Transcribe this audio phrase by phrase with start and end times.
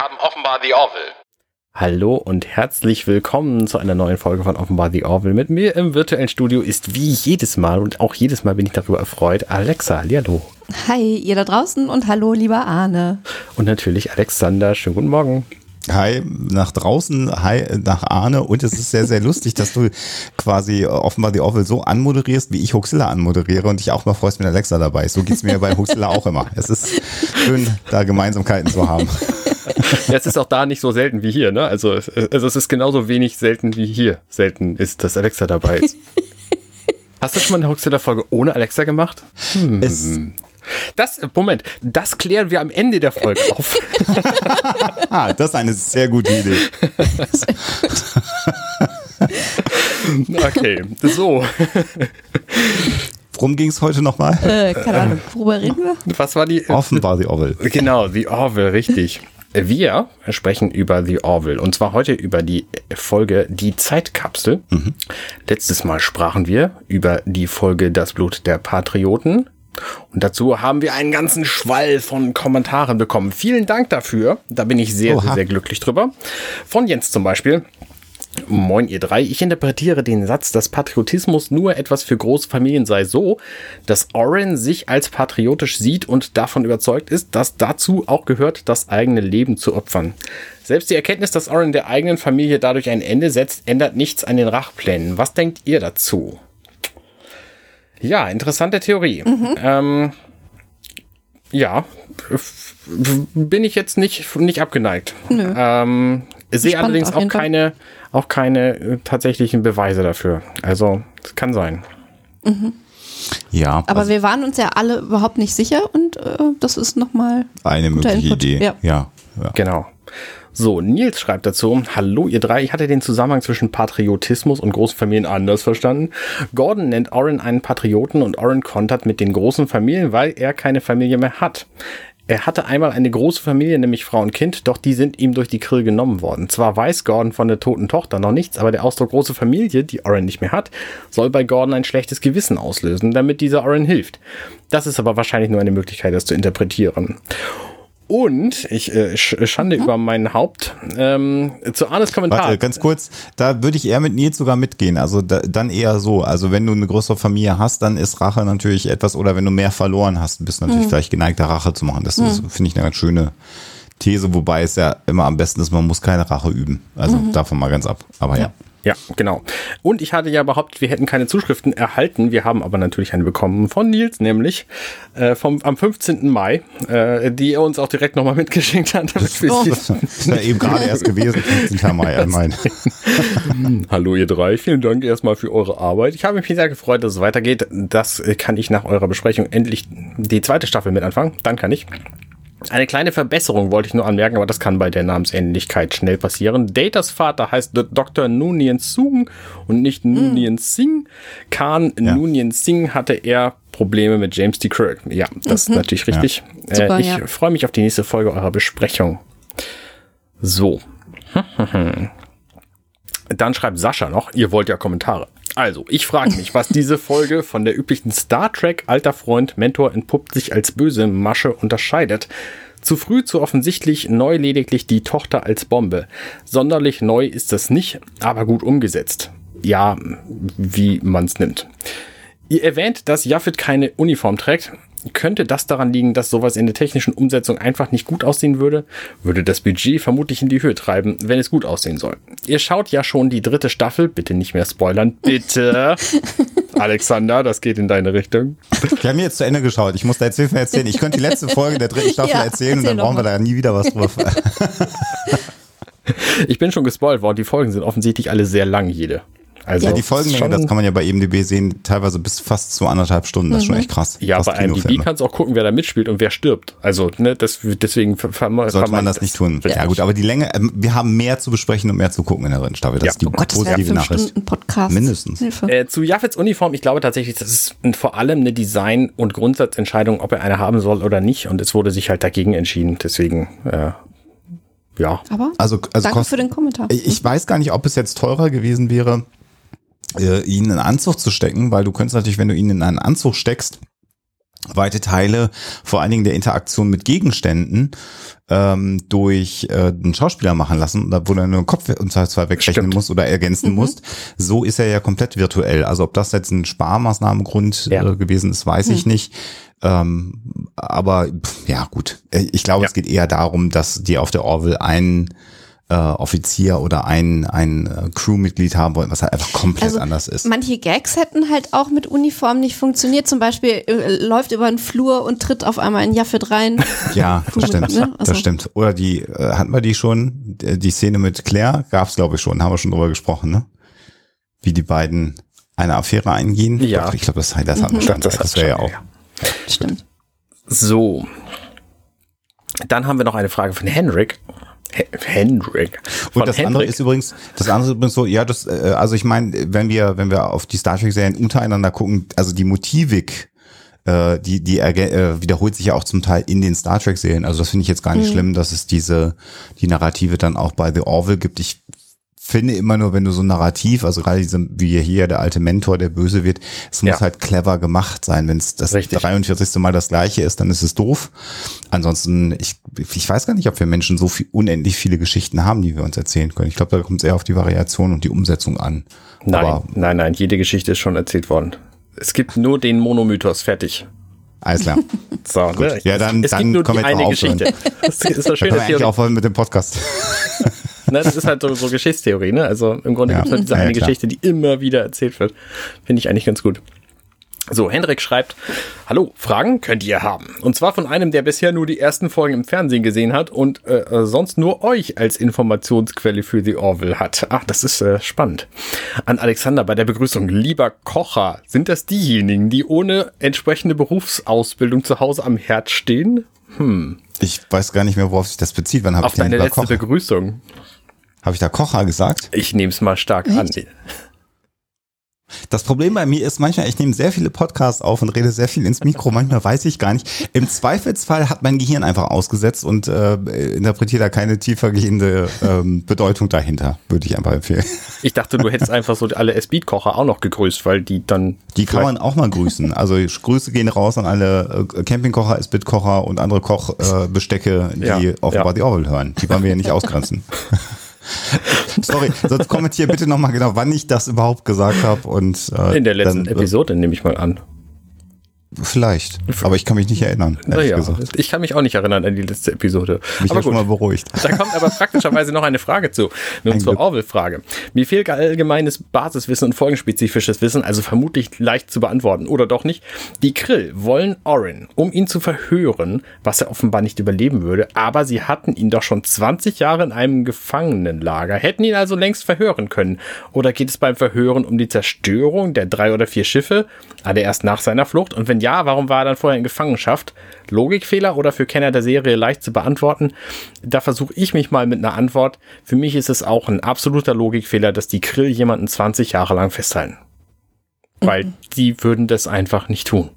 [0.00, 1.12] haben offenbar The Orville.
[1.74, 5.34] Hallo und herzlich willkommen zu einer neuen Folge von Offenbar The Orville.
[5.34, 8.72] Mit mir im virtuellen Studio ist wie jedes Mal und auch jedes Mal bin ich
[8.72, 10.02] darüber erfreut, Alexa.
[10.02, 10.40] Hallo.
[10.88, 13.18] Hi, ihr da draußen und hallo, lieber Arne.
[13.56, 14.74] Und natürlich Alexander.
[14.74, 15.44] Schönen guten Morgen.
[15.90, 19.90] Hi nach draußen, hi nach Arne und es ist sehr, sehr lustig, dass du
[20.38, 24.40] quasi offenbar die Orville so anmoderierst, wie ich Huxilla anmoderiere und dich auch mal freust,
[24.40, 25.12] wenn Alexa dabei ist.
[25.12, 26.46] So geht's mir bei Huxilla auch immer.
[26.54, 27.02] Es ist
[27.44, 29.06] schön, da Gemeinsamkeiten zu haben.
[30.08, 31.64] Ja, es ist auch da nicht so selten wie hier, ne?
[31.64, 35.96] Also, also es ist genauso wenig selten wie hier selten ist, dass Alexa dabei ist.
[37.20, 39.22] Hast du schon mal eine Huxilla-Folge ohne Alexa gemacht?
[39.52, 39.82] Hm.
[39.82, 40.18] Es
[40.96, 43.76] das, Moment, das klären wir am Ende der Folge auf.
[45.10, 46.56] ah, das ist eine sehr gute Idee.
[50.46, 51.44] okay, so.
[53.34, 54.38] Worum ging es heute nochmal?
[54.44, 55.96] Äh, keine Ahnung, worüber reden wir?
[56.16, 56.68] Was war die?
[56.68, 57.54] Offenbar The Orville.
[57.70, 59.20] Genau, The Orville, richtig.
[59.52, 64.62] Wir sprechen über The Orville und zwar heute über die Folge Die Zeitkapsel.
[64.70, 64.94] Mhm.
[65.48, 69.50] Letztes Mal sprachen wir über die Folge Das Blut der Patrioten.
[70.12, 73.32] Und dazu haben wir einen ganzen Schwall von Kommentaren bekommen.
[73.32, 74.38] Vielen Dank dafür.
[74.48, 76.10] Da bin ich sehr, sehr, sehr glücklich drüber.
[76.66, 77.64] Von Jens zum Beispiel.
[78.48, 83.04] Moin ihr drei, ich interpretiere den Satz, dass Patriotismus nur etwas für große Familien sei
[83.04, 83.38] so,
[83.86, 88.88] dass Oren sich als patriotisch sieht und davon überzeugt ist, dass dazu auch gehört, das
[88.88, 90.14] eigene Leben zu opfern.
[90.62, 94.36] Selbst die Erkenntnis, dass Oren der eigenen Familie dadurch ein Ende setzt, ändert nichts an
[94.36, 95.18] den Rachplänen.
[95.18, 96.38] Was denkt ihr dazu?
[98.00, 99.22] Ja, interessante Theorie.
[99.24, 99.54] Mhm.
[99.62, 100.12] Ähm,
[101.52, 101.84] ja,
[103.34, 105.14] bin ich jetzt nicht, nicht abgeneigt.
[105.28, 107.72] Ähm, sehe allerdings auch keine,
[108.12, 110.42] auch keine äh, tatsächlichen Beweise dafür.
[110.62, 111.82] Also, es kann sein.
[112.44, 112.72] Mhm.
[113.50, 113.84] Ja.
[113.86, 117.44] Aber also wir waren uns ja alle überhaupt nicht sicher und äh, das ist nochmal
[117.64, 118.44] eine mögliche Input.
[118.44, 118.64] Idee.
[118.64, 118.74] Ja.
[118.82, 119.10] ja.
[119.42, 119.50] ja.
[119.54, 119.86] Genau.
[120.52, 124.98] So, Nils schreibt dazu, hallo ihr drei, ich hatte den Zusammenhang zwischen Patriotismus und großen
[124.98, 126.10] Familien anders verstanden.
[126.54, 130.80] Gordon nennt Oren einen Patrioten und Oren kontert mit den großen Familien, weil er keine
[130.80, 131.66] Familie mehr hat.
[132.30, 135.48] Er hatte einmal eine große Familie, nämlich Frau und Kind, doch die sind ihm durch
[135.48, 136.48] die Krill genommen worden.
[136.48, 140.04] Zwar weiß Gordon von der toten Tochter noch nichts, aber der Ausdruck große Familie, die
[140.04, 140.70] Oren nicht mehr hat,
[141.10, 144.20] soll bei Gordon ein schlechtes Gewissen auslösen, damit dieser Oren hilft.
[144.68, 147.16] Das ist aber wahrscheinlich nur eine Möglichkeit, das zu interpretieren.
[148.10, 149.84] Und ich äh, schande mhm.
[149.84, 150.74] über mein Haupt.
[150.96, 152.40] Ähm, zu Arnes Kommentar.
[152.40, 154.98] Warte, ganz kurz, da würde ich eher mit Nils sogar mitgehen.
[154.98, 156.22] Also da, dann eher so.
[156.22, 159.52] Also wenn du eine größere Familie hast, dann ist Rache natürlich etwas, oder wenn du
[159.52, 160.88] mehr verloren hast, bist du natürlich mhm.
[160.88, 162.02] vielleicht geneigt, Rache zu machen.
[162.02, 162.50] Das mhm.
[162.50, 163.30] finde ich eine ganz schöne
[164.00, 166.82] These, wobei es ja immer am besten ist, man muss keine Rache üben.
[166.96, 167.30] Also mhm.
[167.30, 168.04] davon mal ganz ab.
[168.18, 168.42] Aber ja.
[168.46, 168.52] ja.
[168.82, 169.42] Ja, genau.
[169.82, 172.32] Und ich hatte ja behauptet, wir hätten keine Zuschriften erhalten.
[172.32, 174.66] Wir haben aber natürlich eine bekommen von Nils, nämlich
[175.14, 176.28] äh, vom, am 15.
[176.28, 179.14] Mai, äh, die er uns auch direkt nochmal mitgeschickt hat.
[179.14, 181.96] Das, oh, das ist ja eben gerade erst gewesen, 15.
[181.96, 182.24] Mai.
[182.26, 182.54] Mein.
[183.90, 186.14] Hallo ihr drei, vielen Dank erstmal für eure Arbeit.
[186.14, 187.66] Ich habe mich sehr gefreut, dass es weitergeht.
[187.70, 191.32] Das kann ich nach eurer Besprechung endlich die zweite Staffel mit anfangen.
[191.42, 191.86] Dann kann ich.
[192.68, 196.72] Eine kleine Verbesserung wollte ich nur anmerken, aber das kann bei der Namensähnlichkeit schnell passieren.
[196.72, 198.28] Datas Vater heißt Dr.
[198.28, 199.30] Nunien Sung
[199.66, 200.04] und nicht.
[200.04, 201.08] Nunien Singh.
[201.50, 202.14] Khan ja.
[202.14, 204.68] Nunien Singh hatte er Probleme mit James D.
[204.68, 205.00] Kirk.
[205.08, 205.74] Ja, das mhm.
[205.74, 206.42] ist natürlich richtig.
[206.68, 206.74] Ja.
[206.74, 207.26] Super, äh, ich ja.
[207.26, 209.20] freue mich auf die nächste Folge eurer Besprechung.
[210.42, 210.80] So.
[213.28, 215.28] Dann schreibt Sascha noch, ihr wollt ja Kommentare.
[215.60, 219.92] Also, ich frage mich, was diese Folge von der üblichen Star Trek Alter Freund Mentor
[219.92, 222.28] entpuppt sich als böse Masche unterscheidet.
[222.80, 226.08] Zu früh, zu offensichtlich, neu lediglich die Tochter als Bombe.
[226.46, 229.32] Sonderlich neu ist das nicht, aber gut umgesetzt.
[229.62, 229.98] Ja,
[230.56, 231.68] wie man's nimmt.
[232.48, 234.72] Ihr erwähnt, dass Jaffet keine Uniform trägt.
[235.12, 238.84] Könnte das daran liegen, dass sowas in der technischen Umsetzung einfach nicht gut aussehen würde?
[239.22, 242.16] Würde das Budget vermutlich in die Höhe treiben, wenn es gut aussehen soll.
[242.46, 245.96] Ihr schaut ja schon die dritte Staffel, bitte nicht mehr spoilern, bitte.
[246.78, 248.56] Alexander, das geht in deine Richtung.
[249.00, 249.94] Wir haben jetzt zu Ende geschaut.
[249.94, 250.86] Ich muss da jetzt Hilfe erzählen.
[250.86, 253.38] Ich könnte die letzte Folge der dritten Staffel ja, erzählen und dann brauchen wir da
[253.38, 254.08] nie wieder was drüber.
[256.48, 257.36] ich bin schon gespoilt worden.
[257.36, 259.22] Die Folgen sind offensichtlich alle sehr lang, jede.
[259.70, 262.86] Also ja, die Folgenlänge, das kann man ja bei IMDb sehen, teilweise bis fast zu
[262.86, 263.52] anderthalb Stunden.
[263.52, 263.80] Das ist schon mhm.
[263.80, 264.18] echt krass.
[264.20, 266.74] Ja, Fast bei IMDb kannst du auch gucken, wer da mitspielt und wer stirbt.
[266.82, 269.60] Also, ne, das, deswegen sollte man das nicht tun.
[269.64, 272.46] Ja, gut, aber die Länge, ähm, wir haben mehr zu besprechen und mehr zu gucken
[272.46, 272.98] in der dritten Staffel.
[272.98, 273.10] Das ja.
[273.12, 274.28] ist die oh Gott, positive das Nachricht.
[274.30, 274.92] Stunden Podcast.
[274.92, 275.40] Mindestens.
[275.62, 280.20] Äh, zu Jaffets Uniform, ich glaube tatsächlich, das ist vor allem eine Design- und Grundsatzentscheidung,
[280.20, 281.46] ob er eine haben soll oder nicht.
[281.46, 282.98] Und es wurde sich halt dagegen entschieden.
[283.02, 283.92] Deswegen, äh,
[284.98, 285.20] ja.
[285.30, 286.88] Aber also, also danke für den Kommentar.
[286.90, 289.24] Ich weiß gar nicht, ob es jetzt teurer gewesen wäre,
[290.18, 292.82] äh, ihn in einen Anzug zu stecken, weil du könntest natürlich, wenn du ihn in
[292.82, 293.78] einen Anzug steckst,
[294.68, 295.50] weite Teile,
[295.84, 297.92] vor allen Dingen der Interaktion mit Gegenständen,
[298.48, 302.74] ähm, durch äh, einen Schauspieler machen lassen, wo du nur den Kopf und zwar wegrechnen
[302.84, 302.94] Stimmt.
[302.94, 303.76] musst oder ergänzen mhm.
[303.76, 304.02] musst.
[304.36, 305.84] So ist er ja komplett virtuell.
[305.84, 308.04] Also ob das jetzt ein Sparmaßnahmengrund ja.
[308.04, 308.94] äh, gewesen ist, weiß mhm.
[308.94, 309.32] ich nicht.
[309.82, 311.28] Ähm, aber
[311.66, 312.22] ja, gut.
[312.52, 312.88] Ich glaube, ja.
[312.88, 315.30] es geht eher darum, dass die auf der Orville einen
[315.90, 320.28] äh, Offizier oder ein, ein äh, Crewmitglied haben wollen, was halt einfach komplett also, anders
[320.28, 320.46] ist.
[320.46, 323.26] Manche Gags hätten halt auch mit Uniform nicht funktioniert.
[323.26, 326.82] Zum Beispiel äh, läuft über einen Flur und tritt auf einmal in Jaffet rein.
[327.14, 327.92] Ja, das stimmt.
[327.92, 328.14] Ne?
[328.18, 328.32] Also.
[328.32, 328.70] Das stimmt.
[328.74, 330.56] Oder die, äh, hatten wir die schon?
[330.60, 333.66] Die Szene mit Claire gab's glaube ich schon, haben wir schon drüber gesprochen, ne?
[334.62, 335.34] Wie die beiden
[335.76, 336.80] eine Affäre eingehen.
[336.80, 337.12] Ja.
[337.12, 338.06] Ich glaube, das, das hatten wir mhm.
[338.06, 338.20] schon.
[338.20, 338.90] Das, das wäre ja auch.
[338.90, 339.02] Ja.
[339.66, 340.04] Stimmt.
[340.66, 341.26] So.
[342.86, 344.38] Dann haben wir noch eine Frage von Henrik.
[344.92, 346.00] Hendrick.
[346.34, 346.66] Und das Hendrick.
[346.66, 349.88] andere ist übrigens, das andere ist übrigens so, ja, das, äh, also ich meine, wenn
[349.88, 353.50] wir, wenn wir auf die Star Trek-Serien untereinander gucken, also die Motivik,
[354.04, 357.44] äh, die, die äh, wiederholt sich ja auch zum Teil in den Star Trek-Serien.
[357.44, 358.32] Also das finde ich jetzt gar nicht mhm.
[358.32, 359.36] schlimm, dass es diese,
[359.80, 361.60] die Narrative dann auch bei The Orville gibt.
[361.60, 361.82] Ich
[362.50, 365.60] finde immer nur, wenn du so ein Narrativ, also gerade diese, wie hier der alte
[365.60, 366.60] Mentor, der böse wird,
[366.90, 367.20] es muss ja.
[367.20, 368.48] halt clever gemacht sein.
[368.48, 369.20] Wenn es das Richtig.
[369.20, 369.76] 43.
[369.76, 371.30] Mal das gleiche ist, dann ist es doof.
[371.90, 375.82] Ansonsten, ich, ich weiß gar nicht, ob wir Menschen so viel, unendlich viele Geschichten haben,
[375.82, 376.68] die wir uns erzählen können.
[376.68, 379.04] Ich glaube, da kommt es eher auf die Variation und die Umsetzung an.
[379.44, 381.76] Nein, Aber, nein, nein, jede Geschichte ist schon erzählt worden.
[382.16, 384.06] Es gibt nur den Monomythos, fertig.
[384.60, 384.98] Alles klar.
[385.48, 385.98] So, ne?
[386.04, 387.72] Ja, dann, es dann gibt nur die eine Geschichte.
[388.02, 389.98] Das ist doch schön, dass wir auch mit dem Podcast.
[391.10, 391.22] ne?
[391.22, 392.64] Das ist halt so, so Geschichtstheorie, ne?
[392.64, 393.40] Also im Grunde ja.
[393.40, 394.08] gibt es halt diese ja, eine klar.
[394.08, 395.54] Geschichte, die immer wieder erzählt wird.
[396.04, 396.80] Finde ich eigentlich ganz gut.
[397.72, 398.56] So, Hendrik schreibt,
[399.06, 400.56] hallo, Fragen könnt ihr haben.
[400.60, 403.86] Und zwar von einem, der bisher nur die ersten Folgen im Fernsehen gesehen hat und
[403.86, 407.46] äh, äh sonst nur euch als Informationsquelle für The Orville hat.
[407.50, 408.66] Ach, das ist äh, spannend.
[409.24, 415.20] An Alexander bei der Begrüßung, lieber Kocher, sind das diejenigen, die ohne entsprechende Berufsausbildung zu
[415.20, 416.46] Hause am Herd stehen?
[416.76, 417.18] Hm.
[417.40, 419.04] Ich weiß gar nicht mehr, worauf sich das bezieht.
[419.04, 419.96] Wann habe ich deine letzte Kocher?
[419.96, 420.60] Begrüßung.
[421.42, 422.48] Habe ich da Kocher gesagt?
[422.52, 423.58] Ich nehme es mal stark Echt?
[423.58, 423.70] an.
[425.68, 428.68] Das Problem bei mir ist manchmal, ich nehme sehr viele Podcasts auf und rede sehr
[428.68, 429.30] viel ins Mikro.
[429.30, 430.48] Manchmal weiß ich gar nicht.
[430.52, 436.48] Im Zweifelsfall hat mein Gehirn einfach ausgesetzt und äh, interpretiert da keine tiefergehende ähm, Bedeutung
[436.48, 437.84] dahinter, würde ich einfach empfehlen.
[438.22, 441.56] Ich dachte, du hättest einfach so alle S-Beat-Kocher auch noch gegrüßt, weil die dann.
[441.76, 442.92] Die kann man auch mal grüßen.
[442.92, 448.34] Also Grüße gehen raus an alle äh, Campingkocher, S-Beat-Kocher und andere Kochbestecke, äh, die ja,
[448.40, 448.72] offenbar ja.
[448.74, 449.34] die Orwell hören.
[449.40, 450.44] Die wollen wir ja nicht ausgrenzen.
[452.02, 455.28] Sorry, sonst kommentier bitte nochmal genau, wann ich das überhaupt gesagt habe.
[455.28, 457.60] Und, äh, In der letzten dann, Episode nehme ich mal an.
[458.80, 460.56] Vielleicht, aber ich kann mich nicht erinnern.
[460.64, 461.32] Naja, gesagt.
[461.34, 463.18] ich kann mich auch nicht erinnern an die letzte Episode.
[463.40, 464.28] Mich aber gut, schon mal beruhigt.
[464.44, 466.30] Da kommt aber praktischerweise noch eine Frage zu.
[466.62, 467.62] Nun zur Orwell-Frage.
[467.94, 473.02] Mir fehlt allgemeines Basiswissen und folgenspezifisches Wissen, also vermutlich leicht zu beantworten oder doch nicht.
[473.42, 478.24] Die Krill wollen Orin, um ihn zu verhören, was er offenbar nicht überleben würde, aber
[478.24, 482.88] sie hatten ihn doch schon 20 Jahre in einem Gefangenenlager, hätten ihn also längst verhören
[482.88, 483.18] können.
[483.50, 486.86] Oder geht es beim Verhören um die Zerstörung der drei oder vier Schiffe,
[487.24, 488.32] alle erst nach seiner Flucht?
[488.32, 490.34] Und wenn ja, warum war er dann vorher in Gefangenschaft?
[490.70, 493.32] Logikfehler oder für Kenner der Serie leicht zu beantworten?
[493.82, 495.58] Da versuche ich mich mal mit einer Antwort.
[495.84, 499.70] Für mich ist es auch ein absoluter Logikfehler, dass die Krill jemanden 20 Jahre lang
[499.70, 500.18] festhalten.
[501.20, 501.54] Weil mhm.
[501.76, 503.30] die würden das einfach nicht tun.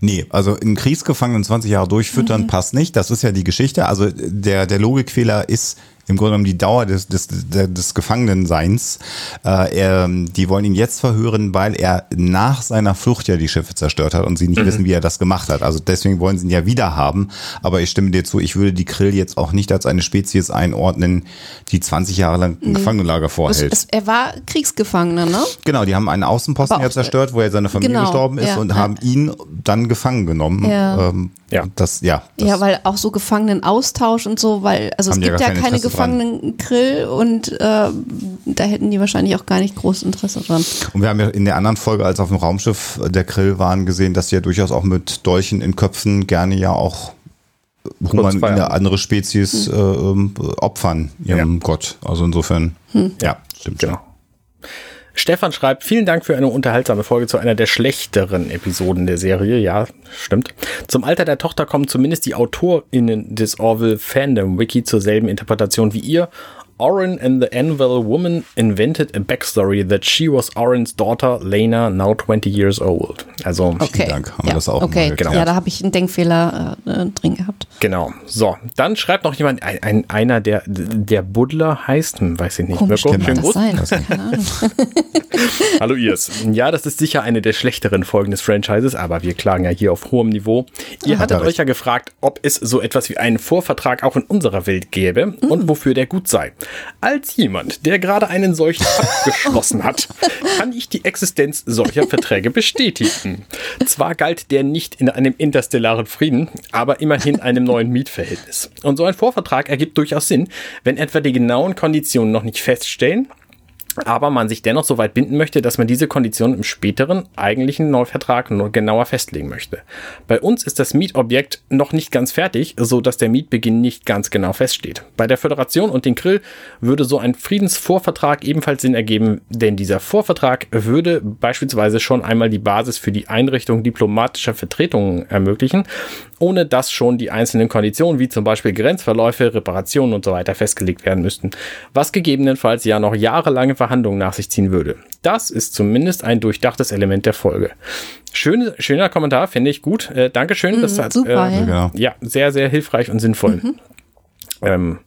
[0.00, 2.46] Nee, also in Kriegsgefangenen 20 Jahre durchfüttern mhm.
[2.46, 2.96] passt nicht.
[2.96, 3.86] Das ist ja die Geschichte.
[3.86, 8.98] Also der, der Logikfehler ist, im Grunde genommen die Dauer des, des, des Gefangenenseins.
[9.44, 13.74] Äh, er, die wollen ihn jetzt verhören, weil er nach seiner Flucht ja die Schiffe
[13.74, 14.66] zerstört hat und sie nicht mhm.
[14.66, 15.62] wissen, wie er das gemacht hat.
[15.62, 17.28] Also deswegen wollen sie ihn ja wieder haben.
[17.62, 20.50] Aber ich stimme dir zu, ich würde die Krill jetzt auch nicht als eine Spezies
[20.50, 21.24] einordnen,
[21.70, 22.74] die 20 Jahre lang ein mhm.
[22.74, 23.72] Gefangenenlager vorhält.
[23.72, 25.44] Es, es, er war Kriegsgefangener, ne?
[25.64, 28.56] Genau, die haben einen Außenposten ja zerstört, wo er seine Familie genau, gestorben ist ja,
[28.56, 28.76] und ja.
[28.76, 29.32] haben ihn
[29.64, 30.64] dann gefangen genommen.
[30.68, 31.08] Ja.
[31.08, 31.64] Ähm, ja.
[31.76, 35.48] Das, ja, das ja, weil auch so Gefangenenaustausch und so, weil, also es gibt ja,
[35.48, 37.88] keine, keine Gefangenen-Grill und äh,
[38.44, 40.64] da hätten die wahrscheinlich auch gar nicht großes Interesse dran.
[40.92, 43.86] Und wir haben ja in der anderen Folge, als auf dem Raumschiff der Grill waren,
[43.86, 47.12] gesehen, dass sie ja durchaus auch mit Dolchen in Köpfen gerne ja auch
[48.12, 49.74] human, eine andere Spezies hm.
[49.74, 51.60] äh, ähm, opfern, ihrem ja.
[51.60, 51.96] Gott.
[52.04, 53.12] Also insofern, hm.
[53.22, 53.98] ja, stimmt genau.
[55.18, 59.58] Stefan schreibt, vielen Dank für eine unterhaltsame Folge zu einer der schlechteren Episoden der Serie.
[59.58, 60.54] Ja, stimmt.
[60.86, 65.92] Zum Alter der Tochter kommen zumindest die AutorInnen des Orville Fandom Wiki zur selben Interpretation
[65.92, 66.28] wie ihr.
[66.78, 72.14] Oren and the Anvil Woman invented a backstory that she was Orens daughter, Lena, now
[72.14, 73.26] 20 years old.
[73.44, 73.88] Also, okay.
[73.92, 74.52] vielen Dank, haben ja.
[74.52, 75.32] wir das auch Okay, genau.
[75.32, 77.66] Ja, da habe ich einen Denkfehler äh, drin gehabt.
[77.80, 78.12] Genau.
[78.26, 82.68] So, dann schreibt noch jemand, ein, ein einer, der, der Buddler heißt, hm, weiß ich
[82.68, 83.56] nicht, Komisch, Mirko, schönen Gruß.
[85.80, 86.30] Hallo Irs.
[86.52, 89.92] Ja, das ist sicher eine der schlechteren Folgen des Franchises, aber wir klagen ja hier
[89.92, 90.66] auf hohem Niveau.
[91.04, 94.22] Ihr ja, hattet euch ja gefragt, ob es so etwas wie einen Vorvertrag auch in
[94.22, 95.50] unserer Welt gäbe mhm.
[95.50, 96.52] und wofür der gut sei.
[97.00, 100.08] Als jemand, der gerade einen solchen abgeschlossen hat,
[100.58, 103.46] kann ich die Existenz solcher Verträge bestätigen.
[103.86, 108.70] Zwar galt der nicht in einem interstellaren Frieden, aber immerhin einem neuen Mietverhältnis.
[108.82, 110.48] Und so ein Vorvertrag ergibt durchaus Sinn,
[110.84, 113.28] wenn etwa die genauen Konditionen noch nicht feststellen
[114.06, 117.90] aber man sich dennoch so weit binden möchte, dass man diese Konditionen im späteren eigentlichen
[117.90, 119.78] Neuvertrag nur genauer festlegen möchte.
[120.26, 124.30] Bei uns ist das Mietobjekt noch nicht ganz fertig, so dass der Mietbeginn nicht ganz
[124.30, 125.02] genau feststeht.
[125.16, 126.40] Bei der Föderation und den Grill
[126.80, 132.58] würde so ein Friedensvorvertrag ebenfalls Sinn ergeben, denn dieser Vorvertrag würde beispielsweise schon einmal die
[132.58, 135.84] Basis für die Einrichtung diplomatischer Vertretungen ermöglichen,
[136.38, 141.04] ohne dass schon die einzelnen Konditionen wie zum Beispiel Grenzverläufe, Reparationen und so weiter festgelegt
[141.04, 141.50] werden müssten,
[141.94, 144.96] was gegebenenfalls ja noch jahrelange Verhandlungen nach sich ziehen würde.
[145.22, 147.70] Das ist zumindest ein durchdachtes Element der Folge.
[148.32, 150.10] Schön, schöner Kommentar, finde ich gut.
[150.10, 150.76] Äh, Dankeschön.
[150.76, 151.90] Mhm, das hat, super, äh, ja.
[151.94, 152.14] ja.
[152.20, 153.56] sehr, sehr hilfreich und sinnvoll.
[153.56, 153.74] Mhm.
[154.62, 154.98] Ähm,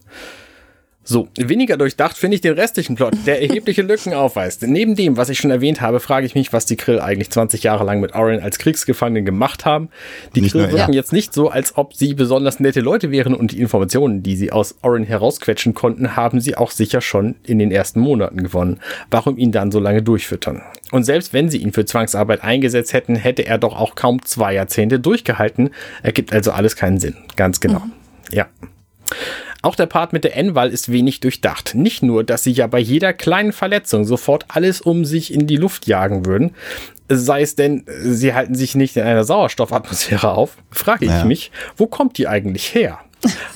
[1.12, 4.64] so, weniger durchdacht finde ich den restlichen Plot, der erhebliche Lücken aufweist.
[4.64, 7.64] Neben dem, was ich schon erwähnt habe, frage ich mich, was die Krill eigentlich 20
[7.64, 9.90] Jahre lang mit Oren als Kriegsgefangenen gemacht haben.
[10.36, 10.98] Die nicht Krill wirken ja.
[10.98, 14.52] jetzt nicht so, als ob sie besonders nette Leute wären und die Informationen, die sie
[14.52, 18.80] aus Oren herausquetschen konnten, haben sie auch sicher schon in den ersten Monaten gewonnen.
[19.10, 20.62] Warum ihn dann so lange durchfüttern?
[20.92, 24.54] Und selbst wenn sie ihn für Zwangsarbeit eingesetzt hätten, hätte er doch auch kaum zwei
[24.54, 25.72] Jahrzehnte durchgehalten.
[26.04, 27.16] Ergibt also alles keinen Sinn.
[27.36, 27.80] Ganz genau.
[27.80, 27.92] Mhm.
[28.32, 28.48] Ja.
[29.62, 31.76] Auch der Part mit der N-Wahl ist wenig durchdacht.
[31.76, 35.58] Nicht nur, dass sie ja bei jeder kleinen Verletzung sofort alles um sich in die
[35.58, 36.56] Luft jagen würden,
[37.10, 41.26] sei es denn, sie halten sich nicht in einer Sauerstoffatmosphäre auf, frage ich ja.
[41.26, 43.00] mich, wo kommt die eigentlich her?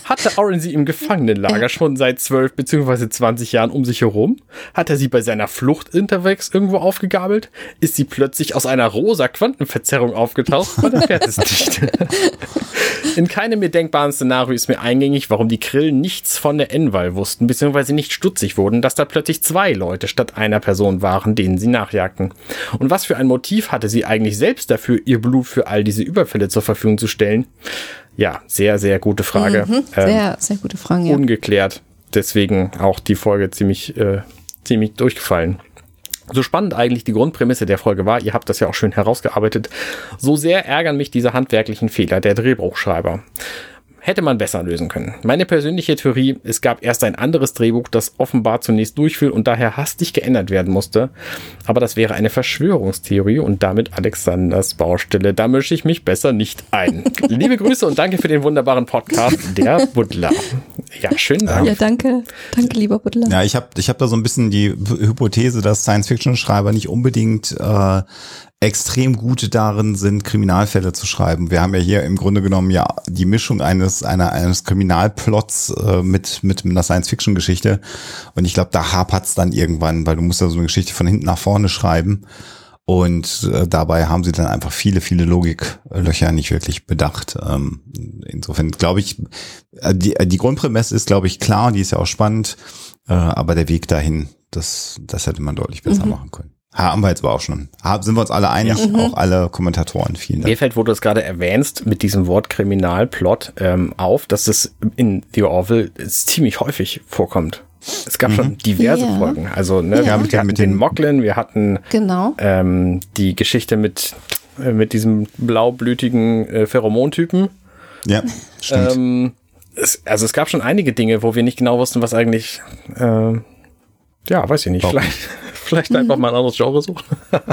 [0.03, 3.09] Hatte Oren sie im Gefangenenlager schon seit 12 bzw.
[3.09, 4.37] 20 Jahren um sich herum?
[4.73, 7.49] Hat er sie bei seiner Flucht unterwegs irgendwo aufgegabelt?
[7.79, 10.81] Ist sie plötzlich aus einer rosa Quantenverzerrung aufgetaucht?
[10.81, 11.81] Man erfährt es nicht.
[13.15, 17.15] In keinem mir denkbaren Szenario ist mir eingängig, warum die Krillen nichts von der Enval
[17.15, 17.93] wussten, bzw.
[17.93, 22.33] nicht stutzig wurden, dass da plötzlich zwei Leute statt einer Person waren, denen sie nachjagten.
[22.77, 26.03] Und was für ein Motiv hatte sie eigentlich selbst dafür, ihr Blut für all diese
[26.03, 27.47] Überfälle zur Verfügung zu stellen?
[28.17, 29.65] Ja, sehr, sehr gute Frage.
[29.67, 31.07] Mhm, sehr, ähm, sehr gute Frage.
[31.07, 31.15] Ja.
[31.15, 31.81] Ungeklärt.
[32.13, 34.21] Deswegen auch die Folge ziemlich, äh,
[34.63, 35.59] ziemlich durchgefallen.
[36.31, 39.69] So spannend eigentlich die Grundprämisse der Folge war, ihr habt das ja auch schön herausgearbeitet,
[40.17, 43.21] so sehr ärgern mich diese handwerklichen Fehler der Drehbuchschreiber
[44.05, 45.15] hätte man besser lösen können.
[45.23, 49.77] Meine persönliche Theorie, es gab erst ein anderes Drehbuch, das offenbar zunächst durchfiel und daher
[49.77, 51.09] hastig geändert werden musste.
[51.65, 55.33] Aber das wäre eine Verschwörungstheorie und damit Alexanders Baustelle.
[55.33, 57.03] Da mische ich mich besser nicht ein.
[57.27, 60.31] Liebe Grüße und danke für den wunderbaren Podcast, der Butler.
[61.01, 61.39] Ja, schön.
[61.39, 61.67] Dank.
[61.67, 62.23] Ja, danke.
[62.55, 63.27] Danke, lieber Butler.
[63.29, 67.55] Ja, ich habe ich hab da so ein bisschen die Hypothese, dass Science-Fiction-Schreiber nicht unbedingt
[67.59, 68.01] äh,
[68.65, 71.51] extrem gut darin sind, Kriminalfälle zu schreiben.
[71.51, 76.01] Wir haben ja hier im Grunde genommen ja die Mischung eines einer, eines Kriminalplots äh,
[76.01, 77.79] mit mit einer Science-Fiction-Geschichte
[78.33, 81.05] und ich glaube, da hapert's dann irgendwann, weil du musst ja so eine Geschichte von
[81.05, 82.25] hinten nach vorne schreiben
[82.85, 87.37] und äh, dabei haben sie dann einfach viele viele Logiklöcher nicht wirklich bedacht.
[87.47, 87.81] Ähm,
[88.25, 89.21] insofern glaube ich,
[89.73, 92.57] äh, die die Grundprämisse ist glaube ich klar, die ist ja auch spannend,
[93.07, 96.11] äh, aber der Weg dahin, das das hätte man deutlich besser mhm.
[96.11, 96.54] machen können.
[96.75, 97.69] Haben wir jetzt aber auch schon.
[98.01, 98.99] Sind wir uns alle einig, ja.
[98.99, 100.17] auch alle Kommentatoren.
[100.17, 100.49] Vielen Dank.
[100.49, 104.75] Mir fällt, wo du es gerade erwähnst, mit diesem Wort Kriminalplot ähm, auf, dass es
[104.97, 107.63] in The Orville ziemlich häufig vorkommt.
[108.05, 108.35] Es gab mhm.
[108.35, 109.17] schon diverse ja.
[109.17, 109.47] Folgen.
[109.47, 110.05] Also ne, ja.
[110.05, 112.33] wir, hatten, wir hatten den Moglin, wir hatten genau.
[112.39, 114.13] ähm, die Geschichte mit,
[114.61, 117.49] äh, mit diesem blaublütigen äh, Pheromontypen.
[118.05, 118.21] Ja,
[118.59, 118.95] stimmt.
[118.95, 119.31] Ähm,
[119.75, 122.61] es, also es gab schon einige Dinge, wo wir nicht genau wussten, was eigentlich
[122.97, 123.33] äh,
[124.29, 124.85] ja, weiß ich nicht.
[124.85, 125.29] Vielleicht,
[125.65, 125.97] vielleicht mhm.
[125.97, 127.03] einfach mal ein anderes Genre suchen.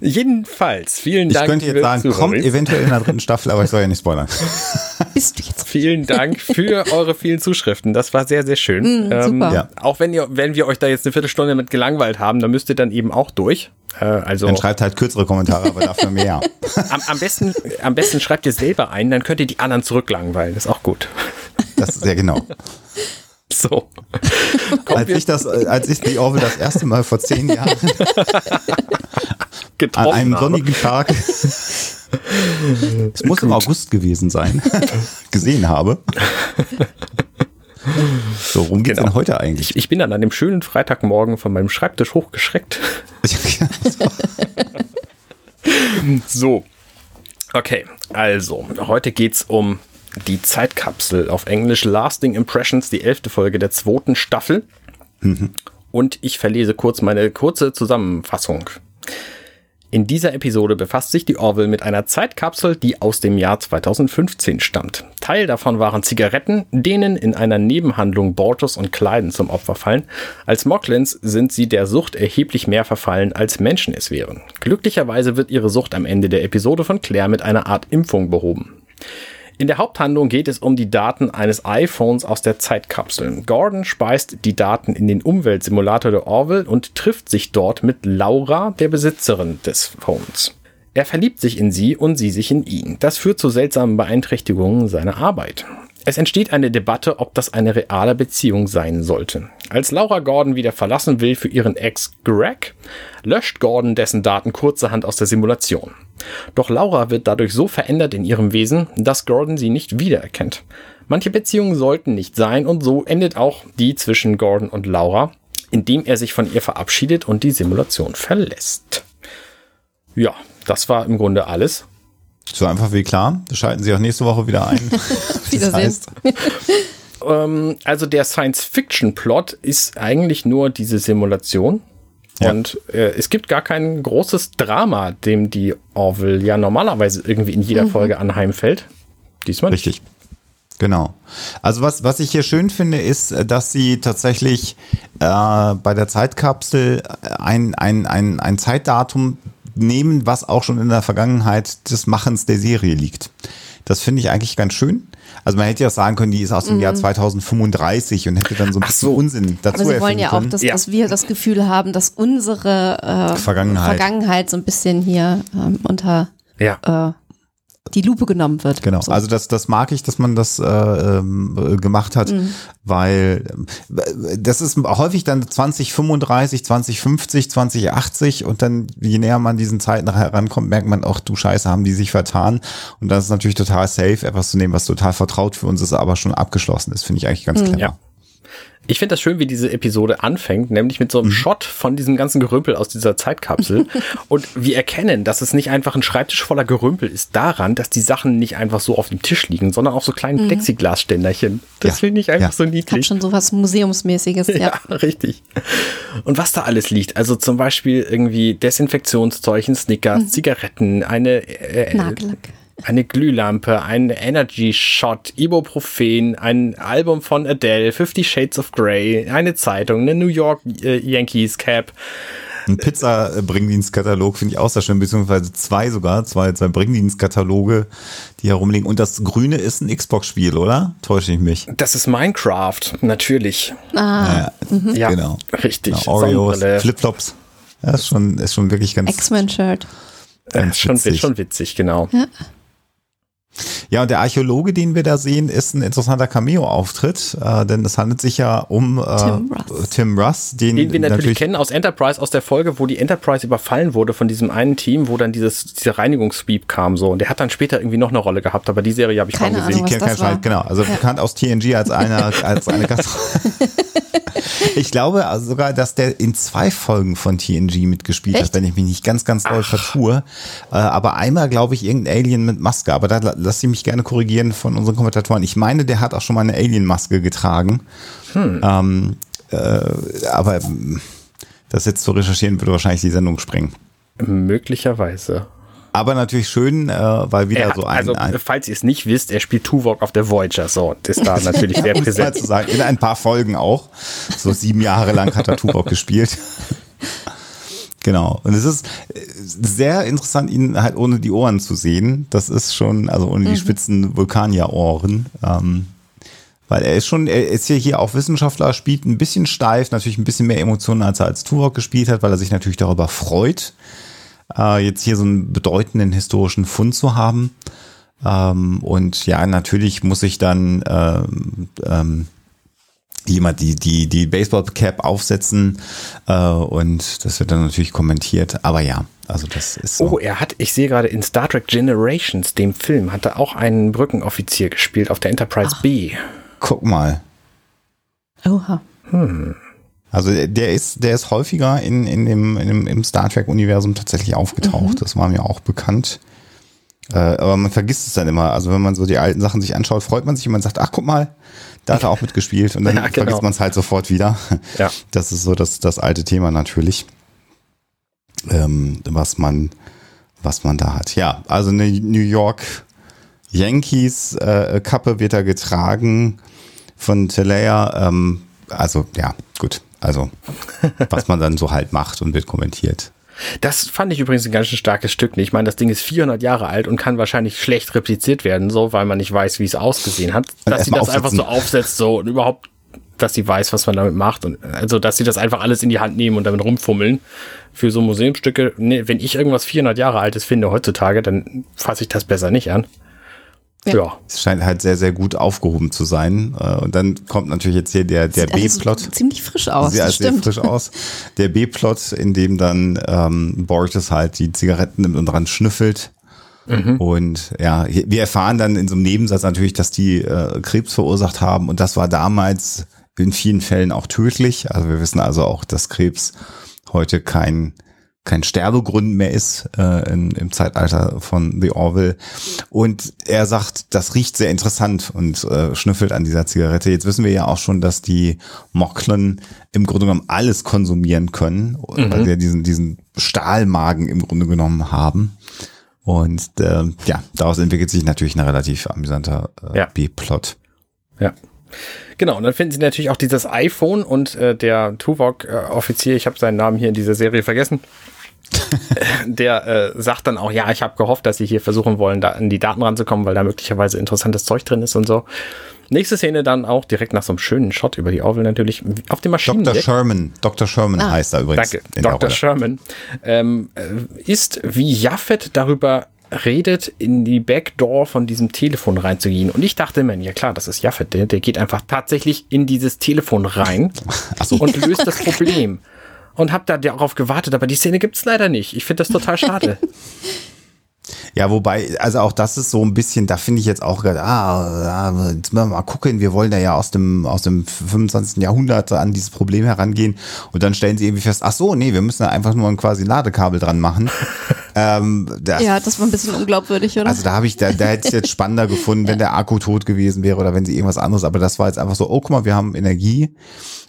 [0.00, 1.44] Jedenfalls, vielen Dank.
[1.44, 2.18] Ich könnte jetzt sagen, Zuhörer.
[2.18, 4.26] kommt eventuell in der dritten Staffel, aber ich soll ja nicht spoilern.
[5.14, 5.68] Bist du jetzt?
[5.68, 7.92] Vielen Dank für eure vielen Zuschriften.
[7.92, 9.08] Das war sehr, sehr schön.
[9.08, 9.68] Mm, ähm, ja.
[9.80, 12.68] Auch wenn ihr, wenn wir euch da jetzt eine Viertelstunde mit gelangweilt haben, dann müsst
[12.68, 13.70] ihr dann eben auch durch.
[14.00, 16.40] Äh, also dann schreibt halt kürzere Kommentare, aber dafür mehr.
[16.90, 20.54] am, am, besten, am besten schreibt ihr selber ein, dann könnt ihr die anderen zurücklangweilen.
[20.54, 21.08] Das ist auch gut.
[21.76, 22.46] Das ist sehr genau.
[23.56, 23.88] So.
[24.94, 27.78] als ich das, als ich die Orville das erste Mal vor zehn Jahren
[29.94, 32.06] an einem sonnigen Tag, es
[33.24, 33.42] muss Gut.
[33.44, 34.60] im August gewesen sein,
[35.30, 35.98] gesehen habe,
[38.42, 39.10] So, worum geht's genau.
[39.10, 39.70] denn heute eigentlich?
[39.70, 42.78] Ich, ich, bin dann an dem schönen Freitagmorgen von meinem Schreibtisch hochgeschreckt.
[46.26, 46.64] so.
[47.54, 49.78] Okay, also, heute geht's um
[50.26, 54.64] die Zeitkapsel auf Englisch Lasting Impressions, die elfte Folge der zweiten Staffel.
[55.20, 55.50] Mhm.
[55.92, 58.68] Und ich verlese kurz meine kurze Zusammenfassung.
[59.92, 64.58] In dieser Episode befasst sich die Orville mit einer Zeitkapsel, die aus dem Jahr 2015
[64.60, 65.04] stammt.
[65.20, 70.02] Teil davon waren Zigaretten, denen in einer Nebenhandlung Bortus und Kleiden zum Opfer fallen.
[70.44, 74.42] Als Mocklins sind sie der Sucht erheblich mehr verfallen, als Menschen es wären.
[74.60, 78.82] Glücklicherweise wird ihre Sucht am Ende der Episode von Claire mit einer Art Impfung behoben.
[79.58, 83.42] In der Haupthandlung geht es um die Daten eines iPhones aus der Zeitkapsel.
[83.46, 88.74] Gordon speist die Daten in den Umweltsimulator der Orville und trifft sich dort mit Laura,
[88.78, 90.54] der Besitzerin des Phones.
[90.92, 92.98] Er verliebt sich in sie und sie sich in ihn.
[93.00, 95.64] Das führt zu seltsamen Beeinträchtigungen seiner Arbeit.
[96.04, 99.48] Es entsteht eine Debatte, ob das eine reale Beziehung sein sollte.
[99.70, 102.74] Als Laura Gordon wieder verlassen will für ihren Ex Greg,
[103.24, 105.94] löscht Gordon dessen Daten kurzerhand aus der Simulation.
[106.54, 110.64] Doch Laura wird dadurch so verändert in ihrem Wesen, dass Gordon sie nicht wiedererkennt.
[111.08, 115.32] Manche Beziehungen sollten nicht sein und so endet auch die zwischen Gordon und Laura,
[115.70, 119.04] indem er sich von ihr verabschiedet und die Simulation verlässt.
[120.14, 120.34] Ja,
[120.66, 121.84] das war im Grunde alles.
[122.52, 123.42] So einfach wie klar.
[123.52, 124.80] Schalten Sie auch nächste Woche wieder ein.
[125.50, 125.74] Wiedersehen.
[125.74, 126.08] Heißt.
[127.26, 131.82] ähm, also der Science-Fiction-Plot ist eigentlich nur diese Simulation.
[132.40, 132.50] Ja.
[132.50, 137.62] Und äh, es gibt gar kein großes Drama, dem die Orville ja normalerweise irgendwie in
[137.62, 137.90] jeder mhm.
[137.90, 138.86] Folge anheimfällt.
[139.46, 139.86] Diesmal nicht.
[139.86, 140.02] Richtig.
[140.78, 141.14] Genau.
[141.62, 144.76] Also was, was ich hier schön finde, ist, dass sie tatsächlich
[145.20, 147.02] äh, bei der Zeitkapsel
[147.38, 149.38] ein, ein, ein, ein Zeitdatum
[149.74, 153.30] nehmen, was auch schon in der Vergangenheit des Machens der Serie liegt.
[153.84, 155.06] Das finde ich eigentlich ganz schön.
[155.46, 156.82] Also man hätte ja sagen können, die ist aus dem mhm.
[156.82, 159.14] Jahr 2035 und hätte dann so ein bisschen so.
[159.14, 160.72] Unsinn dazu Aber sie wollen ja auch, dass, ja.
[160.72, 163.96] dass, wir das Gefühl haben, dass unsere äh, Vergangenheit.
[163.96, 166.78] Vergangenheit so ein bisschen hier ähm, unter ja.
[166.82, 167.12] äh,
[167.94, 168.82] die Lupe genommen wird.
[168.82, 169.12] Genau, so.
[169.12, 172.48] also das, das mag ich, dass man das äh, ähm, gemacht hat, mhm.
[172.84, 173.44] weil
[173.96, 180.12] äh, das ist häufig dann 2035, 2050, 2080 und dann, je näher man diesen Zeiten
[180.12, 182.60] herankommt, merkt man auch, du Scheiße, haben die sich vertan.
[183.00, 185.92] Und das ist natürlich total safe, etwas zu nehmen, was total vertraut für uns ist,
[185.92, 187.66] aber schon abgeschlossen ist, finde ich eigentlich ganz mhm.
[187.66, 187.80] clever.
[187.80, 187.98] Ja.
[188.86, 191.32] Ich finde das schön, wie diese Episode anfängt, nämlich mit so einem mhm.
[191.32, 193.86] Shot von diesem ganzen Gerümpel aus dieser Zeitkapsel.
[194.28, 198.00] und wir erkennen, dass es nicht einfach ein Schreibtisch voller Gerümpel ist, daran, dass die
[198.00, 200.48] Sachen nicht einfach so auf dem Tisch liegen, sondern auch so kleine mhm.
[200.48, 201.60] Plexiglasständerchen.
[201.80, 202.06] Das ja.
[202.06, 202.52] finde ich einfach ja.
[202.52, 202.92] so niedlich.
[202.92, 204.54] Hat schon so was Museumsmäßiges, ja.
[204.88, 204.96] ja.
[204.96, 205.42] richtig.
[206.24, 210.28] Und was da alles liegt, also zum Beispiel irgendwie Desinfektionszeug, Snickers, mhm.
[210.28, 212.38] Zigaretten, eine äh, Nagellack
[212.82, 219.54] eine Glühlampe, ein Energy Shot, Ibuprofen, ein Album von Adele, Fifty Shades of Grey, eine
[219.54, 221.92] Zeitung, eine New York äh, Yankees Cap.
[222.68, 227.86] Ein Pizza-Bringdienstkatalog finde ich auch sehr schön, beziehungsweise zwei sogar, zwei, zwei Bringdienstkataloge,
[228.40, 228.86] die herumliegen.
[228.86, 230.94] Und das Grüne ist ein Xbox-Spiel, oder?
[231.00, 231.68] Täusche ich mich?
[231.76, 233.72] Das ist Minecraft, natürlich.
[233.94, 234.96] Ah, ja, mhm.
[234.96, 235.38] ja genau.
[235.62, 235.94] Richtig.
[235.94, 237.36] Genau, Oreos, Flipflops.
[237.82, 239.10] Ja, ist schon, ist schon wirklich ganz.
[239.10, 239.86] X-Men-Shirt.
[240.52, 242.08] Äh, schon, schon witzig, genau.
[242.12, 242.26] Ja.
[243.90, 247.98] Ja, und der Archäologe, den wir da sehen, ist ein interessanter Cameo-Auftritt, äh, denn es
[247.98, 251.56] handelt sich ja um äh, Tim Russ, Tim Russ den, den wir natürlich, natürlich, kennen
[251.56, 255.16] aus Enterprise, aus der Folge, wo die Enterprise überfallen wurde von diesem einen Team, wo
[255.16, 257.10] dann dieses diese Reinigungssweep kam so.
[257.10, 259.36] Und der hat dann später irgendwie noch eine Rolle gehabt, aber die Serie habe ich
[259.36, 259.84] Keine kaum gesehen.
[259.86, 260.36] Ahnung, was das war.
[260.38, 260.90] Genau, also ja.
[260.90, 263.08] bekannt aus TNG als einer als eine Gast.
[264.76, 268.46] ich glaube also sogar, dass der in zwei Folgen von TNG mitgespielt Echt?
[268.46, 270.22] hat, wenn ich mich nicht ganz, ganz doll vertue.
[270.70, 272.92] Äh, aber einmal, glaube ich, irgendein Alien mit Maske.
[272.94, 275.42] Aber da lass sie mich gerne korrigieren von unseren Kommentatoren.
[275.42, 277.80] Ich meine, der hat auch schon mal eine Alien-Maske getragen.
[278.34, 278.60] Hm.
[278.62, 279.16] Ähm,
[279.50, 280.60] äh, aber
[281.70, 283.72] das jetzt zu recherchieren, würde wahrscheinlich die Sendung sprengen.
[284.18, 285.46] Möglicherweise.
[285.92, 289.06] Aber natürlich schön, äh, weil wieder hat, so ein, Also, ein, falls ihr es nicht
[289.06, 290.68] wisst, er spielt Tuvok auf der Voyager.
[290.68, 292.36] So, das ist da natürlich sehr präsent.
[292.36, 292.68] Zu sagen.
[292.70, 293.88] In ein paar Folgen auch.
[294.36, 296.36] So sieben Jahre lang hat er Tuvok gespielt.
[298.06, 298.40] Genau.
[298.44, 302.28] Und es ist äh, sehr interessant, ihn halt ohne die Ohren zu sehen.
[302.30, 303.56] Das ist schon, also ohne die mhm.
[303.56, 305.26] spitzen Vulkanierohren.
[305.42, 305.86] Ähm,
[306.68, 310.18] weil er ist schon, er ist ja hier auch Wissenschaftler, spielt ein bisschen steif, natürlich
[310.18, 313.08] ein bisschen mehr Emotionen, als er als Turok gespielt hat, weil er sich natürlich darüber
[313.08, 313.72] freut,
[314.56, 317.50] äh, jetzt hier so einen bedeutenden historischen Fund zu haben.
[318.24, 322.28] Ähm, und ja, natürlich muss ich dann ähm, ähm,
[323.28, 325.80] jemand die, die, die Baseball-Cap aufsetzen
[326.26, 328.64] äh, und das wird dann natürlich kommentiert.
[328.64, 330.12] Aber ja, also das ist so.
[330.12, 333.54] Oh, er hat, ich sehe gerade in Star Trek Generations, dem Film, hat er auch
[333.54, 335.82] einen Brückenoffizier gespielt auf der Enterprise Ach.
[335.82, 336.12] B.
[336.60, 337.20] Guck mal.
[338.44, 338.80] Oha.
[339.10, 339.56] Hm.
[340.10, 344.34] Also der ist, der ist häufiger in, in dem, in dem, im Star Trek-Universum tatsächlich
[344.34, 344.94] aufgetaucht.
[344.94, 344.98] Mhm.
[345.00, 346.20] Das war mir auch bekannt.
[347.12, 348.52] Äh, aber man vergisst es dann immer.
[348.52, 350.78] Also wenn man so die alten Sachen sich anschaut, freut man sich und man sagt,
[350.78, 351.34] ach guck mal,
[351.86, 352.76] da hat er auch mitgespielt.
[352.76, 353.14] Und dann ja, genau.
[353.14, 354.36] vergisst man es halt sofort wieder.
[354.76, 354.90] Ja.
[355.12, 357.06] Das ist so das, das alte Thema natürlich.
[358.50, 359.70] Ähm, was man,
[360.42, 361.16] was man da hat.
[361.16, 362.84] Ja, also eine New York
[363.50, 366.38] Yankees äh, Kappe wird da getragen
[366.96, 368.08] von Telea.
[368.08, 369.80] Ähm, also ja, gut.
[370.00, 370.30] Also
[371.10, 373.12] was man dann so halt macht und wird kommentiert.
[373.60, 375.36] Das fand ich übrigens ein ganz schön starkes Stück.
[375.36, 378.92] Ich meine, das Ding ist 400 Jahre alt und kann wahrscheinlich schlecht repliziert werden, so,
[378.92, 380.46] weil man nicht weiß, wie es ausgesehen hat.
[380.64, 381.24] Dass sie das aufsetzen.
[381.24, 382.70] einfach so aufsetzt, so, und überhaupt,
[383.18, 385.88] dass sie weiß, was man damit macht und, also, dass sie das einfach alles in
[385.88, 387.20] die Hand nehmen und damit rumfummeln.
[387.72, 392.08] Für so Museumstücke, nee, wenn ich irgendwas 400 Jahre altes finde heutzutage, dann fasse ich
[392.08, 392.86] das besser nicht an.
[393.94, 394.18] Ja.
[394.28, 396.54] Es scheint halt sehr, sehr gut aufgehoben zu sein.
[396.58, 399.14] Äh, und dann kommt natürlich jetzt hier der, der B-Plot.
[399.14, 399.92] Ziemlich frisch aus.
[399.92, 400.90] Sieht also sehr frisch aus.
[401.36, 406.12] Der B-Plot, in dem dann ähm, Borges halt die Zigaretten nimmt und dran schnüffelt.
[406.66, 406.96] Mhm.
[406.96, 411.40] Und ja, wir erfahren dann in so einem Nebensatz natürlich, dass die äh, Krebs verursacht
[411.40, 411.68] haben.
[411.68, 412.86] Und das war damals
[413.18, 414.70] in vielen Fällen auch tödlich.
[414.72, 416.32] Also wir wissen also auch, dass Krebs
[416.92, 417.72] heute kein
[418.26, 422.16] kein Sterbegrund mehr ist äh, in, im Zeitalter von The Orville.
[422.68, 426.90] Und er sagt, das riecht sehr interessant und äh, schnüffelt an dieser Zigarette.
[426.90, 428.38] Jetzt wissen wir ja auch schon, dass die
[428.72, 429.40] Moklen
[429.72, 432.10] im Grunde genommen alles konsumieren können, mhm.
[432.10, 435.36] weil wir diesen, diesen Stahlmagen im Grunde genommen haben.
[436.02, 439.86] Und äh, ja, daraus entwickelt sich natürlich ein relativ amüsanter äh, ja.
[439.86, 440.56] B-Plot.
[441.20, 441.32] Ja.
[442.18, 446.38] Genau, und dann finden sie natürlich auch dieses iPhone und äh, der Tuvok-Offizier, ich habe
[446.38, 447.80] seinen Namen hier in dieser Serie vergessen,
[449.26, 452.30] der äh, sagt dann auch, ja, ich habe gehofft, dass sie hier versuchen wollen, da
[452.30, 455.24] an die Daten ranzukommen, weil da möglicherweise interessantes Zeug drin ist und so.
[455.88, 459.20] Nächste Szene dann auch direkt nach so einem schönen Shot über die Orville natürlich auf
[459.20, 459.62] dem Maschinen.
[459.62, 459.80] Dr.
[459.80, 460.66] Sherman, Dr.
[460.66, 461.70] Sherman ah, heißt er übrigens.
[461.70, 462.30] Danke, Dr.
[462.30, 462.80] Sherman
[463.22, 466.08] ähm, äh, ist wie Jaffet darüber
[466.44, 469.50] redet, in die Backdoor von diesem Telefon reinzugehen.
[469.50, 472.66] Und ich dachte mir, ja klar, das ist Jaffet, der, der geht einfach tatsächlich in
[472.66, 473.92] dieses Telefon rein
[474.44, 474.56] so.
[474.56, 475.78] und löst das Problem
[476.36, 478.76] und habe da darauf gewartet, aber die Szene gibt's leider nicht.
[478.76, 479.78] Ich finde das total schade.
[481.34, 484.22] Ja, wobei, also auch das ist so ein bisschen, da finde ich jetzt auch gerade,
[484.22, 488.42] ah, jetzt müssen wir mal gucken, wir wollen da ja aus dem, aus dem 25.
[488.42, 490.16] Jahrhundert an dieses Problem herangehen
[490.52, 492.76] und dann stellen sie irgendwie fest, ach so, nee, wir müssen da einfach nur ein
[492.76, 494.10] quasi Ladekabel dran machen.
[494.74, 497.08] ähm, das, ja, das war ein bisschen unglaubwürdig, oder?
[497.08, 499.86] Also da habe ich, da, da hätte ich jetzt spannender gefunden, wenn der Akku tot
[499.86, 502.30] gewesen wäre oder wenn sie irgendwas anderes, aber das war jetzt einfach so, oh, guck
[502.30, 503.34] mal, wir haben Energie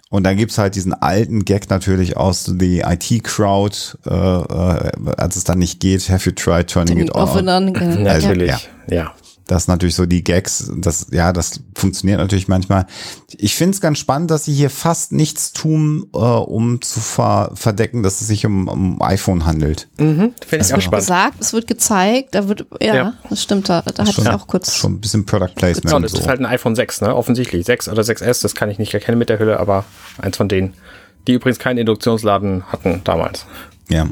[0.09, 5.43] und dann gibt's halt diesen alten Gag natürlich aus The IT-Crowd, äh, äh, als es
[5.43, 7.33] dann nicht geht, have you tried turning it off?
[8.03, 8.59] Natürlich, ja.
[8.89, 9.13] ja.
[9.47, 12.85] Das ist natürlich so die Gags, das, ja, das funktioniert natürlich manchmal.
[13.37, 17.51] Ich finde es ganz spannend, dass sie hier fast nichts tun, äh, um zu ver
[17.55, 19.87] verdecken, dass es sich um, um iPhone handelt.
[19.97, 21.05] Mhm, finde ich auch spannend.
[21.05, 23.13] gesagt, es wird gezeigt, da wird, ja, ja.
[23.29, 24.75] das stimmt, da, da hatte ich auch kurz.
[24.75, 25.85] Schon ein bisschen Product Placement.
[25.85, 26.19] Genau, das so.
[26.19, 27.65] ist halt ein iPhone 6, ne, offensichtlich.
[27.65, 29.85] 6 oder 6S, das kann ich nicht erkennen mit der Hülle, aber
[30.17, 30.73] eins von denen.
[31.27, 33.45] Die übrigens keinen Induktionsladen hatten damals.
[33.89, 34.07] Ja.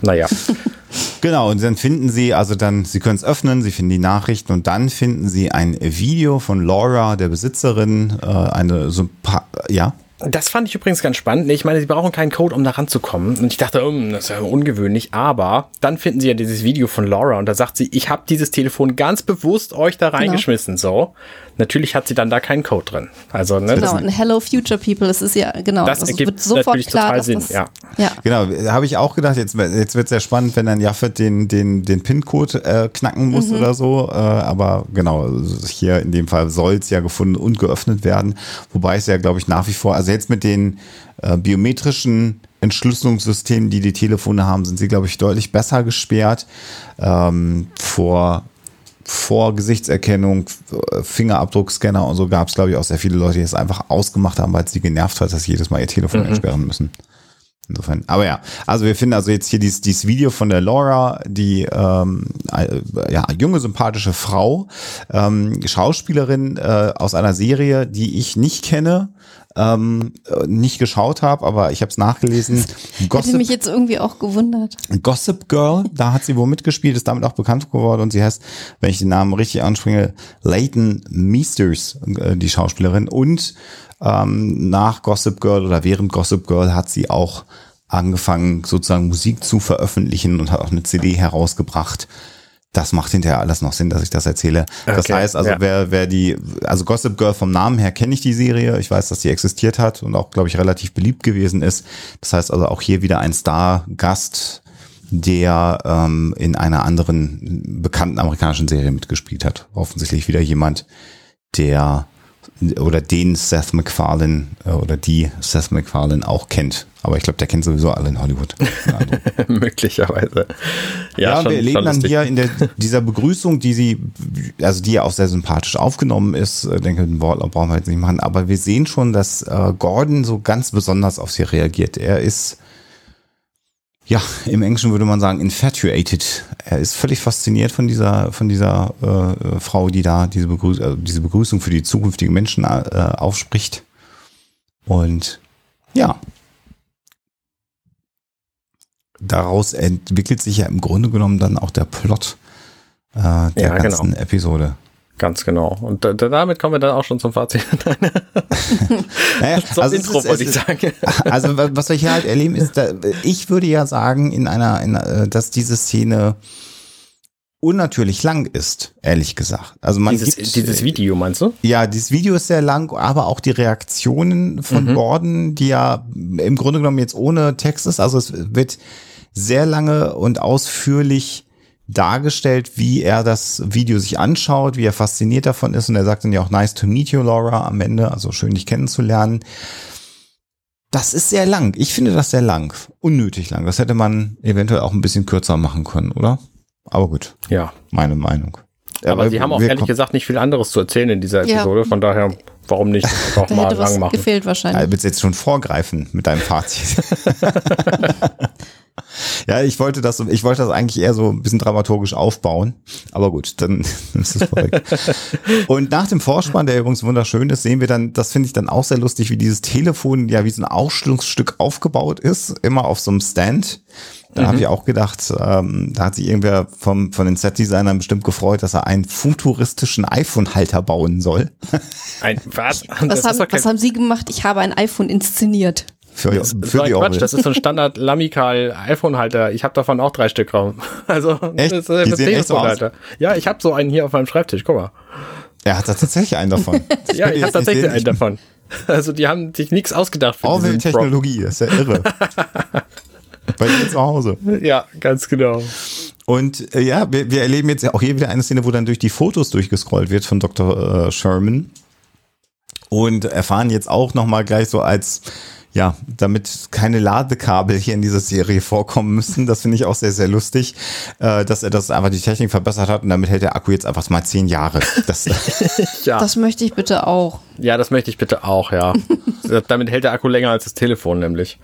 [0.00, 0.28] naja.
[1.20, 4.52] Genau, und dann finden Sie, also dann, Sie können es öffnen, Sie finden die Nachrichten
[4.52, 9.08] und dann finden Sie ein Video von Laura, der Besitzerin, äh, eine so
[9.68, 9.94] ja.
[10.20, 11.50] Das fand ich übrigens ganz spannend.
[11.50, 13.38] Ich meine, sie brauchen keinen Code, um da ranzukommen.
[13.38, 15.14] Und ich dachte, um, hm, das ist ja ungewöhnlich.
[15.14, 18.22] Aber dann finden sie ja dieses Video von Laura und da sagt sie, ich habe
[18.28, 20.18] dieses Telefon ganz bewusst euch da genau.
[20.18, 20.76] reingeschmissen.
[20.76, 20.80] Genau.
[20.80, 21.14] So.
[21.60, 23.08] Natürlich hat sie dann da keinen Code drin.
[23.32, 26.68] Also, ne, genau, ein Hello Future People, es ist ja, genau, das, das ergibt sofort
[26.68, 27.66] natürlich klar, total Sinn, das, ja.
[27.98, 28.12] ja.
[28.24, 31.82] Genau, habe ich auch gedacht, jetzt, jetzt wird sehr spannend, wenn dann Jaffet den, den,
[31.82, 33.56] den PIN-Code äh, knacken muss mhm.
[33.56, 34.08] oder so.
[34.10, 35.28] Äh, aber genau,
[35.68, 38.36] hier in dem Fall soll es ja gefunden und geöffnet werden.
[38.72, 40.78] Wobei es ja, glaube ich, nach wie vor, also jetzt mit den
[41.22, 46.46] äh, biometrischen Entschlüsselungssystemen, die die Telefone haben, sind sie, glaube ich, deutlich besser gesperrt.
[46.98, 48.44] Ähm, vor
[49.02, 50.46] vor Gesichtserkennung,
[51.02, 54.38] Fingerabdruckscanner und so gab es, glaube ich, auch sehr viele Leute, die es einfach ausgemacht
[54.38, 56.26] haben, weil es sie genervt hat, dass sie jedes Mal ihr Telefon mhm.
[56.26, 56.90] entsperren müssen.
[57.68, 58.04] Insofern.
[58.08, 61.66] Aber ja, also wir finden also jetzt hier dieses, dieses Video von der Laura, die
[61.70, 64.68] ähm, äh, ja, junge, sympathische Frau,
[65.10, 69.10] ähm, Schauspielerin äh, aus einer Serie, die ich nicht kenne,
[69.56, 70.12] ähm,
[70.46, 72.64] nicht geschaut habe, aber ich habe es nachgelesen.
[73.08, 74.76] Gossip, Hätte mich jetzt irgendwie auch gewundert.
[75.02, 78.42] Gossip Girl, da hat sie wohl mitgespielt, ist damit auch bekannt geworden und sie heißt,
[78.80, 83.08] wenn ich den Namen richtig anspringe, Leighton Meesters, äh, die Schauspielerin.
[83.08, 83.54] Und
[84.00, 87.44] ähm, nach Gossip Girl oder während Gossip Girl hat sie auch
[87.88, 92.06] angefangen, sozusagen Musik zu veröffentlichen und hat auch eine CD herausgebracht
[92.72, 94.64] das macht hinterher alles noch Sinn, dass ich das erzähle.
[94.86, 95.56] Okay, das heißt also, ja.
[95.60, 98.78] wer, wer die, also Gossip Girl vom Namen her kenne ich die Serie.
[98.78, 101.84] Ich weiß, dass die existiert hat und auch, glaube ich, relativ beliebt gewesen ist.
[102.20, 104.62] Das heißt also auch hier wieder ein Star-Gast,
[105.10, 109.66] der ähm, in einer anderen bekannten amerikanischen Serie mitgespielt hat.
[109.74, 110.86] Offensichtlich wieder jemand,
[111.56, 112.06] der
[112.78, 116.86] oder den Seth MacFarlane äh, oder die Seth MacFarlane auch kennt.
[117.02, 118.54] Aber ich glaube, der kennt sowieso alle in Hollywood.
[119.48, 120.46] Möglicherweise.
[121.16, 123.98] Ja, ja schon, wir erleben dann hier in der, dieser Begrüßung, die sie,
[124.60, 127.76] also die ja auch sehr sympathisch aufgenommen ist, ich äh, denke, den Wortlaut brauchen wir
[127.76, 131.42] jetzt nicht machen, aber wir sehen schon, dass äh, Gordon so ganz besonders auf sie
[131.42, 131.96] reagiert.
[131.96, 132.58] Er ist
[134.10, 136.44] ja, im Englischen würde man sagen infatuated.
[136.64, 140.96] Er ist völlig fasziniert von dieser, von dieser äh, Frau, die da diese, Begrüß äh,
[140.98, 143.84] diese Begrüßung für die zukünftigen Menschen äh, aufspricht.
[144.84, 145.38] Und
[145.94, 146.18] ja,
[149.20, 152.36] daraus entwickelt sich ja im Grunde genommen dann auch der Plot
[153.14, 154.22] äh, der ja, ganzen genau.
[154.22, 154.74] Episode.
[155.20, 155.76] Ganz genau.
[155.82, 157.62] Und da, damit kommen wir dann auch schon zum Fazit.
[159.40, 160.92] naja, zum also Intro wollte ich sagen.
[161.24, 164.94] Also was wir hier halt erleben ist, da, ich würde ja sagen, in einer, in,
[164.94, 166.36] äh, dass diese Szene
[167.60, 169.74] unnatürlich lang ist, ehrlich gesagt.
[169.82, 171.52] Also man dieses, gibt, dieses Video meinst du?
[171.60, 174.94] Ja, dieses Video ist sehr lang, aber auch die Reaktionen von mhm.
[174.94, 178.00] Gordon, die ja im Grunde genommen jetzt ohne Text ist.
[178.00, 178.78] Also es wird
[179.34, 181.44] sehr lange und ausführlich
[181.92, 185.88] dargestellt, wie er das Video sich anschaut, wie er fasziniert davon ist.
[185.88, 188.54] Und er sagt dann ja auch, nice to meet you, Laura, am Ende, also schön
[188.54, 189.40] dich kennenzulernen.
[190.90, 191.74] Das ist sehr lang.
[191.76, 192.74] Ich finde das sehr lang.
[192.98, 193.64] Unnötig lang.
[193.64, 196.38] Das hätte man eventuell auch ein bisschen kürzer machen können, oder?
[196.84, 197.36] Aber gut.
[197.48, 197.72] Ja.
[197.90, 198.58] Meine Meinung.
[199.02, 201.80] Aber, Aber sie haben auch ehrlich gesagt nicht viel anderes zu erzählen in dieser Episode.
[201.80, 201.86] Ja.
[201.86, 202.34] Von daher,
[202.68, 204.12] warum nicht auch mal lang machen?
[204.12, 204.82] Gefehlt wahrscheinlich.
[204.82, 207.02] Ja, willst jetzt schon vorgreifen mit deinem Fazit?
[209.48, 212.74] Ja, ich wollte das, ich wollte das eigentlich eher so ein bisschen dramaturgisch aufbauen.
[213.12, 213.80] Aber gut, dann
[214.14, 214.70] ist es vorbei.
[215.68, 218.68] Und nach dem Vorspann, der übrigens wunderschön ist, sehen wir dann, das finde ich dann
[218.68, 223.00] auch sehr lustig, wie dieses Telefon ja wie so ein Ausstellungsstück aufgebaut ist, immer auf
[223.00, 223.80] so einem Stand.
[224.34, 224.46] Da mhm.
[224.46, 228.62] habe ich auch gedacht, ähm, da hat sich irgendwer vom, von den Set-Designern bestimmt gefreut,
[228.62, 231.50] dass er einen futuristischen iPhone-Halter bauen soll.
[232.20, 232.84] Ein was?
[233.00, 234.28] Was haben, was haben Sie gemacht?
[234.30, 235.86] Ich habe ein iPhone inszeniert.
[236.12, 239.52] Für, das, für das die Quatsch, das ist so ein Standard Lamikal iPhone-Halter.
[239.52, 240.80] Ich habe davon auch drei Stück raum.
[241.06, 241.72] Also echt?
[241.72, 242.92] das ist ein Telefonhalter.
[243.18, 244.64] Ja, ich habe so einen hier auf meinem Schreibtisch.
[244.64, 244.92] Guck mal.
[245.64, 246.80] Er hat tatsächlich einen davon.
[247.14, 248.38] ja, ich habe tatsächlich einen davon.
[248.86, 252.02] Also die haben sich nichts ausgedacht für Orwell-Technologie, ist ja irre.
[253.58, 254.36] Bei dir zu Hause.
[254.60, 255.62] Ja, ganz genau.
[256.24, 259.00] Und äh, ja, wir, wir erleben jetzt auch hier wieder eine Szene, wo dann durch
[259.00, 261.08] die Fotos durchgescrollt wird von Dr.
[261.08, 261.70] Äh, Sherman
[262.88, 265.22] und erfahren jetzt auch nochmal gleich so als
[265.72, 269.46] ja, damit keine Ladekabel hier in dieser Serie vorkommen müssen.
[269.46, 270.74] Das finde ich auch sehr, sehr lustig,
[271.20, 273.86] äh, dass er das einfach die Technik verbessert hat und damit hält der Akku jetzt
[273.86, 274.80] einfach mal zehn Jahre.
[275.06, 275.26] Das,
[276.04, 276.18] ja.
[276.18, 277.40] das möchte ich bitte auch.
[277.58, 278.94] Ja, das möchte ich bitte auch, ja.
[279.68, 281.58] damit hält der Akku länger als das Telefon nämlich.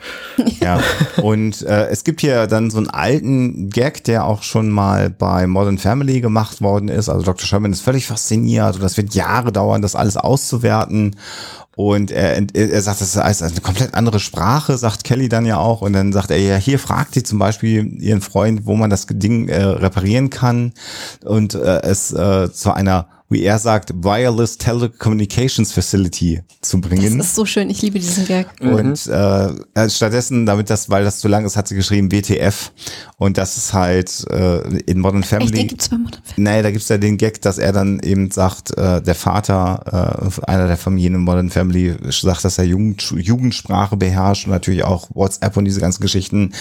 [0.60, 0.80] Ja,
[1.22, 5.46] und äh, es gibt hier dann so einen alten Gag, der auch schon mal bei
[5.46, 7.08] Modern Family gemacht worden ist.
[7.08, 7.46] Also Dr.
[7.46, 11.16] Sherman ist völlig fasziniert und das wird Jahre dauern, das alles auszuwerten.
[11.76, 15.82] Und er, er sagt, das ist eine komplett andere Sprache, sagt Kelly dann ja auch.
[15.82, 19.06] Und dann sagt er, ja, hier fragt sie zum Beispiel ihren Freund, wo man das
[19.06, 20.72] Ding äh, reparieren kann
[21.22, 27.18] und äh, es äh, zu einer wie er sagt, Wireless Telecommunications Facility zu bringen.
[27.18, 28.48] Das ist so schön, ich liebe diesen Gag.
[28.60, 29.12] Und mhm.
[29.12, 32.72] äh, stattdessen, damit das, weil das zu lang ist, hat sie geschrieben WTF.
[33.18, 35.46] Und das ist halt äh, in Modern Family.
[35.46, 36.50] Echt, den gibt's bei Modern Family?
[36.50, 40.50] Nee, da gibt's ja den Gag, dass er dann eben sagt, äh, der Vater äh,
[40.50, 45.08] einer der Familien in Modern Family sagt, dass er Jugend, Jugendsprache beherrscht und natürlich auch
[45.14, 46.52] WhatsApp und diese ganzen Geschichten.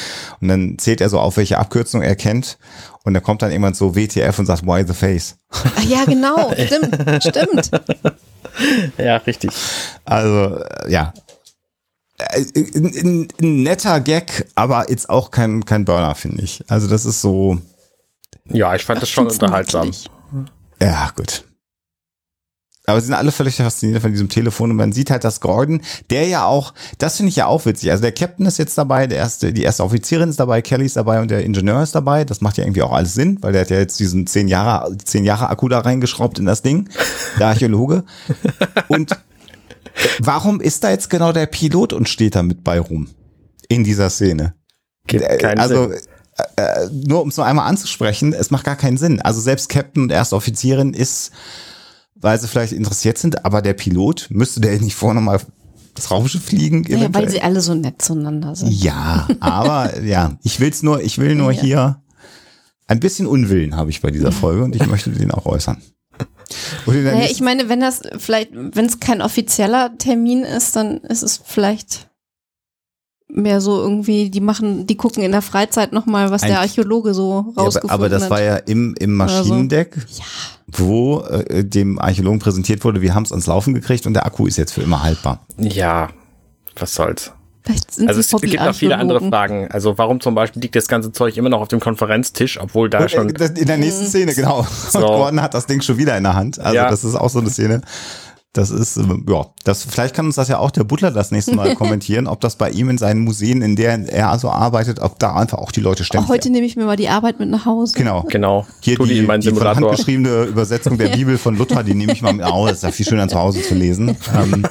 [0.41, 2.58] Und dann zählt er so auf, welche Abkürzung er kennt.
[3.06, 5.38] Und da kommt dann jemand so WTF und sagt, why the face?
[5.52, 7.72] Ach ja, genau, stimmt, stimmt.
[8.98, 9.52] Ja, richtig.
[10.06, 11.13] Also, äh, ja.
[12.18, 16.63] Ein, ein, ein, netter Gag, aber jetzt auch kein, kein Burner, finde ich.
[16.68, 17.60] Also, das ist so.
[18.46, 19.91] Ja, ich fand das schon unterhaltsam.
[20.82, 21.44] Ja, gut.
[22.88, 25.82] Aber sie sind alle völlig fasziniert von diesem Telefon und man sieht halt, dass Gordon,
[26.10, 27.91] der ja auch, das finde ich ja auch witzig.
[27.91, 30.95] Also der Captain ist jetzt dabei, der erste, die erste Offizierin ist dabei, Kelly ist
[30.95, 32.26] dabei und der Ingenieur ist dabei.
[32.26, 34.95] Das macht ja irgendwie auch alles Sinn, weil der hat ja jetzt diesen zehn Jahre,
[34.98, 36.89] zehn Jahre Akku da reingeschraubt in das Ding.
[37.39, 38.04] Der Archäologe.
[38.88, 39.17] und
[40.19, 43.10] warum ist da jetzt genau der Pilot und steht da mit bei rum?
[43.67, 44.54] In dieser Szene.
[45.08, 46.00] Äh, keinen also, Sinn.
[46.58, 49.21] Äh, äh, nur um es nur einmal anzusprechen, es macht gar keinen Sinn.
[49.21, 51.32] Also selbst Captain und erste Offizierin ist
[52.25, 55.39] weil sie vielleicht interessiert sind, aber der Pilot, müsste der nicht vorne mal
[55.93, 56.83] das Raumschiff fliegen?
[56.88, 58.71] Ja, weil sie alle so nett zueinander sind.
[58.71, 61.61] Ja, aber ja, ich will's nur, ich will nur ja.
[61.61, 62.01] hier
[62.88, 65.77] ein bisschen Unwillen habe ich bei dieser Folge und ich möchte den auch äußern.
[66.88, 71.39] Naja, ich meine, wenn das vielleicht, wenn es kein offizieller Termin ist, dann ist es
[71.43, 72.09] vielleicht
[73.36, 77.13] mehr so irgendwie, die machen, die gucken in der Freizeit nochmal, was Ein, der Archäologe
[77.13, 77.89] so rausgefunden hat.
[77.89, 80.21] Ja, aber, das war ja im, im Maschinendeck, so.
[80.21, 80.26] ja.
[80.67, 84.48] wo äh, dem Archäologen präsentiert wurde, wir haben es ans Laufen gekriegt und der Akku
[84.48, 85.39] ist jetzt für immer haltbar.
[85.58, 86.10] Ja,
[86.78, 87.32] was soll's.
[88.08, 89.67] also es gibt noch viele andere Fragen.
[89.69, 93.06] Also warum zum Beispiel liegt das ganze Zeug immer noch auf dem Konferenztisch, obwohl da
[93.06, 93.30] äh, schon...
[93.30, 94.65] In der nächsten Szene, genau.
[94.89, 95.00] So.
[95.06, 96.60] Gordon hat das Ding schon wieder in der Hand.
[96.60, 96.89] Also ja.
[96.89, 97.82] das ist auch so eine Szene.
[98.56, 101.54] Das ist, ähm, ja, das, vielleicht kann uns das ja auch der Butler das nächste
[101.58, 105.20] Mal kommentieren, ob das bei ihm in seinen Museen, in denen er also arbeitet, ob
[105.20, 106.30] da einfach auch die Leute ständig.
[106.30, 107.98] Heute nehme ich mir mal die Arbeit mit nach Hause.
[107.98, 108.24] Genau.
[108.30, 108.65] Genau.
[108.80, 112.32] Hier die, die, die von handgeschriebene Übersetzung der Bibel von Luther, die nehme ich mal
[112.32, 112.46] mit.
[112.46, 114.15] Oh, das ist ja viel schöner zu Hause zu lesen.
[114.34, 114.63] Ähm.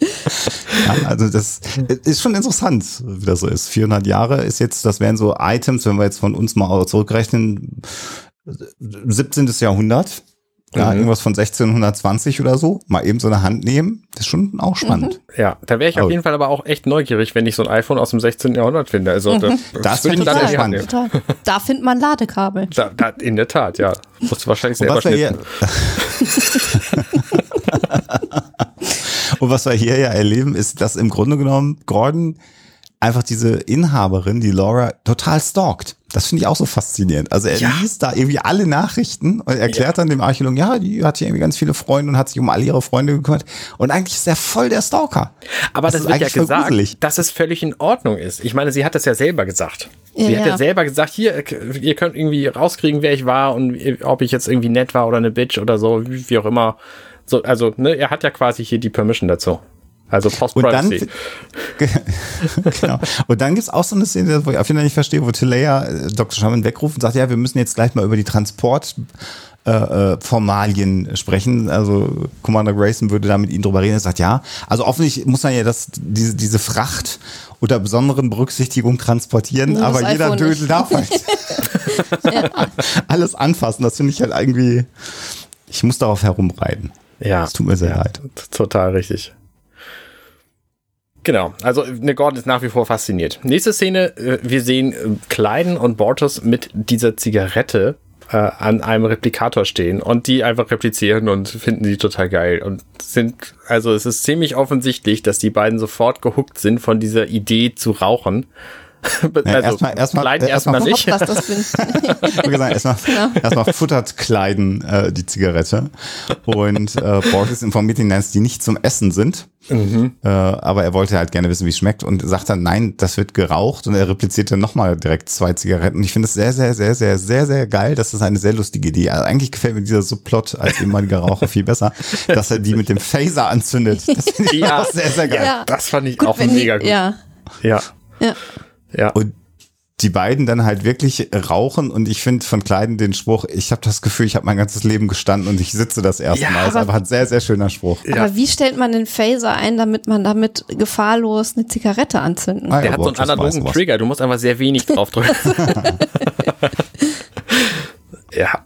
[0.00, 1.60] ja, also das
[2.04, 3.68] ist schon interessant, wie das so ist.
[3.68, 7.82] 400 Jahre ist jetzt, das wären so Items, wenn wir jetzt von uns mal zurückrechnen,
[8.46, 9.46] 17.
[9.60, 10.22] Jahrhundert
[10.74, 10.96] ja, mhm.
[10.96, 14.76] irgendwas von 1620 oder so, mal eben so eine Hand nehmen, das ist schon auch
[14.76, 15.20] spannend.
[15.28, 15.40] Mhm.
[15.40, 17.68] Ja, da wäre ich auf jeden Fall aber auch echt neugierig, wenn ich so ein
[17.68, 18.54] iPhone aus dem 16.
[18.54, 19.12] Jahrhundert finde.
[19.12, 19.40] Also mhm.
[19.40, 20.88] das, das finde ich dann spannend.
[21.44, 22.66] Da findet man Ladekabel.
[22.74, 23.92] Da, da, in der Tat, ja.
[24.20, 25.38] Musst du wahrscheinlich selber schnitten.
[29.40, 32.38] Und was wir hier ja erleben, ist, dass im Grunde genommen Gordon
[33.00, 35.96] einfach diese Inhaberin, die Laura, total stalkt.
[36.12, 37.30] Das finde ich auch so faszinierend.
[37.32, 37.70] Also er ja.
[37.80, 40.02] liest da irgendwie alle Nachrichten und erklärt ja.
[40.02, 42.48] dann dem Archäologen, ja, die hat hier irgendwie ganz viele Freunde und hat sich um
[42.48, 43.44] all ihre Freunde gekümmert.
[43.76, 45.32] Und eigentlich ist er voll der Stalker.
[45.74, 46.98] Aber das, das wird ja gesagt, gruselig.
[46.98, 48.44] dass es völlig in Ordnung ist.
[48.44, 49.90] Ich meine, sie hat das ja selber gesagt.
[50.16, 51.44] Sie ja, hat ja selber gesagt, hier,
[51.80, 55.18] ihr könnt irgendwie rauskriegen, wer ich war und ob ich jetzt irgendwie nett war oder
[55.18, 56.78] eine Bitch oder so, wie auch immer.
[57.26, 59.60] So, also, ne, er hat ja quasi hier die Permission dazu.
[60.10, 61.06] Also Post-Privacy.
[62.80, 62.98] genau.
[63.26, 65.30] Und dann gibt's auch so eine Szene, wo ich auf jeden Fall nicht verstehe, wo
[65.30, 66.32] Tilea äh, Dr.
[66.32, 71.16] Sherman wegruft und sagt, ja, wir müssen jetzt gleich mal über die Transportformalien äh, äh
[71.16, 71.68] sprechen.
[71.68, 73.92] Also Commander Grayson würde da mit ihnen drüber reden.
[73.94, 77.18] Er sagt, ja, also offensichtlich muss man ja das, diese, diese Fracht
[77.60, 81.10] unter besonderen Berücksichtigung transportieren, Nur aber jeder Dödel darf halt
[82.24, 82.48] ja.
[83.08, 83.82] alles anfassen.
[83.82, 84.86] Das finde ich halt irgendwie,
[85.66, 86.92] ich muss darauf herumreiten.
[87.20, 87.44] Ja.
[87.44, 88.22] Es tut mir sehr ja, leid.
[88.50, 89.34] Total richtig.
[91.28, 93.40] Genau, also eine Gordon ist nach wie vor fasziniert.
[93.42, 94.96] Nächste Szene, äh, wir sehen äh,
[95.28, 97.96] Kleiden und Bortos mit dieser Zigarette
[98.30, 102.82] äh, an einem Replikator stehen und die einfach replizieren und finden die total geil und
[103.02, 107.74] sind, also es ist ziemlich offensichtlich, dass die beiden sofort gehuckt sind von dieser Idee
[107.74, 108.46] zu rauchen
[109.22, 111.06] also, ja, erstmal erstmal erstmal nicht.
[111.06, 113.28] Was das gesagt, erstmal, genau.
[113.42, 115.90] erstmal futtert Kleiden äh, die Zigarette
[116.46, 119.48] und äh, Borges informiert ihn, dass die nicht zum Essen sind.
[119.68, 120.12] Mhm.
[120.24, 123.16] Äh, aber er wollte halt gerne wissen, wie es schmeckt und sagt dann, nein, das
[123.16, 126.02] wird geraucht und er repliziert dann nochmal direkt zwei Zigaretten.
[126.02, 127.94] Ich finde es sehr, sehr, sehr, sehr, sehr, sehr geil.
[127.94, 129.10] Das ist eine sehr lustige Idee.
[129.10, 131.92] Also eigentlich gefällt mir dieser Subplot als ehemaliger Raucher viel besser,
[132.28, 134.02] dass er die mit dem Phaser anzündet.
[134.08, 134.80] Das finde ich ja.
[134.80, 135.44] auch sehr, sehr geil.
[135.44, 135.64] Ja.
[135.66, 136.86] Das fand ich gut, auch mega gut.
[136.86, 137.14] Ja.
[137.62, 137.82] Ja.
[138.92, 139.10] Ja.
[139.10, 139.34] Und
[140.00, 143.80] die beiden dann halt wirklich rauchen und ich finde von Kleiden den Spruch, ich habe
[143.82, 146.60] das Gefühl, ich habe mein ganzes Leben gestanden und ich sitze das erste ja, Mal.
[146.60, 147.98] Das ist einfach ein sehr, sehr schöner Spruch.
[148.06, 148.36] Aber ja.
[148.36, 152.78] wie stellt man den Phaser ein, damit man damit gefahrlos eine Zigarette anzünden kann?
[152.78, 155.34] Ah, Der hat so einen analogen Trigger, du musst einfach sehr wenig draufdrücken.
[158.32, 158.64] ja.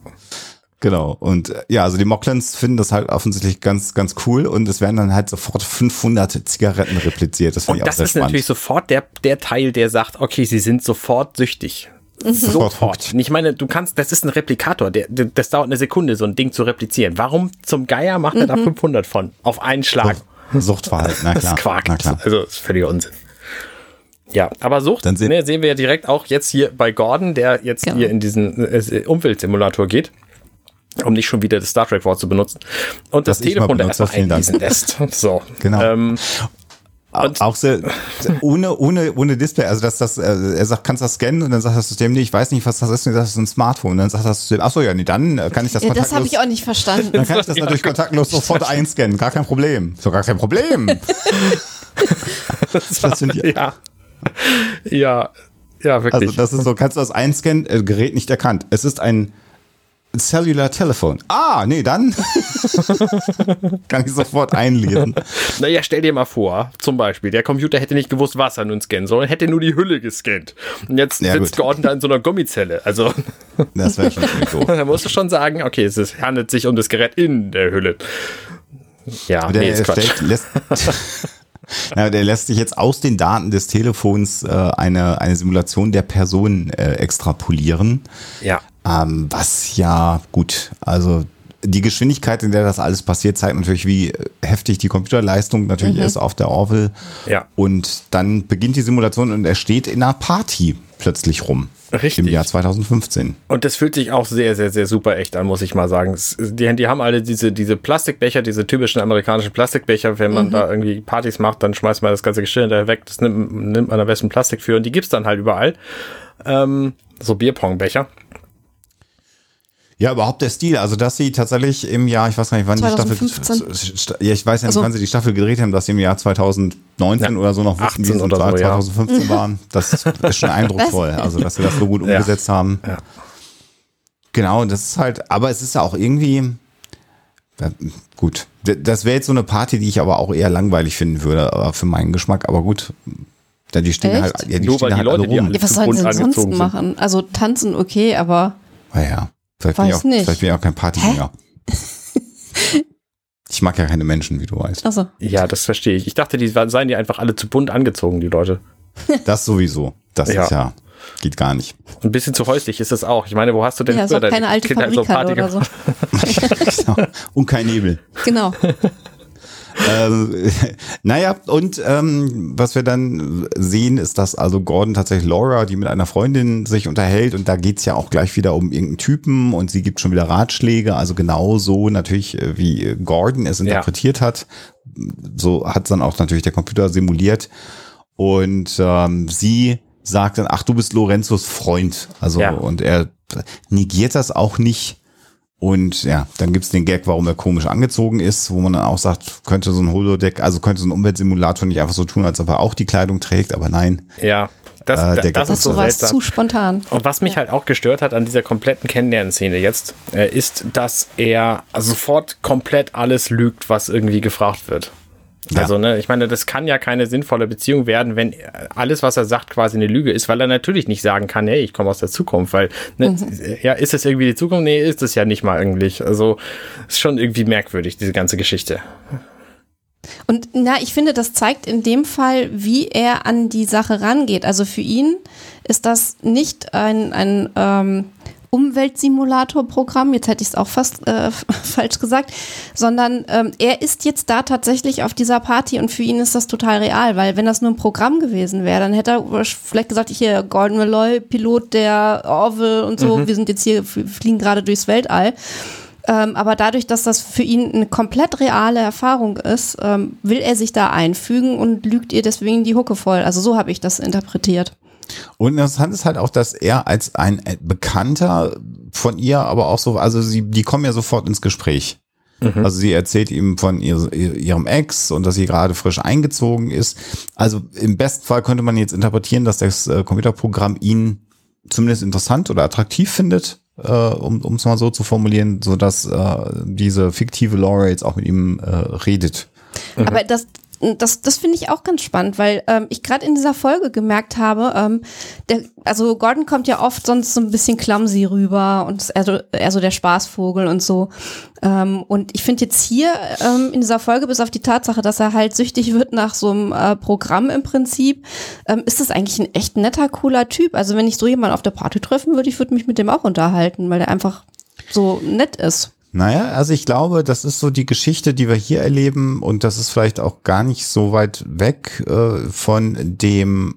[0.82, 1.16] Genau.
[1.20, 4.80] Und äh, ja, also die Mocklans finden das halt offensichtlich ganz, ganz cool und es
[4.80, 7.54] werden dann halt sofort 500 Zigaretten repliziert.
[7.54, 10.44] Das finde ich auch das sehr ist natürlich sofort der, der Teil, der sagt, okay,
[10.44, 11.88] sie sind sofort süchtig.
[12.24, 12.34] Mhm.
[12.34, 13.14] Sofort.
[13.14, 16.34] Ich meine, du kannst, das ist ein Replikator, der, das dauert eine Sekunde, so ein
[16.34, 17.16] Ding zu replizieren.
[17.16, 19.08] Warum zum Geier macht er da 500 mhm.
[19.08, 19.32] von?
[19.44, 20.16] Auf einen Schlag.
[20.52, 21.42] Suchtverhalten, na klar.
[21.42, 21.84] Das ist Quark.
[21.86, 22.18] Na klar.
[22.24, 23.12] Also, das ist völliger Unsinn.
[24.32, 27.60] Ja, aber Sucht Dann ne, sehen wir ja direkt auch jetzt hier bei Gordon, der
[27.62, 27.98] jetzt genau.
[27.98, 30.10] hier in diesen äh, Umweltsimulator geht
[31.04, 32.60] um nicht schon wieder das Star Trek Wort zu benutzen
[33.10, 34.98] und das, das Telefon da erstmal einlesen lässt.
[35.12, 35.82] So, genau.
[35.82, 36.18] Ähm,
[37.12, 37.80] und auch sehr,
[38.40, 41.50] ohne, ohne, ohne Display, also dass das, äh, er sagt, kannst du das scannen und
[41.50, 43.46] dann sagt das System, nee, ich weiß nicht, was das ist, und das ist ein
[43.46, 43.92] Smartphone.
[43.92, 45.92] Und dann sagt das System, ach so, ja, nee, dann kann ich das ja.
[45.92, 47.12] Das habe ich auch nicht verstanden.
[47.12, 49.94] Dann kann ich das natürlich kontaktlos sofort einscannen, gar kein Problem.
[50.00, 50.86] So gar kein Problem.
[52.72, 53.74] das, das sind die, ja.
[54.84, 55.30] Ja,
[55.82, 56.28] ja, wirklich.
[56.28, 58.66] Also das ist so, kannst du das einscannen, äh, Gerät nicht erkannt.
[58.70, 59.32] Es ist ein
[60.18, 61.22] Cellular Telefon.
[61.28, 62.14] Ah, nee, dann
[63.88, 65.14] kann ich sofort einlesen.
[65.58, 68.80] Naja, stell dir mal vor, zum Beispiel, der Computer hätte nicht gewusst, was er nun
[68.80, 70.54] scannt, sondern hätte nur die Hülle gescannt.
[70.86, 72.84] Und jetzt ja, sitzt da in so einer Gummizelle.
[72.84, 73.12] Also,
[73.74, 74.60] das wäre schon so.
[74.66, 77.96] da musst du schon sagen, okay, es handelt sich um das Gerät in der Hülle.
[79.28, 80.20] Ja, der nee, ist Quatsch.
[80.20, 80.46] Lässt,
[81.96, 86.02] Na, der lässt sich jetzt aus den Daten des Telefons äh, eine, eine Simulation der
[86.02, 88.02] Person äh, extrapolieren.
[88.42, 88.60] Ja.
[88.84, 91.24] Ähm, was ja gut, also
[91.64, 94.12] die Geschwindigkeit, in der das alles passiert, zeigt natürlich, wie
[94.42, 96.02] heftig die Computerleistung natürlich mhm.
[96.02, 96.90] ist auf der Orville.
[97.26, 97.46] Ja.
[97.54, 101.68] Und dann beginnt die Simulation und er steht in einer Party plötzlich rum.
[101.92, 102.18] Richtig.
[102.18, 103.36] Im Jahr 2015.
[103.48, 106.16] Und das fühlt sich auch sehr, sehr, sehr super echt an, muss ich mal sagen.
[106.38, 110.18] Die, die haben alle diese, diese Plastikbecher, diese typischen amerikanischen Plastikbecher.
[110.18, 110.52] Wenn man mhm.
[110.52, 113.04] da irgendwie Partys macht, dann schmeißt man das ganze Geschirr hinterher weg.
[113.04, 115.74] Das nimmt, nimmt man am besten Plastik für und die gibt's dann halt überall.
[116.46, 118.08] Ähm, so Bierpongbecher.
[120.02, 120.76] Ja, überhaupt der Stil.
[120.76, 123.68] Also, dass sie tatsächlich im Jahr, ich weiß gar nicht, wann 2015.
[123.68, 124.82] die Staffel, ja, ich weiß ja nicht, also.
[124.82, 127.38] wann sie die Staffel gedreht haben, dass sie im Jahr 2019 ja.
[127.38, 129.28] oder so noch wussten, wie sie oder so, 2015 ja.
[129.36, 129.60] waren.
[129.70, 131.10] Das ist schon eindrucksvoll.
[131.10, 132.54] Also, dass sie das so gut umgesetzt ja.
[132.54, 132.80] haben.
[132.84, 132.98] Ja.
[134.32, 136.50] Genau, das ist halt, aber es ist ja auch irgendwie,
[138.16, 138.48] gut.
[138.64, 141.86] Das wäre jetzt so eine Party, die ich aber auch eher langweilig finden würde, für
[141.86, 142.48] meinen Geschmack.
[142.48, 142.92] Aber gut,
[143.72, 144.22] die stehen Echt?
[144.22, 145.52] halt, ja, die Nur stehen weil halt die Leute, rum.
[145.52, 146.98] Ja, was sollen sie denn sonst machen?
[146.98, 148.56] Also tanzen okay, aber.
[148.92, 149.30] Naja.
[149.62, 151.30] Vielleicht, bin ich, auch, vielleicht bin ich auch kein Partygänger.
[153.48, 154.84] ich mag ja keine Menschen, wie du weißt.
[154.84, 155.06] Ach so.
[155.18, 156.06] Ja, das verstehe ich.
[156.06, 158.60] Ich dachte, die seien die einfach alle zu bunt angezogen, die Leute.
[159.24, 159.94] Das sowieso.
[160.14, 160.44] Das ja.
[160.44, 160.74] ist ja,
[161.22, 161.76] geht gar nicht.
[162.02, 163.26] Ein bisschen zu häuslich ist das auch.
[163.26, 165.48] Ich meine, wo hast du denn ja, früher deine keine alte Kinder so Party oder
[165.48, 165.60] so.
[166.84, 167.08] genau.
[167.32, 168.00] Und kein Nebel.
[168.24, 168.52] Genau
[169.90, 170.34] ähm,
[171.02, 175.88] naja, und ähm, was wir dann sehen, ist, dass also Gordon tatsächlich Laura, die mit
[175.88, 179.70] einer Freundin sich unterhält, und da geht's ja auch gleich wieder um irgendeinen Typen und
[179.70, 184.26] sie gibt schon wieder Ratschläge, also genau so natürlich, äh, wie Gordon es interpretiert ja.
[184.26, 184.46] hat.
[185.36, 187.48] So hat dann auch natürlich der Computer simuliert.
[188.16, 192.08] Und ähm, sie sagt dann, ach, du bist Lorenzos Freund.
[192.20, 192.50] Also, ja.
[192.50, 193.08] und er
[193.70, 195.01] negiert das auch nicht
[195.62, 198.98] und ja, dann gibt's den Gag, warum er komisch angezogen ist, wo man dann auch
[198.98, 202.40] sagt, könnte so ein Holodeck, also könnte so ein Umweltsimulator nicht einfach so tun, als
[202.40, 204.02] ob er auch die Kleidung trägt, aber nein.
[204.20, 204.50] Ja,
[204.86, 206.10] das, äh, das, das ist so seltsam.
[206.10, 206.82] zu spontan.
[206.90, 207.36] Und was mich ja.
[207.36, 212.96] halt auch gestört hat an dieser kompletten Kennenlernszene jetzt, äh, ist, dass er sofort komplett
[212.96, 214.90] alles lügt, was irgendwie gefragt wird.
[215.50, 215.62] Ja.
[215.62, 218.34] Also, ne, ich meine, das kann ja keine sinnvolle Beziehung werden, wenn
[218.74, 221.60] alles, was er sagt, quasi eine Lüge ist, weil er natürlich nicht sagen kann, hey,
[221.60, 223.56] ich komme aus der Zukunft, weil, ne, mhm.
[223.60, 224.64] ja, ist es irgendwie die Zukunft?
[224.64, 226.04] Nee, ist es ja nicht mal eigentlich.
[226.04, 226.38] Also,
[226.88, 228.80] ist schon irgendwie merkwürdig, diese ganze Geschichte.
[230.26, 234.44] Und na, ich finde, das zeigt in dem Fall, wie er an die Sache rangeht.
[234.44, 235.16] Also für ihn
[235.64, 238.04] ist das nicht ein, ein ähm,
[238.54, 241.30] Umweltsimulator-Programm, jetzt hätte ich es auch fast äh,
[241.62, 242.32] falsch gesagt,
[242.74, 246.48] sondern ähm, er ist jetzt da tatsächlich auf dieser Party und für ihn ist das
[246.48, 250.10] total real, weil wenn das nur ein Programm gewesen wäre, dann hätte er vielleicht gesagt,
[250.10, 253.26] ich hier Gordon Malloy, Pilot der Orville und so, mhm.
[253.26, 255.32] wir sind jetzt hier, fliegen gerade durchs Weltall.
[256.06, 260.56] Ähm, aber dadurch, dass das für ihn eine komplett reale Erfahrung ist, ähm, will er
[260.56, 263.20] sich da einfügen und lügt ihr deswegen die Hucke voll.
[263.20, 264.72] Also so habe ich das interpretiert.
[265.36, 268.56] Und interessant ist halt auch, dass er als ein Bekannter
[268.92, 271.98] von ihr, aber auch so, also sie, die kommen ja sofort ins Gespräch.
[272.40, 272.64] Mhm.
[272.64, 276.98] Also sie erzählt ihm von ihr, ihrem Ex und dass sie gerade frisch eingezogen ist.
[277.34, 281.26] Also im besten Fall könnte man jetzt interpretieren, dass das äh, Computerprogramm ihn
[281.70, 286.36] zumindest interessant oder attraktiv findet, äh, um es mal so zu formulieren, so dass äh,
[286.64, 289.48] diese fiktive Laura jetzt auch mit ihm äh, redet.
[289.96, 290.46] Aber das,
[290.98, 294.36] das, das finde ich auch ganz spannend, weil ähm, ich gerade in dieser Folge gemerkt
[294.36, 295.02] habe, ähm,
[295.48, 299.24] der, also Gordon kommt ja oft sonst so ein bisschen clumsy rüber und ist eher
[299.24, 301.10] so, eher so der Spaßvogel und so.
[301.62, 305.20] Ähm, und ich finde jetzt hier ähm, in dieser Folge, bis auf die Tatsache, dass
[305.20, 308.26] er halt süchtig wird nach so einem äh, Programm im Prinzip,
[308.66, 310.74] ähm, ist das eigentlich ein echt netter, cooler Typ.
[310.74, 313.08] Also wenn ich so jemanden auf der Party treffen würde, ich würde mich mit dem
[313.08, 314.44] auch unterhalten, weil der einfach
[314.90, 315.92] so nett ist.
[316.14, 319.78] Naja, also ich glaube, das ist so die Geschichte, die wir hier erleben und das
[319.78, 323.74] ist vielleicht auch gar nicht so weit weg äh, von dem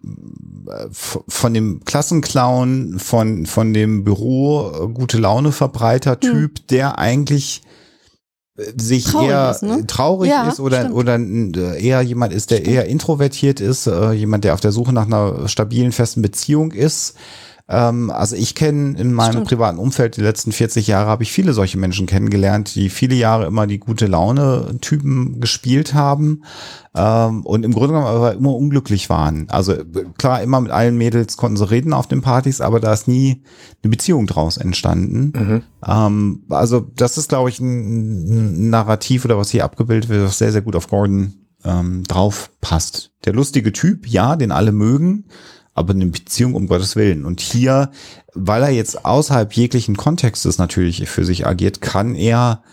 [0.69, 6.67] äh, von dem Klassenclown, von von dem Büro äh, gute Laune Verbreiter Typ, hm.
[6.71, 7.61] der eigentlich
[8.57, 9.87] äh, sich traurig eher ist, ne?
[9.87, 10.95] traurig ja, ist oder stimmt.
[10.95, 11.17] oder
[11.77, 12.69] eher jemand ist, der stimmt.
[12.69, 17.15] eher introvertiert ist, jemand, der auf der Suche nach einer stabilen festen Beziehung ist
[17.67, 19.47] ähm, also ich kenne in meinem Stimmt.
[19.47, 23.47] privaten Umfeld die letzten 40 Jahre habe ich viele solche Menschen kennengelernt, die viele Jahre
[23.47, 26.43] immer die gute Laune Typen gespielt haben
[26.95, 29.49] ähm, und im Grunde genommen aber immer unglücklich waren.
[29.49, 29.73] Also
[30.17, 33.43] klar, immer mit allen Mädels konnten sie reden auf den Partys, aber da ist nie
[33.83, 35.33] eine Beziehung draus entstanden.
[35.35, 35.61] Mhm.
[35.87, 40.37] Ähm, also das ist, glaube ich, ein, ein Narrativ oder was hier abgebildet wird, was
[40.37, 43.11] sehr, sehr gut auf Gordon ähm, drauf passt.
[43.25, 45.25] Der lustige Typ, ja, den alle mögen,
[45.75, 47.25] aber eine Beziehung um Gottes Willen.
[47.25, 47.91] Und hier,
[48.33, 52.63] weil er jetzt außerhalb jeglichen Kontextes natürlich für sich agiert, kann er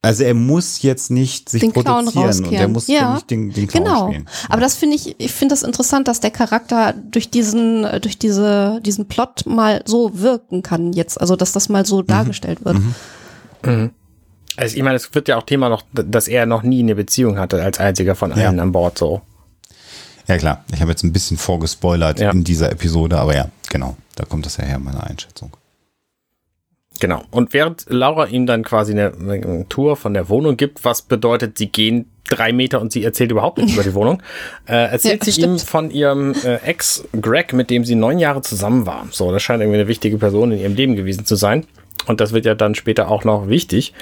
[0.00, 3.66] Also er muss jetzt nicht sich den produzieren und er muss ja, nicht den, den
[3.66, 4.06] Clown genau.
[4.06, 4.28] spielen.
[4.48, 8.80] Aber das finde ich, ich finde das interessant, dass der Charakter durch diesen, durch diese,
[8.82, 11.20] diesen Plot mal so wirken kann jetzt.
[11.20, 12.06] Also dass das mal so mhm.
[12.06, 12.78] dargestellt wird.
[12.78, 12.94] Mhm.
[13.64, 13.90] Mhm.
[14.56, 17.38] Also ich meine, es wird ja auch Thema noch, dass er noch nie eine Beziehung
[17.38, 18.62] hatte als einziger von allen ja.
[18.62, 19.20] an Bord so.
[20.26, 22.30] Ja klar, ich habe jetzt ein bisschen vorgespoilert ja.
[22.30, 25.56] in dieser Episode, aber ja, genau, da kommt das ja her, meine Einschätzung.
[26.98, 27.22] Genau.
[27.30, 31.58] Und während Laura ihm dann quasi eine, eine, Tour von der Wohnung gibt, was bedeutet,
[31.58, 34.22] sie gehen drei Meter und sie erzählt überhaupt nichts über die Wohnung,
[34.66, 35.60] äh, erzählt ja, sie stimmt.
[35.60, 39.06] ihm von ihrem äh, Ex Greg, mit dem sie neun Jahre zusammen war.
[39.10, 41.66] So, das scheint irgendwie eine wichtige Person in ihrem Leben gewesen zu sein.
[42.06, 43.92] Und das wird ja dann später auch noch wichtig.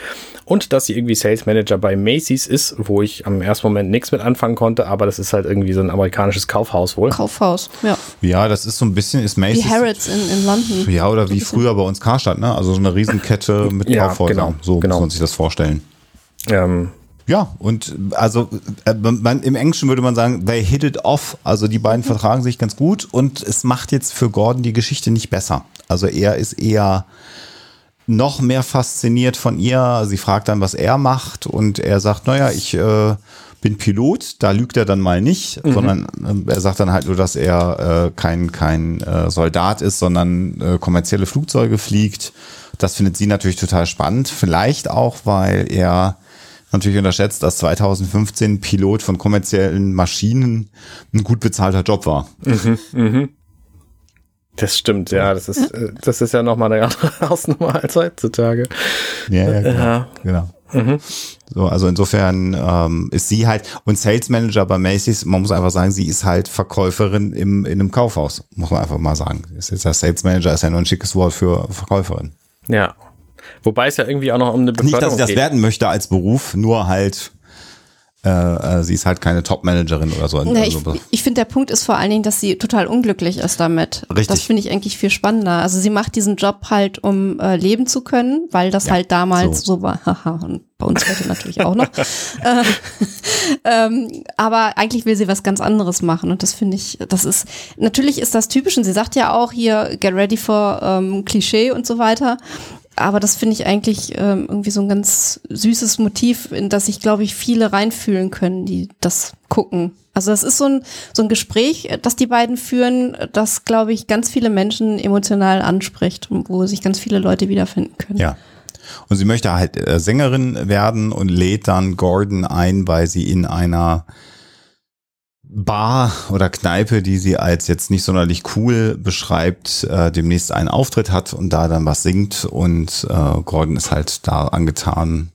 [0.45, 4.13] Und dass sie irgendwie Sales Manager bei Macy's ist, wo ich am ersten Moment nichts
[4.13, 7.11] mit anfangen konnte, aber das ist halt irgendwie so ein amerikanisches Kaufhaus wohl.
[7.11, 7.97] Kaufhaus, ja.
[8.21, 9.65] Ja, das ist so ein bisschen, ist Macy's.
[9.65, 10.91] Wie Harrods in, in London.
[10.91, 12.55] Ja, oder wie früher bei uns Karstadt, ne?
[12.55, 14.37] Also so eine Riesenkette mit ja, Kaufhäusern.
[14.37, 14.97] Genau, so genau.
[14.97, 15.83] muss man sich das vorstellen.
[16.51, 16.91] Ähm,
[17.27, 18.51] ja, und also
[18.85, 21.39] äh, man, im Englischen würde man sagen, they hit it off.
[21.43, 25.11] Also die beiden vertragen sich ganz gut und es macht jetzt für Gordon die Geschichte
[25.11, 25.65] nicht besser.
[25.89, 27.07] Also er ist eher
[28.07, 30.05] noch mehr fasziniert von ihr.
[30.07, 33.17] Sie fragt dann, was er macht und er sagt, naja, ich äh,
[33.61, 35.73] bin Pilot, da lügt er dann mal nicht, mhm.
[35.73, 36.07] sondern
[36.49, 40.61] äh, er sagt dann halt nur, dass er äh, kein, kein äh, Soldat ist, sondern
[40.61, 42.33] äh, kommerzielle Flugzeuge fliegt.
[42.77, 44.29] Das findet sie natürlich total spannend.
[44.29, 46.19] Vielleicht auch, weil er
[46.73, 50.69] natürlich unterschätzt, dass 2015 Pilot von kommerziellen Maschinen
[51.15, 52.29] ein gut bezahlter Job war.
[52.45, 53.29] Mhm, mh.
[54.57, 55.35] Das stimmt, ja.
[55.35, 58.69] Das ist, äh, das ist ja nochmal eine andere Hausnummer als heutzutage.
[59.29, 59.83] Ja, ja, genau.
[59.83, 60.09] Ja.
[60.23, 60.49] genau.
[60.73, 60.99] Mhm.
[61.53, 65.71] So, also insofern ähm, ist sie halt und Sales Manager bei Macy's, man muss einfach
[65.71, 69.43] sagen, sie ist halt Verkäuferin im, in einem Kaufhaus, muss man einfach mal sagen.
[69.57, 72.33] Ist jetzt der Sales Manager ist ja nur ein schickes Wort für Verkäuferin.
[72.67, 72.95] Ja.
[73.63, 75.37] Wobei es ja irgendwie auch noch um eine Beförderung Nicht, dass ich das geht.
[75.37, 77.33] werden möchte als Beruf, nur halt
[78.25, 80.43] äh, äh, sie ist halt keine Top-Managerin oder so.
[80.43, 80.79] Nee, ich,
[81.11, 84.07] ich finde, der Punkt ist vor allen Dingen, dass sie total unglücklich ist damit.
[84.09, 84.29] Richtig.
[84.29, 85.62] Das finde ich eigentlich viel spannender.
[85.62, 89.12] Also sie macht diesen Job halt, um äh, leben zu können, weil das ja, halt
[89.12, 90.01] damals so, so war.
[90.07, 91.89] Haha, und bei uns heute natürlich auch noch.
[91.97, 92.62] äh,
[93.64, 97.47] ähm, aber eigentlich will sie was ganz anderes machen und das finde ich, das ist,
[97.77, 101.70] natürlich ist das typisch und sie sagt ja auch hier, get ready for ähm, Klischee
[101.70, 102.39] und so weiter
[102.97, 107.01] aber das finde ich eigentlich ähm, irgendwie so ein ganz süßes Motiv, in das sich,
[107.01, 109.93] glaube ich, viele reinfühlen können, die das gucken.
[110.15, 114.07] Also das ist so ein, so ein Gespräch, das die beiden führen, das, glaube ich,
[114.07, 118.19] ganz viele Menschen emotional anspricht und wo sich ganz viele Leute wiederfinden können.
[118.19, 118.37] Ja.
[119.09, 123.45] Und sie möchte halt äh, Sängerin werden und lädt dann Gordon ein, weil sie in
[123.45, 124.05] einer
[125.55, 131.11] Bar oder Kneipe, die sie als jetzt nicht sonderlich cool beschreibt, äh, demnächst einen Auftritt
[131.11, 135.31] hat und da dann was singt und äh, Gordon ist halt da angetan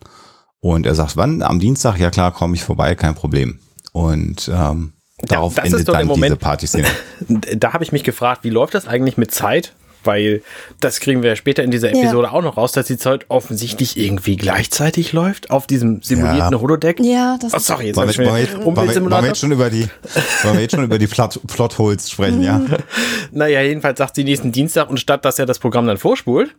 [0.60, 1.42] und er sagt, wann?
[1.42, 1.98] Am Dienstag?
[2.00, 3.60] Ja klar, komme ich vorbei, kein Problem.
[3.94, 6.88] Und ähm, darauf ja, endet dann diese Partyszene.
[7.58, 9.74] da habe ich mich gefragt, wie läuft das eigentlich mit Zeit?
[10.04, 10.42] Weil
[10.80, 12.34] das kriegen wir später in dieser Episode ja.
[12.34, 16.60] auch noch raus, dass die Zeit offensichtlich irgendwie gleichzeitig läuft auf diesem simulierten ja.
[16.60, 17.00] Holodeck.
[17.00, 18.18] Ja, das oh, sorry, jetzt wollen, wir,
[18.66, 19.88] wollen, wir, jetzt schon über die
[20.44, 22.62] wollen wir jetzt schon über die Plot, Plotholes sprechen, ja?
[23.32, 26.56] naja, jedenfalls sagt sie nächsten Dienstag und statt dass er das Programm dann vorspult,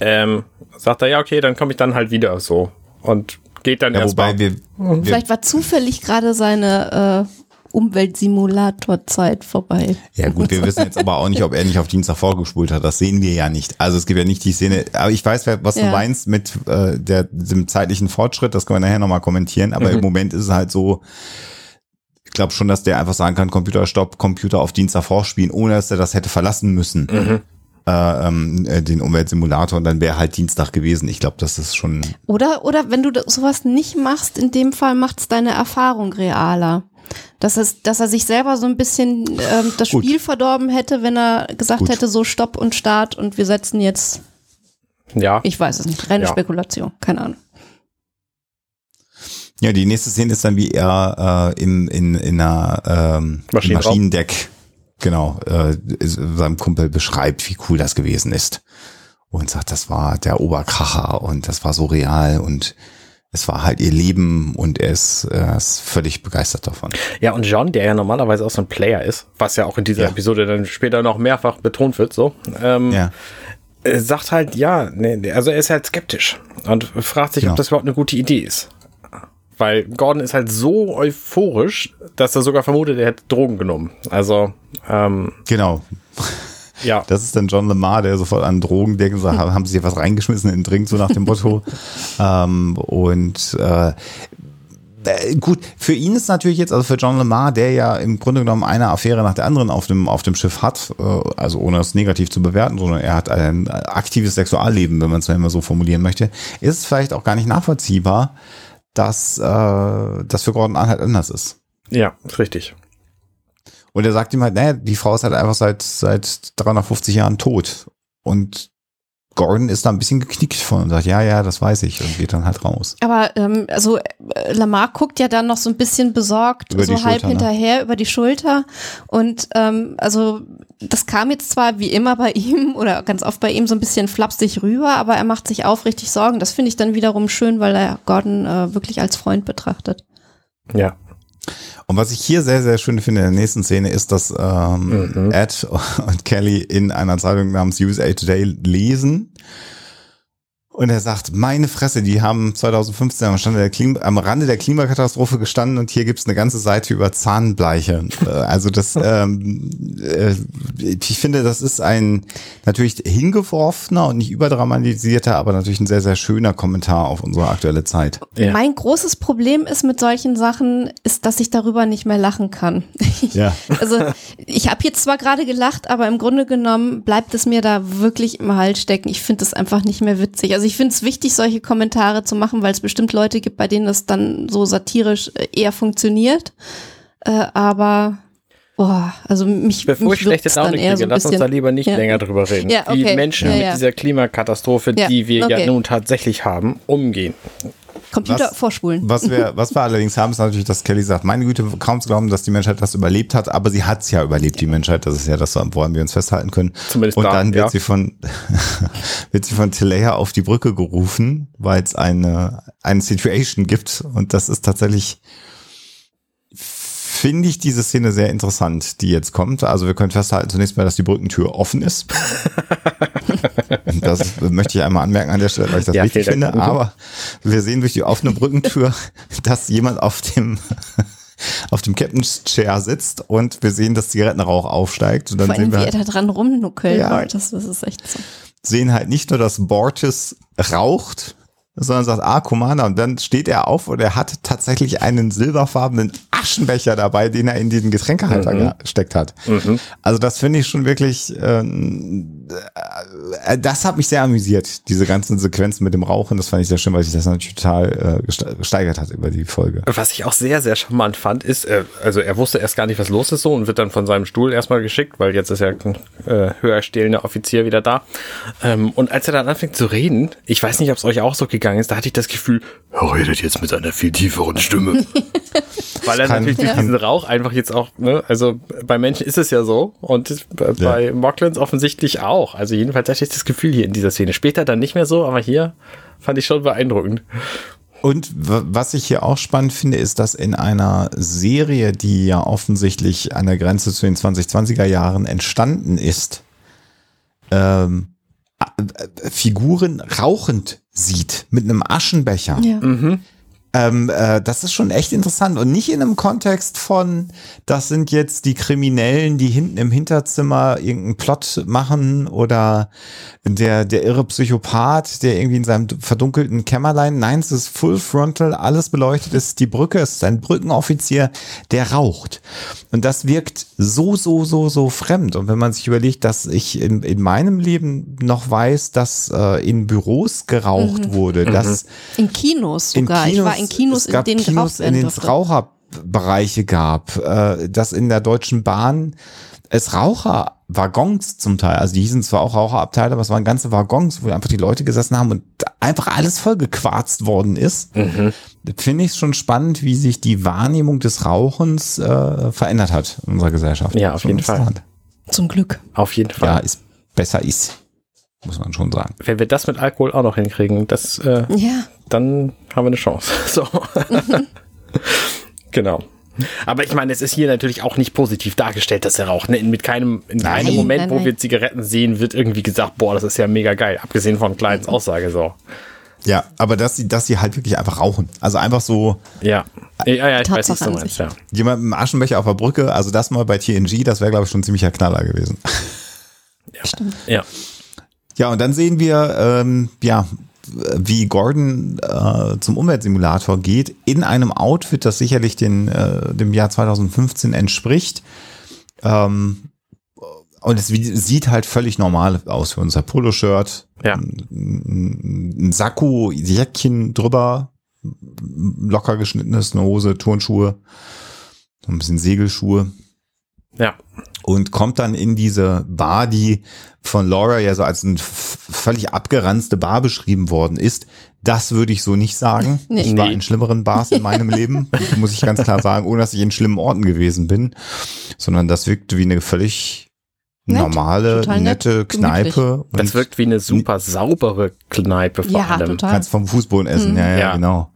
[0.00, 0.44] ähm,
[0.76, 2.72] sagt er, ja, okay, dann komme ich dann halt wieder so
[3.02, 4.38] und geht dann ja, erst wobei mal.
[4.38, 7.37] Wir, wir, Vielleicht war zufällig gerade seine äh,
[7.78, 9.94] Umweltsimulatorzeit vorbei.
[10.14, 12.82] Ja gut, wir wissen jetzt aber auch nicht, ob er nicht auf Dienstag vorgespult hat.
[12.82, 13.80] Das sehen wir ja nicht.
[13.80, 14.84] Also es gibt ja nicht die Szene.
[14.94, 15.84] Aber ich weiß, was ja.
[15.84, 18.56] du meinst mit äh, der, dem zeitlichen Fortschritt.
[18.56, 19.74] Das können wir nachher nochmal kommentieren.
[19.74, 19.98] Aber mhm.
[19.98, 21.02] im Moment ist es halt so,
[22.24, 25.74] ich glaube schon, dass der einfach sagen kann, Computer stopp, Computer auf Dienstag vorspielen, ohne
[25.74, 27.06] dass er das hätte verlassen müssen.
[27.08, 27.40] Mhm.
[27.86, 31.08] Äh, ähm, äh, den Umweltsimulator und dann wäre halt Dienstag gewesen.
[31.08, 32.02] Ich glaube, das ist schon.
[32.26, 36.82] Oder, oder wenn du sowas nicht machst, in dem Fall macht es deine Erfahrung realer.
[37.40, 40.04] Dass, es, dass er sich selber so ein bisschen ähm, das Gut.
[40.04, 41.88] Spiel verdorben hätte, wenn er gesagt Gut.
[41.88, 44.20] hätte, so Stopp und Start und wir setzen jetzt.
[45.14, 45.40] Ja.
[45.42, 46.10] Ich weiß es nicht.
[46.10, 46.30] Reine ja.
[46.30, 46.92] Spekulation.
[47.00, 47.36] Keine Ahnung.
[49.60, 52.82] Ja, die nächste Szene ist dann, wie er äh, im, in, in einer
[53.18, 54.50] ähm, Maschinendeck,
[55.00, 58.62] genau, äh, seinem Kumpel beschreibt, wie cool das gewesen ist.
[59.30, 62.74] Und sagt, das war der Oberkracher und das war so real und
[63.32, 66.90] es war halt ihr Leben und er ist, er ist völlig begeistert davon.
[67.20, 69.84] Ja, und John, der ja normalerweise auch so ein Player ist, was ja auch in
[69.84, 70.08] dieser ja.
[70.08, 73.10] Episode dann später noch mehrfach betont wird, so, ähm, ja.
[73.84, 77.50] Äh, sagt halt, ja, nee, also er ist halt skeptisch und fragt sich, ja.
[77.50, 78.70] ob das überhaupt eine gute Idee ist.
[79.58, 83.90] Weil Gordon ist halt so euphorisch, dass er sogar vermutet, er hätte Drogen genommen.
[84.08, 84.54] Also,
[84.88, 85.82] ähm, Genau.
[86.82, 87.04] Ja.
[87.06, 89.82] Das ist dann John Lamar, der sofort an Drogen denkt und sagt, haben sie hier
[89.82, 91.62] was reingeschmissen in den Drink, so nach dem Motto.
[92.18, 93.92] ähm, und äh,
[95.04, 98.42] äh, gut, für ihn ist natürlich jetzt, also für John Lamar, der ja im Grunde
[98.42, 101.02] genommen eine Affäre nach der anderen auf dem, auf dem Schiff hat, äh,
[101.36, 105.28] also ohne es negativ zu bewerten, sondern er hat ein aktives Sexualleben, wenn man es
[105.28, 108.34] immer so formulieren möchte, ist es vielleicht auch gar nicht nachvollziehbar,
[108.94, 111.60] dass äh, das für Gordon halt anders ist.
[111.90, 112.74] Ja, ist richtig.
[113.98, 117.36] Und er sagt ihm halt, naja, die Frau ist halt einfach seit, seit 350 Jahren
[117.36, 117.88] tot.
[118.22, 118.70] Und
[119.34, 122.16] Gordon ist da ein bisschen geknickt von und sagt, ja, ja, das weiß ich und
[122.16, 122.94] geht dann halt raus.
[123.00, 126.92] Aber ähm, also äh, Lamar guckt ja dann noch so ein bisschen besorgt, über so
[127.02, 127.32] halb Schulter, ne?
[127.32, 127.82] hinterher ne?
[127.82, 128.66] über die Schulter
[129.08, 130.42] und ähm, also
[130.78, 133.80] das kam jetzt zwar wie immer bei ihm oder ganz oft bei ihm so ein
[133.80, 136.38] bisschen flapsig rüber, aber er macht sich aufrichtig Sorgen.
[136.38, 140.04] Das finde ich dann wiederum schön, weil er Gordon äh, wirklich als Freund betrachtet.
[140.72, 140.96] Ja,
[141.86, 145.10] und was ich hier sehr, sehr schön finde in der nächsten Szene ist, dass ähm,
[145.14, 145.30] mhm.
[145.32, 145.66] Ed
[146.06, 149.32] und Kelly in einer Zeitung namens USA Today lesen
[150.78, 154.56] und er sagt, meine Fresse, die haben 2015 am, Stand der Klima, am Rande der
[154.56, 158.04] Klimakatastrophe gestanden und hier gibt's eine ganze Seite über Zahnbleiche.
[158.24, 160.36] Äh, also das, ähm, äh,
[160.78, 162.24] ich finde, das ist ein
[162.64, 167.82] natürlich hingeworfener und nicht überdramatisierter, aber natürlich ein sehr, sehr schöner Kommentar auf unsere aktuelle
[167.82, 168.20] Zeit.
[168.36, 168.52] Ja.
[168.52, 172.84] Mein großes Problem ist mit solchen Sachen, ist, dass ich darüber nicht mehr lachen kann.
[173.32, 173.52] Ja.
[173.80, 173.98] also
[174.46, 178.38] ich habe jetzt zwar gerade gelacht, aber im Grunde genommen bleibt es mir da wirklich
[178.38, 179.08] im Hals stecken.
[179.08, 180.54] Ich finde es einfach nicht mehr witzig.
[180.54, 183.66] Also ich finde es wichtig, solche Kommentare zu machen, weil es bestimmt Leute gibt, bei
[183.66, 186.52] denen das dann so satirisch äh, eher funktioniert.
[187.20, 188.18] Äh, aber
[188.76, 191.86] Boah, also mich Bevor mich ich schlechte Laune kriege, so lass uns da lieber nicht
[191.86, 191.96] ja.
[191.96, 192.70] länger drüber reden.
[192.70, 192.96] Ja, okay.
[192.96, 195.60] Die Menschen ja, mit dieser Klimakatastrophe, die wir okay.
[195.62, 197.34] ja nun tatsächlich haben, umgehen.
[198.12, 199.08] Computer was, vorspulen.
[199.08, 202.08] Was wir, was wir allerdings haben, ist natürlich, dass Kelly sagt, meine Güte, kaum zu
[202.08, 205.06] glauben, dass die Menschheit das überlebt hat, aber sie hat es ja überlebt, die Menschheit.
[205.06, 206.72] Das ist ja das, woran wir uns festhalten können.
[206.88, 207.70] Zumindest Und da, dann wird ja.
[207.70, 208.18] sie von,
[209.30, 214.04] wird sie von Tilea auf die Brücke gerufen, weil es eine, eine Situation gibt.
[214.14, 215.20] Und das ist tatsächlich,
[217.18, 219.64] finde ich diese Szene sehr interessant, die jetzt kommt.
[219.64, 222.06] Also wir können festhalten zunächst mal, dass die Brückentür offen ist.
[224.00, 226.54] das möchte ich einmal anmerken an der Stelle, weil ich das ja, wichtig finde.
[226.54, 226.92] Aber
[227.42, 228.94] wir sehen durch die offene Brückentür,
[229.42, 230.58] dass jemand auf dem
[231.70, 235.32] auf dem Captain's Chair sitzt und wir sehen, dass Zigarettenrauch aufsteigt.
[235.32, 236.98] Und dann Vor allem, sehen wir wie er da dran rumnuckelt.
[236.98, 238.18] Ja, das, das ist echt so.
[238.62, 240.36] Sehen halt nicht nur, dass Borges
[240.72, 241.36] raucht,
[241.80, 242.86] sondern sagt, ah, Commander.
[242.86, 247.56] Und dann steht er auf und er hat tatsächlich einen silberfarbenen Aschenbecher dabei, den er
[247.56, 248.72] in den Getränkehalter mhm.
[248.78, 249.34] gesteckt hat.
[249.46, 249.78] Mhm.
[250.02, 252.37] Also das finde ich schon wirklich, ähm, äh,
[253.58, 256.36] das hat mich sehr amüsiert, diese ganzen Sequenzen mit dem Rauchen.
[256.36, 259.44] Das fand ich sehr schön, weil sich das natürlich total äh, gesteigert hat über die
[259.44, 259.82] Folge.
[259.86, 262.98] Was ich auch sehr, sehr charmant fand, ist, äh, also er wusste erst gar nicht,
[262.98, 265.60] was los ist so und wird dann von seinem Stuhl erstmal geschickt, weil jetzt ist
[265.60, 265.96] ja ein
[266.26, 268.02] äh, höher stehender Offizier wieder da.
[268.62, 271.34] Ähm, und als er dann anfängt zu reden, ich weiß nicht, ob es euch auch
[271.34, 274.56] so gegangen ist, da hatte ich das Gefühl, er redet jetzt mit einer viel tieferen
[274.56, 275.04] Stimme.
[276.08, 279.50] weil er natürlich durch diesen Rauch einfach jetzt auch, ne, also bei Menschen ist es
[279.50, 281.12] ja so und bei ja.
[281.12, 282.37] Mocklands offensichtlich auch.
[282.54, 284.32] Also jedenfalls hatte ich das Gefühl hier in dieser Szene.
[284.32, 285.74] Später dann nicht mehr so, aber hier
[286.18, 287.22] fand ich schon beeindruckend.
[288.00, 293.34] Und was ich hier auch spannend finde, ist, dass in einer Serie, die ja offensichtlich
[293.34, 296.42] an der Grenze zu den 2020er Jahren entstanden ist,
[297.50, 298.08] ähm,
[299.30, 302.60] Figuren rauchend sieht mit einem Aschenbecher.
[302.62, 302.80] Ja.
[302.80, 303.20] Mhm.
[303.78, 307.28] Ähm, äh, das ist schon echt interessant und nicht in einem Kontext von,
[307.64, 312.90] das sind jetzt die Kriminellen, die hinten im Hinterzimmer irgendeinen Plot machen oder
[313.44, 317.18] der, der irre Psychopath, der irgendwie in seinem verdunkelten Kämmerlein.
[317.20, 321.30] Nein, es ist Full Frontal, alles beleuchtet ist die Brücke, es ist ein Brückenoffizier,
[321.70, 322.40] der raucht.
[322.90, 325.36] Und das wirkt so, so, so, so fremd.
[325.36, 329.64] Und wenn man sich überlegt, dass ich in, in meinem Leben noch weiß, dass äh,
[329.68, 331.12] in Büros geraucht mhm.
[331.12, 333.26] wurde, dass in Kinos sogar.
[333.26, 337.68] In Kinos, ich war in Kinos, in denen Kinos, in denen es Raucherbereiche gab, äh,
[337.68, 339.14] dass in der Deutschen Bahn
[339.70, 344.22] es Raucherwaggons zum Teil, also die hießen zwar auch Raucherabteile, aber es waren ganze Waggons,
[344.22, 345.42] wo einfach die Leute gesessen haben und
[345.80, 347.94] einfach alles vollgequarzt worden ist.
[347.94, 348.32] Mhm.
[348.76, 353.50] Finde ich schon spannend, wie sich die Wahrnehmung des Rauchens äh, verändert hat in unserer
[353.50, 353.94] Gesellschaft.
[353.94, 354.66] Ja, auf jeden Fall.
[355.30, 355.80] Zum Glück.
[355.94, 356.48] Auf jeden Fall.
[356.48, 356.80] Ja, ist
[357.14, 357.78] besser ist.
[358.46, 359.14] Muss man schon sagen.
[359.18, 361.84] Wenn wir das mit Alkohol auch noch hinkriegen, das, äh, ja.
[362.08, 363.30] Dann haben wir eine Chance.
[363.46, 363.66] So.
[364.10, 364.46] Mhm.
[365.70, 366.02] genau.
[366.66, 369.48] Aber ich meine, es ist hier natürlich auch nicht positiv dargestellt, dass er raucht.
[369.48, 369.62] Ne?
[369.62, 371.20] Mit keinem, in nein, keinem Moment, nein, nein.
[371.20, 373.98] wo wir Zigaretten sehen, wird irgendwie gesagt, boah, das ist ja mega geil.
[374.00, 375.54] Abgesehen von Kleins Aussage so.
[376.24, 378.28] Ja, aber dass sie, dass sie halt wirklich einfach rauchen.
[378.40, 379.20] Also einfach so.
[379.40, 379.64] Ja.
[380.04, 381.28] Ja, ja, ich weiß nicht so meinst, ja.
[381.50, 384.44] Jemand mit einem Aschenbecher auf der Brücke, also das mal bei TNG, das wäre, glaube
[384.44, 385.58] ich, schon ein ziemlicher Knaller gewesen.
[386.72, 386.86] Ja.
[386.86, 387.16] Stimmt.
[387.26, 387.44] Ja.
[388.36, 390.24] Ja, und dann sehen wir, ähm, ja,
[390.96, 396.70] wie Gordon äh, zum Umweltsimulator geht, in einem Outfit, das sicherlich den, äh, dem Jahr
[396.70, 398.22] 2015 entspricht.
[399.02, 399.70] Ähm,
[400.60, 403.86] und es sieht halt völlig normal aus für unser Poloshirt.
[404.02, 404.14] Ja.
[404.14, 410.76] Ein, ein Sakko, Jäckchen drüber, locker geschnittenes, eine Hose, Turnschuhe,
[411.84, 412.90] so ein bisschen Segelschuhe.
[413.76, 413.94] Ja.
[414.48, 416.62] Und kommt dann in diese Bar, die
[417.02, 421.06] von Laura ja so als eine völlig abgeranzte Bar beschrieben worden ist.
[421.42, 422.80] Das würde ich so nicht sagen.
[422.88, 423.02] Nee.
[423.02, 424.88] Ich war in schlimmeren Bars in meinem Leben,
[425.18, 427.74] muss ich ganz klar sagen, ohne dass ich in schlimmen Orten gewesen bin,
[428.38, 430.08] sondern das wirkte wie eine völlig
[430.64, 432.86] Nett, normale, nette nett, Kneipe.
[432.92, 435.88] Das wirkt wie eine super saubere Kneipe vor ja, allem.
[435.88, 436.10] Total.
[436.10, 437.18] Kannst vom Fußboden essen, mhm.
[437.18, 437.92] ja, ja, ja, genau.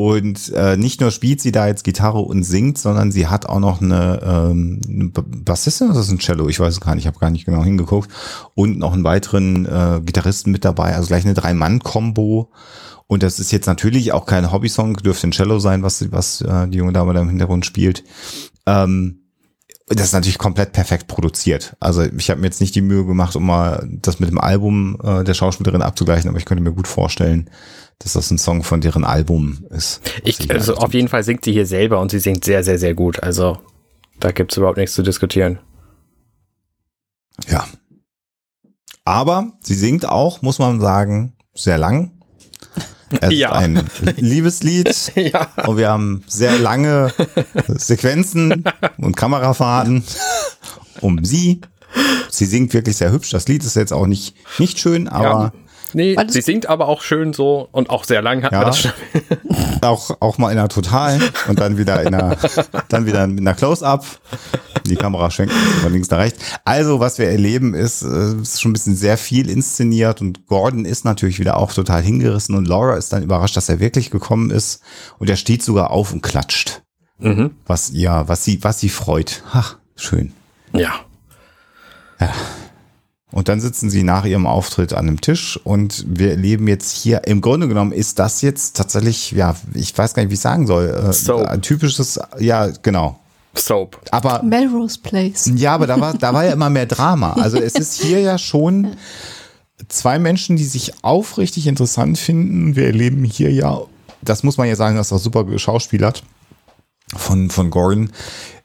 [0.00, 3.58] Und äh, nicht nur spielt sie da jetzt Gitarre und singt, sondern sie hat auch
[3.58, 7.06] noch eine, ähm, eine Bassistin, das ist ein Cello, ich weiß es gar nicht, ich
[7.08, 8.08] habe gar nicht genau hingeguckt.
[8.54, 12.52] Und noch einen weiteren äh, Gitarristen mit dabei, also gleich eine Drei-Mann-Kombo.
[13.08, 16.68] Und das ist jetzt natürlich auch kein Hobbysong, dürfte ein Cello sein, was, was äh,
[16.68, 18.04] die junge Dame da im Hintergrund spielt.
[18.66, 19.22] Ähm,
[19.88, 21.74] das ist natürlich komplett perfekt produziert.
[21.80, 24.96] Also ich habe mir jetzt nicht die Mühe gemacht, um mal das mit dem Album
[25.02, 27.50] äh, der Schauspielerin abzugleichen, aber ich könnte mir gut vorstellen,
[27.98, 30.00] dass das ein Song von deren Album ist.
[30.22, 32.94] Ich, also auf jeden Fall singt sie hier selber und sie singt sehr, sehr, sehr
[32.94, 33.22] gut.
[33.22, 33.58] Also
[34.20, 35.58] da gibt's überhaupt nichts zu diskutieren.
[37.48, 37.66] Ja.
[39.04, 42.12] Aber sie singt auch, muss man sagen, sehr lang.
[43.20, 43.50] Es ja.
[43.50, 45.48] ist ein Liebeslied ja.
[45.66, 47.12] und wir haben sehr lange
[47.68, 48.64] Sequenzen
[48.98, 50.04] und Kamerafahrten
[51.00, 51.62] um sie.
[52.30, 53.30] Sie singt wirklich sehr hübsch.
[53.30, 55.67] Das Lied ist jetzt auch nicht, nicht schön, aber ja.
[55.94, 58.92] Nee, sie singt aber auch schön so und auch sehr lang hat ja, das schon.
[59.82, 62.36] auch, auch mal in einer Totalen und dann wieder in einer,
[62.88, 64.04] dann wieder in einer Close-Up.
[64.86, 66.42] Die Kamera schenkt von links nach rechts.
[66.64, 70.84] Also, was wir erleben, ist, äh, ist schon ein bisschen sehr viel inszeniert und Gordon
[70.84, 74.50] ist natürlich wieder auch total hingerissen und Laura ist dann überrascht, dass er wirklich gekommen
[74.50, 74.82] ist
[75.18, 76.82] und er steht sogar auf und klatscht.
[77.18, 77.52] Mhm.
[77.66, 79.42] Was, ja, was sie, was sie freut.
[79.52, 80.32] Ach, schön.
[80.72, 81.00] Ja.
[82.20, 82.32] Ja.
[83.30, 87.26] Und dann sitzen sie nach ihrem Auftritt an einem Tisch und wir erleben jetzt hier,
[87.26, 90.66] im Grunde genommen ist das jetzt tatsächlich, ja, ich weiß gar nicht, wie ich sagen
[90.66, 91.46] soll, äh, Soap.
[91.46, 93.18] ein typisches, ja, genau.
[93.54, 94.00] Soap.
[94.12, 95.50] Aber, Melrose Place.
[95.56, 97.34] Ja, aber da war, da war ja immer mehr Drama.
[97.38, 98.96] Also es ist hier ja schon
[99.88, 102.76] zwei Menschen, die sich aufrichtig interessant finden.
[102.76, 103.82] Wir erleben hier ja,
[104.22, 106.22] das muss man ja sagen, dass er super geschauspielert
[107.14, 108.10] von, von Gordon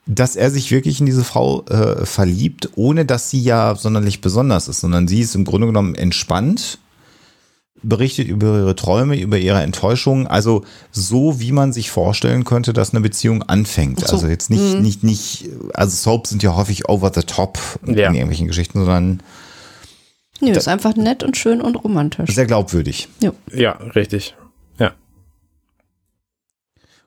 [0.05, 4.67] dass er sich wirklich in diese Frau äh, verliebt, ohne dass sie ja sonderlich besonders
[4.67, 6.79] ist, sondern sie ist im Grunde genommen entspannt,
[7.83, 12.91] berichtet über ihre Träume, über ihre Enttäuschungen, also so wie man sich vorstellen könnte, dass
[12.91, 14.01] eine Beziehung anfängt.
[14.01, 14.13] So.
[14.13, 14.81] Also jetzt nicht, mhm.
[14.81, 18.07] nicht, nicht, also Soaps sind ja häufig over the top ja.
[18.07, 19.21] in irgendwelchen Geschichten, sondern
[20.39, 22.33] Nö, ist einfach nett und schön und romantisch.
[22.33, 23.07] Sehr glaubwürdig.
[23.21, 24.35] Ja, ja richtig.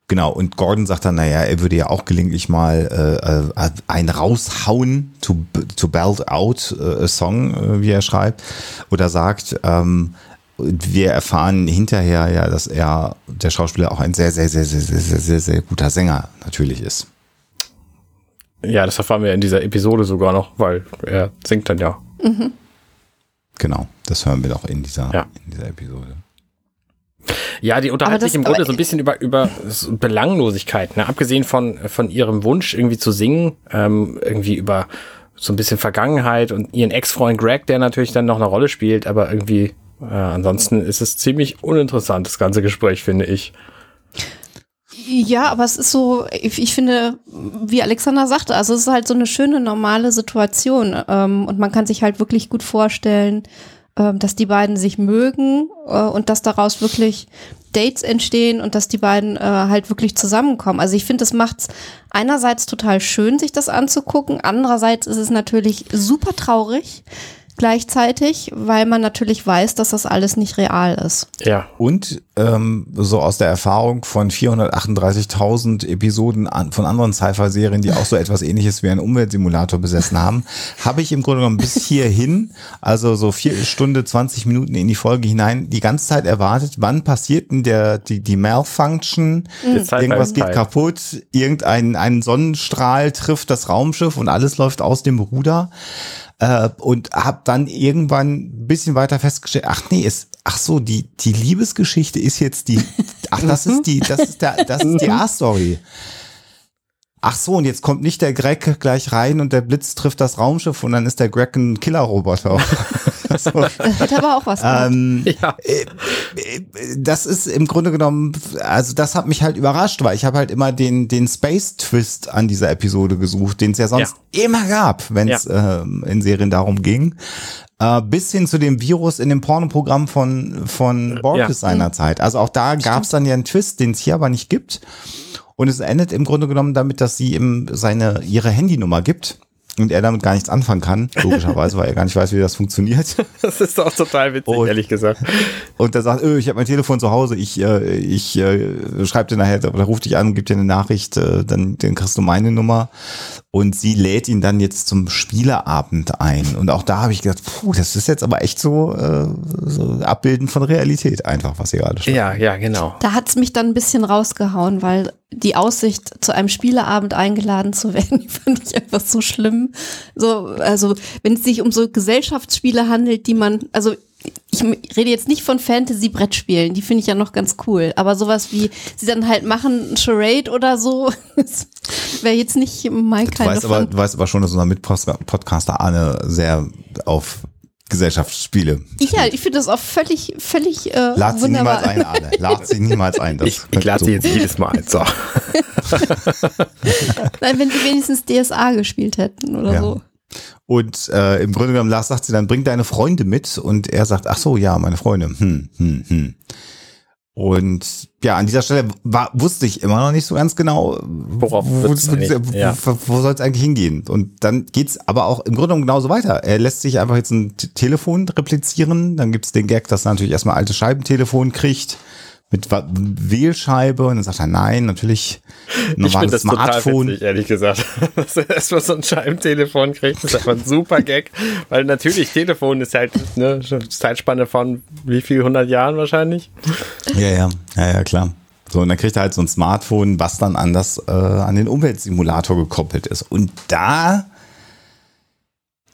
[0.08, 4.08] Genau, und Gordon sagt dann, naja, er würde ja auch gelegentlich mal äh, äh ein
[4.08, 5.44] raushauen, to,
[5.74, 8.42] to belt out äh, a song, äh, wie er schreibt,
[8.90, 10.14] oder sagt, ähm,
[10.58, 15.00] wir erfahren hinterher ja, dass er, der Schauspieler, auch ein sehr, sehr, sehr, sehr, sehr,
[15.00, 17.08] sehr, sehr, sehr guter Sänger natürlich ist.
[18.64, 21.98] Ja, das erfahren wir in dieser Episode sogar noch, weil er singt dann ja.
[22.22, 22.52] Mhm.
[23.58, 25.26] Genau, das hören wir doch in dieser, ja.
[25.44, 26.16] in dieser Episode.
[27.60, 29.48] Ja, die unterhalten sich im Grunde so ein bisschen über, über
[29.90, 31.08] Belanglosigkeit, ne?
[31.08, 34.88] abgesehen von, von ihrem Wunsch irgendwie zu singen, ähm, irgendwie über
[35.36, 39.06] so ein bisschen Vergangenheit und ihren Ex-Freund Greg, der natürlich dann noch eine Rolle spielt,
[39.06, 43.52] aber irgendwie, äh, ansonsten ist es ziemlich uninteressant, das ganze Gespräch, finde ich.
[45.08, 49.06] Ja, aber es ist so, ich, ich, finde, wie Alexander sagte, also es ist halt
[49.06, 53.44] so eine schöne, normale Situation ähm, und man kann sich halt wirklich gut vorstellen,
[53.96, 57.26] dass die beiden sich mögen äh, und dass daraus wirklich
[57.72, 60.80] Dates entstehen und dass die beiden äh, halt wirklich zusammenkommen.
[60.80, 61.68] Also ich finde, es macht
[62.10, 67.04] einerseits total schön, sich das anzugucken, andererseits ist es natürlich super traurig,
[67.56, 71.28] gleichzeitig, weil man natürlich weiß, dass das alles nicht real ist.
[71.40, 71.68] Ja.
[71.78, 78.04] Und ähm, so aus der Erfahrung von 438.000 Episoden an, von anderen Sci-Fi-Serien, die auch
[78.04, 80.44] so etwas ähnliches wie einen Umweltsimulator besessen haben,
[80.84, 82.50] habe ich im Grunde genommen bis hierhin,
[82.80, 87.04] also so vier Stunde, 20 Minuten in die Folge hinein, die ganze Zeit erwartet, wann
[87.04, 89.76] passiert denn der, die, die Malfunction, mhm.
[89.76, 91.00] irgendwas geht kaputt,
[91.32, 95.70] irgendein ein Sonnenstrahl trifft das Raumschiff und alles läuft aus dem Ruder.
[96.38, 101.08] Äh, und habe dann irgendwann ein bisschen weiter festgestellt, ach nee, ist, ach so, die,
[101.20, 102.80] die Liebesgeschichte ist jetzt die,
[103.30, 105.78] ach, das ist die, das ist der, das ist die A-Story.
[107.22, 110.38] Ach so, und jetzt kommt nicht der Greg gleich rein und der Blitz trifft das
[110.38, 112.58] Raumschiff und dann ist der Greg ein Killerroboter.
[113.38, 113.64] so.
[113.64, 115.56] Hätte aber auch was ähm, ja.
[115.62, 115.86] Äh,
[116.96, 120.50] das ist im Grunde genommen, also das hat mich halt überrascht, weil ich habe halt
[120.50, 124.44] immer den, den Space-Twist an dieser Episode gesucht, den es ja sonst ja.
[124.44, 125.82] immer gab, wenn es ja.
[125.82, 127.14] ähm, in Serien darum ging.
[127.78, 131.68] Äh, bis hin zu dem Virus in dem Pornoprogramm von, von Borges ja.
[131.68, 132.20] seinerzeit.
[132.20, 134.80] Also auch da gab es dann ja einen Twist, den es hier aber nicht gibt.
[135.56, 139.38] Und es endet im Grunde genommen damit, dass sie ihm seine, ihre Handynummer gibt
[139.78, 142.54] und er damit gar nichts anfangen kann, logischerweise, weil er gar nicht weiß, wie das
[142.54, 143.16] funktioniert.
[143.42, 145.20] Das ist doch total witzig, und, ehrlich gesagt.
[145.76, 149.28] Und er sagt, öh, ich habe mein Telefon zu Hause, ich, äh, ich äh, schreibe
[149.28, 152.16] dir nachher, oder ruf dich an und gib dir eine Nachricht, äh, dann, dann kriegst
[152.16, 152.88] du meine Nummer.
[153.50, 156.56] Und sie lädt ihn dann jetzt zum Spieleabend ein.
[156.56, 159.28] Und auch da habe ich gedacht, puh, das ist jetzt aber echt so, äh,
[159.64, 162.14] so Abbilden von Realität einfach, was ihr gerade schon.
[162.14, 162.96] Ja, ja, genau.
[163.00, 167.94] Da hat's mich dann ein bisschen rausgehauen, weil die Aussicht, zu einem Spieleabend eingeladen zu
[167.94, 169.72] werden, die fand ich einfach so schlimm.
[170.14, 173.94] So, also, wenn es sich um so Gesellschaftsspiele handelt, die man, also
[174.50, 178.50] ich rede jetzt nicht von Fantasy-Brettspielen, die finde ich ja noch ganz cool, aber sowas
[178.50, 181.12] wie sie dann halt machen, Charade oder so,
[182.22, 186.18] wäre jetzt nicht mein du weißt, aber, du weißt aber schon, dass unser Mitpodcaster Arne
[186.24, 186.66] sehr
[187.04, 187.40] auf
[187.88, 188.80] Gesellschaftsspiele.
[188.98, 192.30] Ja, ich finde das auch völlig, völlig äh, Lad sie niemals ein, Arne.
[192.38, 193.38] Lad sie niemals ein.
[193.38, 194.06] Das ich ich lade so.
[194.06, 194.84] sie jetzt jedes Mal ein.
[194.86, 194.98] So.
[197.40, 199.80] Nein, wenn sie wenigstens DSA gespielt hätten oder ja.
[199.80, 200.02] so.
[200.66, 203.56] Und äh, im Grunde genommen sagt sie dann, bring deine Freunde mit.
[203.56, 205.26] Und er sagt, ach so, ja, meine Freunde.
[205.28, 206.34] Hm, hm, hm.
[207.38, 211.66] Und ja, an dieser Stelle war, wusste ich immer noch nicht so ganz genau, Worauf
[211.66, 212.74] wo, wo, ja.
[212.84, 214.04] wo soll es eigentlich hingehen.
[214.08, 216.36] Und dann geht's aber auch im Grunde genommen genauso weiter.
[216.44, 219.18] Er lässt sich einfach jetzt ein Telefon replizieren.
[219.18, 221.98] Dann gibt's den Gag, dass er natürlich erstmal alte Scheibentelefon kriegt
[222.50, 225.40] mit Wählscheibe und dann sagt er nein, natürlich
[225.96, 227.08] normales ich Smartphone.
[227.08, 227.84] Witzig, ehrlich gesagt,
[228.14, 231.32] dass er erstmal so ein Scheibentelefon kriegt, das ist einfach ein super Gag,
[231.68, 236.50] weil natürlich Telefon ist halt eine Zeitspanne von wie viel, 100 Jahren wahrscheinlich.
[237.14, 238.32] Ja, ja, ja, ja, klar.
[238.70, 241.56] So, und dann kriegt er halt so ein Smartphone, was dann an das, äh, an
[241.56, 243.22] den Umweltsimulator gekoppelt ist.
[243.22, 244.26] Und da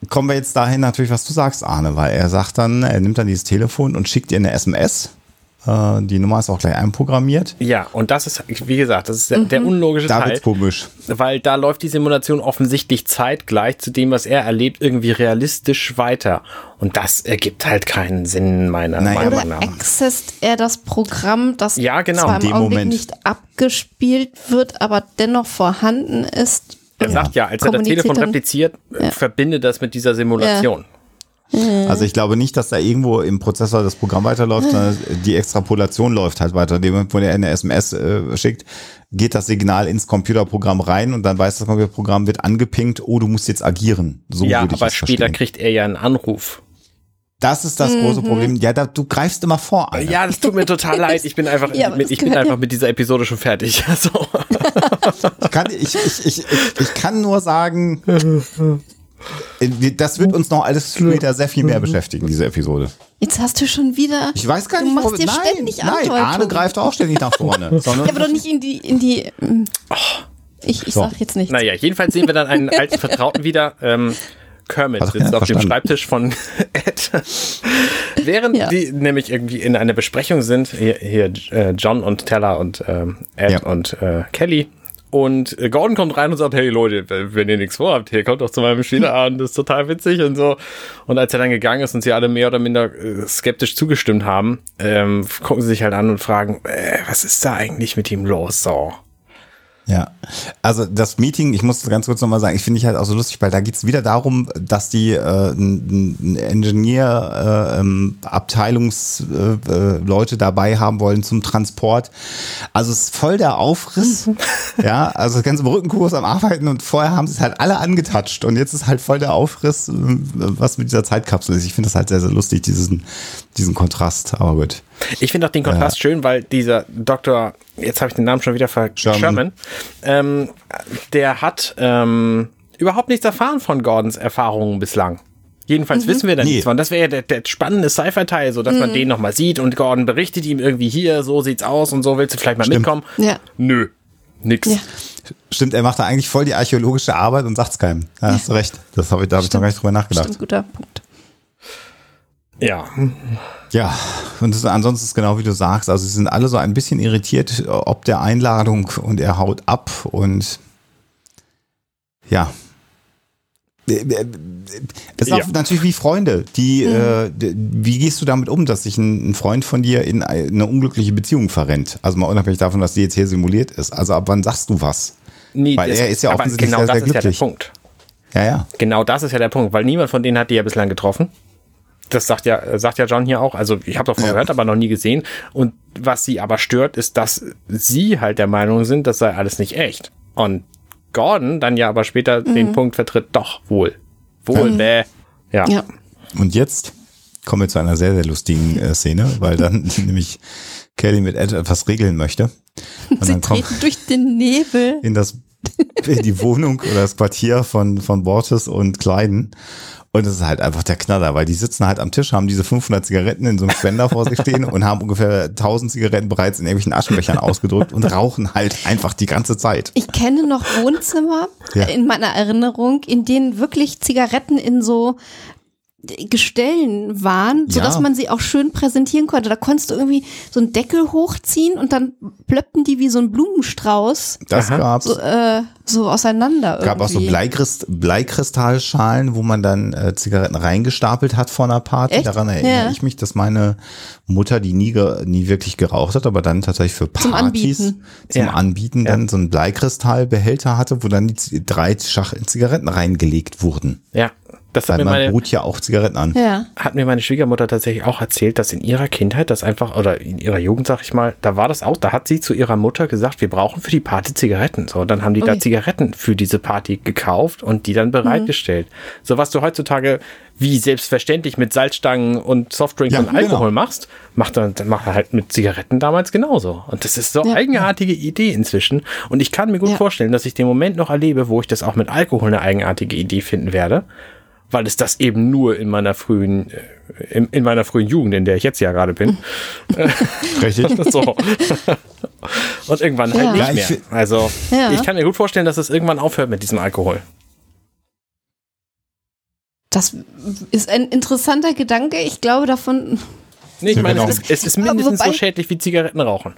[0.09, 3.17] kommen wir jetzt dahin natürlich, was du sagst, Arne, weil er sagt dann, er nimmt
[3.17, 5.11] dann dieses Telefon und schickt ihr eine SMS
[5.65, 7.55] die Nummer ist auch gleich einprogrammiert.
[7.59, 9.47] Ja, und das ist, wie gesagt, das ist der, mhm.
[9.47, 10.39] der unlogische da Teil.
[10.41, 10.87] komisch.
[11.07, 16.41] Weil da läuft die Simulation offensichtlich zeitgleich zu dem, was er erlebt, irgendwie realistisch weiter.
[16.79, 19.61] Und das ergibt halt keinen Sinn, meiner naja, Meinung nach.
[19.61, 22.23] accesst er das Programm, das ja, genau.
[22.23, 22.91] zwar im Augenblick Moment.
[22.91, 26.77] nicht abgespielt wird, aber dennoch vorhanden ist.
[26.99, 29.11] Er sagt ja, als er das Telefon repliziert, ja.
[29.11, 30.81] verbinde das mit dieser Simulation.
[30.81, 30.92] Ja.
[31.53, 31.87] Mhm.
[31.87, 36.13] Also ich glaube nicht, dass da irgendwo im Prozessor das Programm weiterläuft, sondern die Extrapolation
[36.13, 36.79] läuft halt weiter.
[36.79, 38.65] Dem, wo er eine SMS äh, schickt,
[39.11, 43.27] geht das Signal ins Computerprogramm rein und dann weiß das Computerprogramm, wird angepinkt, oh, du
[43.27, 44.25] musst jetzt agieren.
[44.29, 45.31] So ja, aber später verstehen.
[45.31, 46.63] kriegt er ja einen Anruf.
[47.43, 48.25] Das ist das große mhm.
[48.25, 48.55] Problem.
[48.55, 49.93] Ja, da, du greifst immer vor.
[49.93, 50.09] Alter.
[50.09, 51.25] Ja, das tut mir total leid.
[51.25, 53.83] Ich bin einfach, ja, mit, ich bin einfach mit dieser Episode schon fertig.
[53.99, 54.09] So.
[55.43, 56.45] ich, kann, ich, ich, ich,
[56.79, 58.01] ich kann nur sagen,
[59.97, 62.89] das wird uns noch alles später sehr viel mehr beschäftigen, diese Episode.
[63.19, 64.31] Jetzt hast du schon wieder.
[64.35, 67.33] Ich weiß gar nicht, du machst dir nein, ständig nein, Arne greift auch ständig nach
[67.33, 67.81] vorne.
[67.85, 69.31] ja, aber doch nicht in die, in die.
[69.89, 69.95] Oh,
[70.61, 71.01] ich, ich so.
[71.01, 71.51] sag jetzt nichts.
[71.51, 73.75] Naja, jedenfalls sehen wir dann einen alten Vertrauten wieder.
[73.81, 74.15] Ähm,
[74.67, 76.33] Kermit sitzt auf dem Schreibtisch von
[76.73, 77.11] Ed.
[78.23, 78.69] Während ja.
[78.69, 83.17] die nämlich irgendwie in einer Besprechung sind, hier, hier äh, John und Teller und ähm,
[83.35, 83.63] Ed ja.
[83.63, 84.69] und äh, Kelly
[85.13, 87.05] und äh, Gordon kommt rein und sagt, hey Leute,
[87.35, 90.35] wenn ihr nichts vorhabt, hier kommt doch zu meinem Spieleabend, das ist total witzig und
[90.35, 90.57] so.
[91.05, 94.25] Und als er dann gegangen ist und sie alle mehr oder minder äh, skeptisch zugestimmt
[94.25, 98.09] haben, ähm, gucken sie sich halt an und fragen, äh, was ist da eigentlich mit
[98.09, 98.63] ihm los?
[98.63, 98.91] So.
[99.85, 100.11] Ja,
[100.61, 103.13] also das Meeting, ich muss ganz kurz nochmal sagen, ich finde ich halt auch so
[103.13, 110.77] lustig, weil da geht's wieder darum, dass die äh, Ingenieur äh, ähm, Abteilungsleute äh, dabei
[110.77, 112.11] haben wollen zum Transport.
[112.71, 114.29] Also es ist voll der Aufriss.
[114.81, 118.45] ja, also ganz im Rückenkurs am Arbeiten und vorher haben sie es halt alle angetatscht
[118.45, 121.65] und jetzt ist halt voll der Aufriss, äh, was mit dieser Zeitkapsel ist.
[121.65, 123.03] Ich finde das halt sehr, sehr lustig, diesen,
[123.57, 124.81] diesen Kontrast, aber gut.
[125.19, 126.01] Ich finde auch den Kontrast ja.
[126.01, 129.51] schön, weil dieser Dr., jetzt habe ich den Namen schon wieder vergessen, Sherman,
[130.03, 130.49] ähm,
[131.13, 135.19] der hat ähm, überhaupt nichts erfahren von Gordons Erfahrungen bislang.
[135.65, 136.09] Jedenfalls mhm.
[136.09, 136.51] wissen wir da nee.
[136.51, 136.75] nichts von.
[136.75, 138.79] Das wäre ja der, der spannende Sci-Fi-Teil, so dass mhm.
[138.81, 142.17] man den nochmal sieht und Gordon berichtet ihm irgendwie hier, so sieht's aus und so,
[142.17, 142.79] willst du vielleicht mal Stimmt.
[142.79, 143.03] mitkommen?
[143.17, 143.37] Ja.
[143.57, 143.87] Nö,
[144.41, 144.67] nix.
[144.67, 144.77] Ja.
[145.51, 148.07] Stimmt, er macht da eigentlich voll die archäologische Arbeit und sagt's keinem.
[148.21, 148.73] Ja, hast du recht.
[148.95, 150.25] Das hab ich, da habe ich noch gar nicht drüber nachgedacht.
[150.25, 151.02] Stimmt, guter Punkt.
[152.59, 152.85] Ja.
[153.71, 153.97] Ja,
[154.39, 156.99] und das, ansonsten ist genau wie du sagst, also sie sind alle so ein bisschen
[156.99, 160.59] irritiert ob der Einladung und er haut ab und
[162.29, 162.51] ja,
[163.85, 165.35] das ist ja.
[165.35, 166.45] auch natürlich wie Freunde.
[166.55, 166.93] Die, mhm.
[166.93, 170.65] äh, wie gehst du damit um, dass sich ein, ein, Freund von dir in eine
[170.65, 171.99] unglückliche Beziehung verrennt?
[172.01, 173.91] Also mal unabhängig davon, dass die jetzt hier simuliert ist.
[173.91, 175.17] Also ab wann sagst du was?
[175.53, 177.17] Nee, weil das, er ist ja offensichtlich genau sehr, sehr glücklich.
[177.17, 177.71] Ist ja der Punkt.
[178.33, 178.67] Ja, ja.
[178.77, 181.29] Genau das ist ja der Punkt, weil niemand von denen hat die ja bislang getroffen.
[182.09, 183.55] Das sagt ja, sagt ja John hier auch.
[183.55, 184.31] Also ich habe davon ja.
[184.31, 185.23] gehört, aber noch nie gesehen.
[185.53, 189.59] Und was sie aber stört, ist, dass sie halt der Meinung sind, das sei alles
[189.59, 190.11] nicht echt.
[190.35, 190.63] Und
[191.13, 192.55] Gordon dann ja aber später mhm.
[192.55, 193.95] den Punkt vertritt, doch, wohl.
[194.45, 194.77] Wohl, mhm.
[194.77, 195.03] bäh.
[195.51, 195.67] Ja.
[195.67, 195.83] ja.
[196.37, 196.93] Und jetzt
[197.45, 200.39] kommen wir zu einer sehr, sehr lustigen äh, Szene, weil dann nämlich
[200.97, 202.49] Kelly mit Ed etwas regeln möchte.
[203.09, 205.37] Und Sie dann kommt durch den Nebel in das
[206.05, 209.51] die Wohnung oder das Quartier von von Bortes und Kleiden
[210.15, 212.63] und es ist halt einfach der Knaller, weil die sitzen halt am Tisch, haben diese
[212.63, 216.59] 500 Zigaretten in so einem Spender vor sich stehen und haben ungefähr 1000 Zigaretten bereits
[216.59, 219.89] in irgendwelchen Aschenbechern ausgedrückt und rauchen halt einfach die ganze Zeit.
[219.95, 221.85] Ich kenne noch Wohnzimmer ja.
[221.85, 225.17] in meiner Erinnerung, in denen wirklich Zigaretten in so
[226.29, 228.01] Gestellen waren, so dass ja.
[228.01, 229.47] man sie auch schön präsentieren konnte.
[229.47, 232.11] Da konntest du irgendwie so einen Deckel hochziehen und dann
[232.45, 234.39] plöppten die wie so ein Blumenstrauß.
[234.49, 234.77] Das Aha.
[234.77, 235.05] gab's.
[235.05, 236.79] So, äh, so auseinander.
[236.79, 241.79] Es gab auch so Bleikrist Bleikristallschalen, wo man dann äh, Zigaretten reingestapelt hat vor einer
[241.79, 242.15] Party.
[242.15, 242.27] Echt?
[242.27, 242.91] Daran erinnere ja.
[242.91, 243.77] ich mich, dass meine
[244.25, 244.93] Mutter, die nie,
[245.25, 248.51] nie wirklich geraucht hat, aber dann tatsächlich für Partys zum Anbieten, zum ja.
[248.51, 254.03] Anbieten dann so einen Bleikristallbehälter hatte, wo dann die drei Schachteln Zigaretten reingelegt wurden.
[254.13, 254.31] Ja.
[254.73, 256.33] Das Weil hat mir man meine, bot ja auch Zigaretten an.
[256.35, 256.65] Ja.
[256.75, 260.39] Hat mir meine Schwiegermutter tatsächlich auch erzählt, dass in ihrer Kindheit das einfach, oder in
[260.39, 263.07] ihrer Jugend, sag ich mal, da war das auch, da hat sie zu ihrer Mutter
[263.07, 264.87] gesagt, wir brauchen für die Party Zigaretten.
[264.87, 265.53] So, dann haben die okay.
[265.53, 268.87] da Zigaretten für diese Party gekauft und die dann bereitgestellt.
[268.87, 269.19] Mhm.
[269.23, 270.19] So was du heutzutage
[270.57, 273.81] wie selbstverständlich mit Salzstangen und Softdrinks ja, und Alkohol genau.
[273.81, 276.83] machst, macht er, macht er halt mit Zigaretten damals genauso.
[276.87, 278.29] Und das ist so ja, eigenartige ja.
[278.29, 279.01] Idee inzwischen.
[279.29, 281.81] Und ich kann mir gut vorstellen, dass ich den Moment noch erlebe, wo ich das
[281.81, 284.03] auch mit Alkohol eine eigenartige Idee finden werde
[284.73, 288.45] weil es das eben nur in meiner frühen, äh, in, in meiner frühen Jugend, in
[288.45, 289.37] der ich jetzt ja gerade bin.
[290.61, 290.87] Richtig.
[291.11, 291.35] so.
[292.87, 293.71] Und irgendwann halt ja.
[293.71, 293.99] nicht mehr.
[294.09, 294.91] Also ja.
[294.91, 297.21] ich kann mir gut vorstellen, dass es irgendwann aufhört mit diesem Alkohol.
[299.89, 300.15] Das
[300.71, 302.17] ist ein interessanter Gedanke.
[302.17, 303.19] Ich glaube davon.
[303.79, 306.55] Nee, ich meine, es ist, es ist mindestens so schädlich wie Zigaretten rauchen.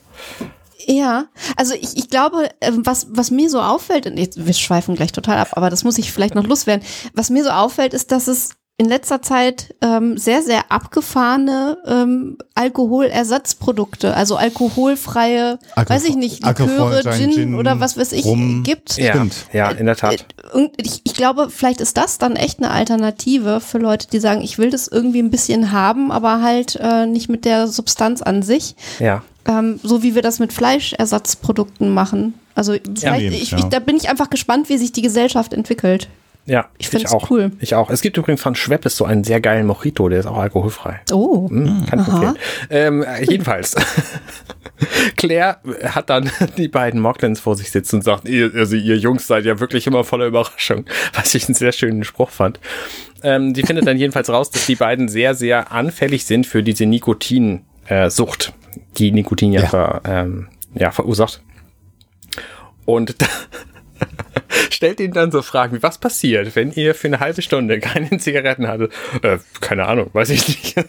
[0.88, 1.26] Ja,
[1.56, 5.12] also ich, ich glaube, ähm, was, was mir so auffällt, und jetzt, wir schweifen gleich
[5.12, 6.86] total ab, aber das muss ich vielleicht noch loswerden.
[7.14, 12.38] Was mir so auffällt, ist, dass es in letzter Zeit ähm, sehr, sehr abgefahrene ähm,
[12.56, 18.64] Alkoholersatzprodukte, also alkoholfreie, Alkohol, weiß ich nicht, Liköre, Gin, Gin, oder was weiß ich, rum.
[18.64, 18.98] gibt.
[18.98, 19.46] Ja, Stimmt.
[19.54, 20.26] ja, in der Tat.
[20.52, 24.42] Und ich, ich glaube, vielleicht ist das dann echt eine Alternative für Leute, die sagen,
[24.42, 28.44] ich will das irgendwie ein bisschen haben, aber halt äh, nicht mit der Substanz an
[28.44, 28.76] sich.
[29.00, 29.24] Ja.
[29.48, 32.34] Ähm, so wie wir das mit Fleischersatzprodukten machen.
[32.56, 36.08] Also ja, ich, ich, da bin ich einfach gespannt, wie sich die Gesellschaft entwickelt.
[36.48, 37.52] Ja, ich finde es cool.
[37.60, 37.90] Ich auch.
[37.90, 41.02] Es gibt übrigens von Schweppes so einen sehr geilen Mojito, der ist auch alkoholfrei.
[41.12, 41.48] Oh.
[41.50, 42.38] Mhm, kann ich empfehlen.
[42.70, 43.76] Ähm, jedenfalls.
[45.18, 49.26] Claire hat dann die beiden Moglins vor sich sitzen und sagt, ihr, also ihr Jungs
[49.26, 52.60] seid ja wirklich immer voller Überraschung, was ich einen sehr schönen Spruch fand.
[53.24, 56.86] Ähm, die findet dann jedenfalls raus, dass die beiden sehr, sehr anfällig sind für diese
[56.86, 58.52] Nikotinsucht, äh,
[58.98, 59.68] die Nikotin ja, ja.
[59.68, 61.42] Ver, ähm, ja verursacht.
[62.86, 63.16] Und
[64.70, 68.18] stellt ihn dann so Fragen wie, was passiert, wenn ihr für eine halbe Stunde keine
[68.18, 68.94] Zigaretten hattet?
[69.22, 70.76] Äh, keine Ahnung, weiß ich nicht.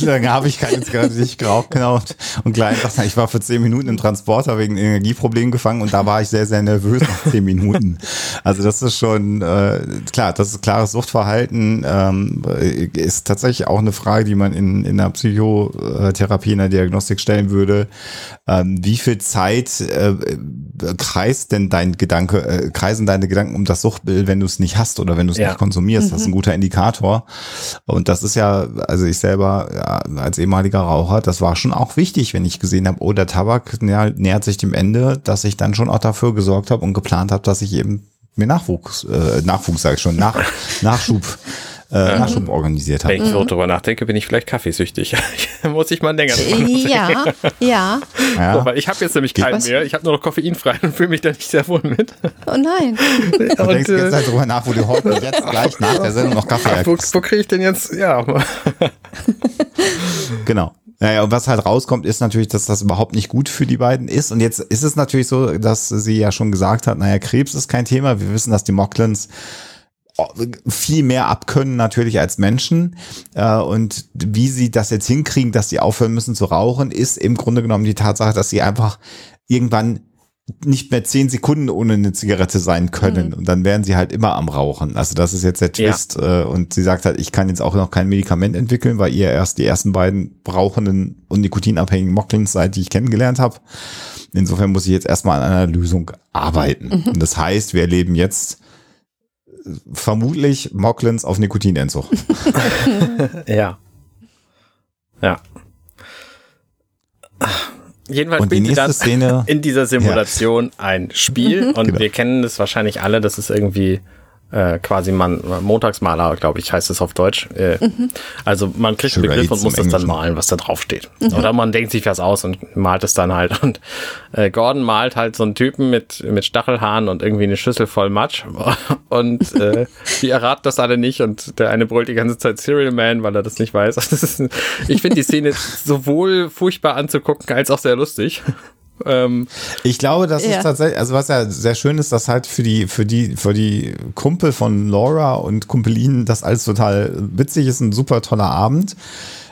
[0.00, 2.00] Lange habe ich keine Zigaretten nicht geraucht, genau.
[2.44, 6.22] Und gleich, ich war für zehn Minuten im Transporter wegen Energieproblemen gefangen und da war
[6.22, 7.98] ich sehr, sehr nervös nach zehn Minuten.
[8.44, 9.80] Also das ist schon, äh,
[10.12, 12.42] klar, das ist klares Suchtverhalten, ähm,
[12.94, 17.50] ist tatsächlich auch eine Frage, die man in, in der Psychotherapie, in der Diagnostik stellen
[17.50, 17.88] würde.
[18.46, 20.14] Ähm, wie viel Zeit äh,
[20.96, 24.76] kreist denn dein Gedanke, äh, kreisen deine Gedanken um das Suchtbild, wenn du es nicht
[24.76, 25.48] hast oder wenn du es ja.
[25.48, 26.08] nicht konsumierst?
[26.08, 26.10] Mhm.
[26.10, 26.34] Das ist ein mhm.
[26.34, 27.26] guter Indikator.
[27.86, 29.69] Und das ist ja, also ich selber
[30.16, 33.82] als ehemaliger Raucher, das war schon auch wichtig, wenn ich gesehen habe, oh, der Tabak
[33.82, 37.32] näher, nähert sich dem Ende, dass ich dann schon auch dafür gesorgt habe und geplant
[37.32, 38.06] habe, dass ich eben
[38.36, 40.36] mir Nachwuchs, äh, Nachwuchs sage ich schon, Nach,
[40.82, 41.22] Nachschub
[41.92, 43.14] äh, Nachschub organisiert habe.
[43.14, 45.16] Wenn ich so drüber nachdenke, bin ich vielleicht kaffeesüchtig.
[45.64, 47.24] Muss ich mal länger drüber Ja,
[47.58, 48.00] ja.
[48.36, 48.54] ja.
[48.54, 49.68] So, weil ich habe jetzt nämlich keinen Was?
[49.68, 49.84] mehr.
[49.84, 52.14] Ich habe nur noch koffeinfrei und fühle mich da nicht sehr wohl mit.
[52.46, 52.96] Oh nein.
[53.40, 56.12] Du und, denkst jetzt äh, halt drüber nach, wo du heute jetzt gleich nach der
[56.12, 58.24] Sendung noch Kaffee Wo, wo kriege ich denn jetzt, ja.
[60.44, 60.72] genau.
[61.02, 64.06] Naja, und was halt rauskommt, ist natürlich, dass das überhaupt nicht gut für die beiden
[64.06, 64.32] ist.
[64.32, 67.68] Und jetzt ist es natürlich so, dass sie ja schon gesagt hat, naja, Krebs ist
[67.68, 68.20] kein Thema.
[68.20, 69.28] Wir wissen, dass die Mocklins
[70.66, 72.96] viel mehr abkönnen natürlich als Menschen.
[73.34, 77.36] Äh, und wie sie das jetzt hinkriegen, dass sie aufhören müssen zu rauchen, ist im
[77.36, 78.98] Grunde genommen die Tatsache, dass sie einfach
[79.48, 80.00] irgendwann
[80.64, 83.28] nicht mehr zehn Sekunden ohne eine Zigarette sein können.
[83.28, 83.34] Mhm.
[83.34, 84.96] Und dann wären sie halt immer am Rauchen.
[84.96, 86.16] Also das ist jetzt der Twist.
[86.20, 86.42] Ja.
[86.42, 89.30] Äh, und sie sagt halt, ich kann jetzt auch noch kein Medikament entwickeln, weil ihr
[89.30, 93.56] erst die ersten beiden rauchenden und nikotinabhängigen Mocklins seid, die ich kennengelernt habe.
[94.32, 96.88] Insofern muss ich jetzt erstmal an einer Lösung arbeiten.
[96.88, 97.12] Mhm.
[97.12, 98.58] Und das heißt, wir erleben jetzt
[99.92, 102.06] vermutlich Mocklins auf Nikotinentzug.
[103.46, 103.78] ja.
[105.22, 105.40] Ja.
[108.08, 110.84] Jedenfalls und die nächste Szene, in dieser Simulation ja.
[110.84, 111.98] ein Spiel und genau.
[111.98, 114.00] wir kennen das wahrscheinlich alle, das ist irgendwie
[114.52, 117.48] äh, quasi man Montagsmaler, glaube ich, heißt es auf Deutsch.
[117.54, 118.10] Äh, mhm.
[118.44, 121.10] Also man kriegt einen Begriff und muss das dann malen, was da drauf steht.
[121.20, 121.34] Mhm.
[121.34, 123.62] Oder man denkt sich was aus und malt es dann halt.
[123.62, 123.80] Und
[124.32, 128.10] äh, Gordon malt halt so einen Typen mit mit Stachelhaaren und irgendwie eine Schüssel voll
[128.10, 128.44] Matsch.
[129.08, 129.86] Und äh,
[130.22, 133.34] die erraten das alle nicht und der eine brüllt die ganze Zeit Serial Man, weil
[133.34, 133.96] er das nicht weiß.
[133.96, 134.40] Das ist,
[134.86, 138.42] ich finde die Szene sowohl furchtbar anzugucken als auch sehr lustig.
[139.06, 139.48] Ähm,
[139.82, 140.56] ich glaube, das ja.
[140.56, 143.54] ist tatsächlich, also was ja sehr schön ist, dass halt für die, für die, für
[143.54, 148.96] die Kumpel von Laura und Kumpelinen das alles total witzig ist, ein super toller Abend.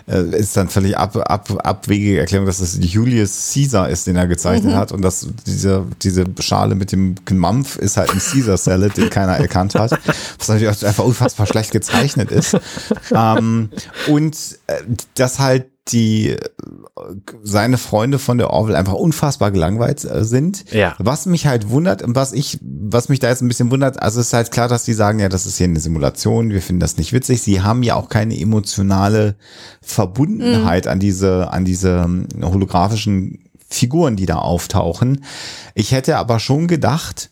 [0.09, 4.27] Äh, ist dann völlig ab, ab, abwegige Erklärung, dass es Julius Caesar ist, den er
[4.27, 4.77] gezeichnet mhm.
[4.79, 9.11] hat und dass diese, diese Schale mit dem Gmampf ist halt ein Caesar Salad, den
[9.11, 9.93] keiner erkannt hat,
[10.39, 12.57] was natürlich einfach unfassbar schlecht gezeichnet ist.
[13.15, 13.69] Ähm,
[14.07, 14.35] und
[14.67, 14.83] äh,
[15.15, 16.37] das halt die
[17.43, 20.71] seine Freunde von der Orville einfach unfassbar gelangweilt äh, sind.
[20.73, 20.95] Ja.
[20.99, 24.21] Was mich halt wundert und was ich, was mich da jetzt ein bisschen wundert, also
[24.21, 26.81] es ist halt klar, dass die sagen, ja, das ist hier eine Simulation, wir finden
[26.81, 27.43] das nicht witzig.
[27.43, 29.37] Sie haben ja auch keine emotionale
[29.81, 30.91] Verbundenheit mhm.
[30.91, 35.25] an diese, an diese ähm, holographischen Figuren, die da auftauchen.
[35.75, 37.31] Ich hätte aber schon gedacht,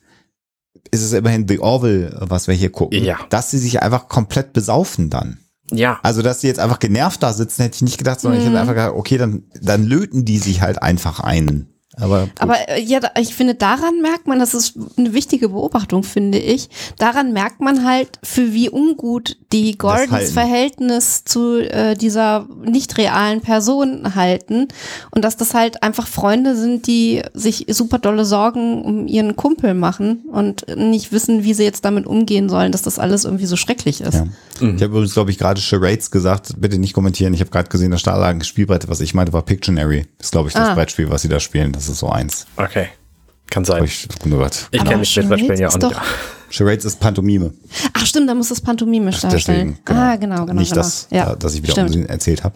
[0.90, 3.18] ist es immerhin The Orville, was wir hier gucken, ja.
[3.30, 5.38] dass sie sich einfach komplett besaufen dann.
[5.72, 5.98] Ja.
[6.02, 8.44] Also, dass sie jetzt einfach genervt da sitzen, hätte ich nicht gedacht, sondern mhm.
[8.44, 11.68] ich hätte einfach gedacht, okay, dann, dann löten die sich halt einfach ein.
[11.98, 16.38] Aber, aber äh, ja, ich finde, daran merkt man, das ist eine wichtige Beobachtung, finde
[16.38, 16.68] ich.
[16.98, 23.40] Daran merkt man halt, für wie ungut die Gordons Verhältnis zu äh, dieser nicht realen
[23.40, 24.68] Person halten.
[25.10, 29.72] Und dass das halt einfach Freunde sind, die sich super dolle Sorgen um ihren Kumpel
[29.72, 33.56] machen und nicht wissen, wie sie jetzt damit umgehen sollen, dass das alles irgendwie so
[33.56, 34.14] schrecklich ist.
[34.14, 34.26] Ja.
[34.60, 34.76] Mhm.
[34.76, 36.54] Ich habe übrigens, glaube ich, gerade Charades gesagt.
[36.58, 37.32] Bitte nicht kommentieren.
[37.34, 40.06] Ich habe gerade gesehen, das Stahlagen Spielbrett, was ich meinte, war Pictionary.
[40.18, 40.74] Das ist, glaube ich, das ah.
[40.74, 41.72] Brettspiel, was sie da spielen.
[41.72, 42.46] Das das ist so eins.
[42.56, 42.88] Okay.
[43.50, 43.84] Kann sein.
[43.84, 44.68] Ich, gehört.
[44.70, 45.96] ich kenne mich mit Brettspielen ja auch nicht.
[46.50, 47.52] Charades ist Pantomime.
[47.92, 49.78] Ach stimmt, da muss das Pantomime darstellen.
[49.84, 50.00] Genau.
[50.00, 50.60] Ah, genau, genau.
[50.60, 50.82] Nicht, genau.
[50.82, 51.34] Dass, ja.
[51.34, 52.08] dass ich wieder stimmt.
[52.08, 52.54] erzählt habe.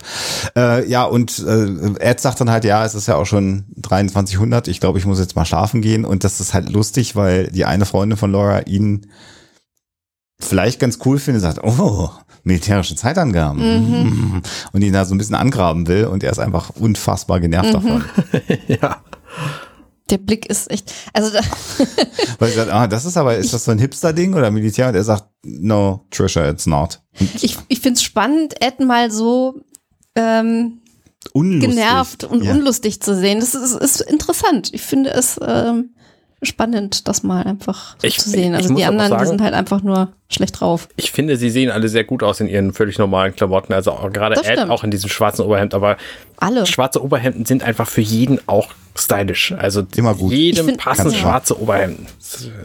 [0.57, 4.69] Äh, ja, und äh, Ed sagt dann halt, ja, es ist ja auch schon 2300.
[4.69, 6.05] Ich glaube, ich muss jetzt mal schlafen gehen.
[6.05, 9.07] Und das ist halt lustig, weil die eine Freundin von Laura ihn
[10.39, 12.11] vielleicht ganz cool findet, sagt, oh,
[12.45, 13.61] militärische Zeitangaben.
[13.61, 14.43] Mhm.
[14.73, 17.73] Und ihn da so ein bisschen angraben will und er ist einfach unfassbar genervt mhm.
[17.73, 18.05] davon.
[18.69, 19.03] ja.
[20.11, 21.41] Der Blick ist echt, also da
[22.39, 24.89] Weil ich sage, ah, das ist aber, ist das so ein Hipster-Ding oder Militär?
[24.89, 27.01] Und er sagt, no, Trisha, it's not.
[27.21, 29.63] Und ich ich finde es spannend, Ed mal so
[30.17, 30.81] ähm,
[31.33, 31.71] unlustig.
[31.71, 32.53] genervt und ja.
[32.53, 33.41] unlustig zu sehen.
[33.41, 34.71] Das ist, ist interessant.
[34.73, 35.91] Ich finde es ähm,
[36.43, 38.55] spannend, das mal einfach so ich, zu sehen.
[38.55, 40.89] Also die anderen, sagen, die sind halt einfach nur schlecht drauf.
[40.97, 43.73] Ich finde, sie sehen alle sehr gut aus in ihren völlig normalen Klamotten.
[43.73, 45.75] Also gerade Ed auch in diesem schwarzen Oberhemd.
[45.75, 45.97] Aber
[46.37, 46.67] alle.
[46.67, 49.53] schwarze Oberhemden sind einfach für jeden auch stylisch.
[49.57, 50.33] Also immer gut.
[50.33, 52.07] Jedem find, passen schwarze Oberhemden.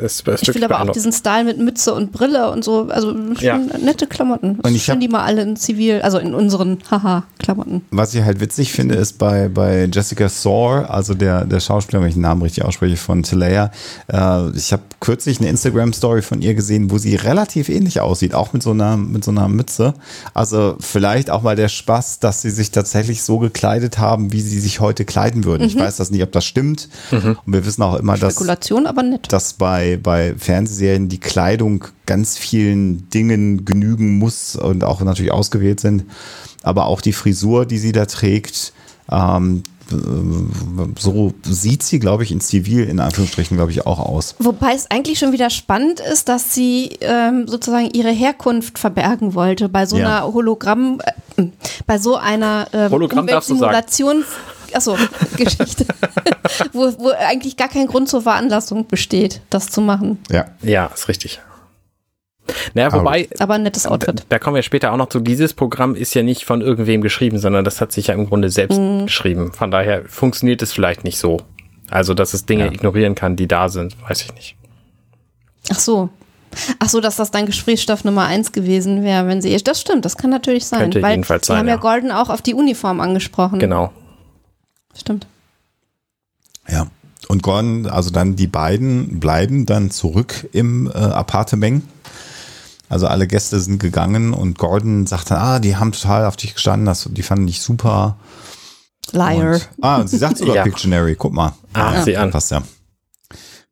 [0.01, 2.87] Das, das ich finde aber auch diesen Style mit Mütze und Brille und so.
[2.89, 3.57] Also ja.
[3.57, 4.59] nette Klamotten.
[4.61, 7.85] Und ich finde die mal alle in Zivil, also in unseren Haha-Klamotten.
[7.91, 12.09] Was ich halt witzig finde, ist bei, bei Jessica Saur, also der, der Schauspieler, wenn
[12.09, 13.71] ich den Namen richtig ausspreche, von Talaya.
[14.11, 18.53] Äh, ich habe kürzlich eine Instagram-Story von ihr gesehen, wo sie relativ ähnlich aussieht, auch
[18.53, 19.93] mit so einer, mit so einer Mütze.
[20.33, 24.59] Also vielleicht auch mal der Spaß, dass sie sich tatsächlich so gekleidet haben, wie sie
[24.59, 25.63] sich heute kleiden würden.
[25.63, 25.69] Mhm.
[25.69, 26.89] Ich weiß das nicht, ob das stimmt.
[27.11, 27.37] Mhm.
[27.45, 29.31] Und wir wissen auch immer, dass, Spekulation, aber nett.
[29.31, 35.79] dass bei, bei Fernsehserien die Kleidung ganz vielen Dingen genügen muss und auch natürlich ausgewählt
[35.79, 36.05] sind.
[36.63, 38.73] Aber auch die Frisur, die sie da trägt,
[39.11, 39.63] ähm,
[40.97, 44.35] so sieht sie, glaube ich, in Zivil in Anführungsstrichen, glaube ich, auch aus.
[44.39, 49.69] Wobei es eigentlich schon wieder spannend ist, dass sie ähm, sozusagen ihre Herkunft verbergen wollte
[49.69, 50.05] bei so ja.
[50.05, 51.01] einer Hologramm,
[51.35, 51.45] äh,
[51.85, 54.23] bei so einer ähm, Hologramm Simulation
[54.75, 54.97] achso,
[55.37, 55.85] Geschichte,
[56.73, 60.19] wo, wo eigentlich gar kein Grund zur Veranlassung besteht, das zu machen.
[60.29, 60.45] Ja.
[60.61, 61.39] Ja, ist richtig.
[62.73, 63.27] Naja, wobei.
[63.39, 64.19] Aber ein nettes Outfit.
[64.19, 65.19] Da, da, kommen wir später auch noch zu.
[65.19, 68.49] Dieses Programm ist ja nicht von irgendwem geschrieben, sondern das hat sich ja im Grunde
[68.49, 69.05] selbst mhm.
[69.05, 69.51] geschrieben.
[69.53, 71.41] Von daher funktioniert es vielleicht nicht so.
[71.89, 72.71] Also, dass es Dinge ja.
[72.71, 74.55] ignorieren kann, die da sind, weiß ich nicht.
[75.71, 76.09] Ach so.
[76.79, 79.55] Ach so, dass das dann Gesprächsstoff Nummer eins gewesen wäre, wenn sie.
[79.57, 80.81] Das stimmt, das kann natürlich sein.
[80.81, 81.55] Könnte weil jedenfalls sein.
[81.55, 83.59] Sie haben ja Golden auch auf die Uniform angesprochen.
[83.59, 83.91] Genau.
[84.97, 85.27] Stimmt.
[86.69, 86.81] Ja.
[86.81, 86.89] Und
[87.27, 91.83] Und Gordon, also dann die beiden bleiben dann zurück im äh, Appartement.
[92.89, 96.53] Also alle Gäste sind gegangen und Gordon sagt dann, ah, die haben total auf dich
[96.53, 98.17] gestanden, das, die fanden dich super.
[99.11, 99.53] Liar.
[99.53, 100.63] Und, ah, und sie sagt sogar ja.
[100.63, 101.53] Pictionary, guck mal.
[101.73, 102.31] Ah, ja, sie an.
[102.31, 102.61] Passt ja.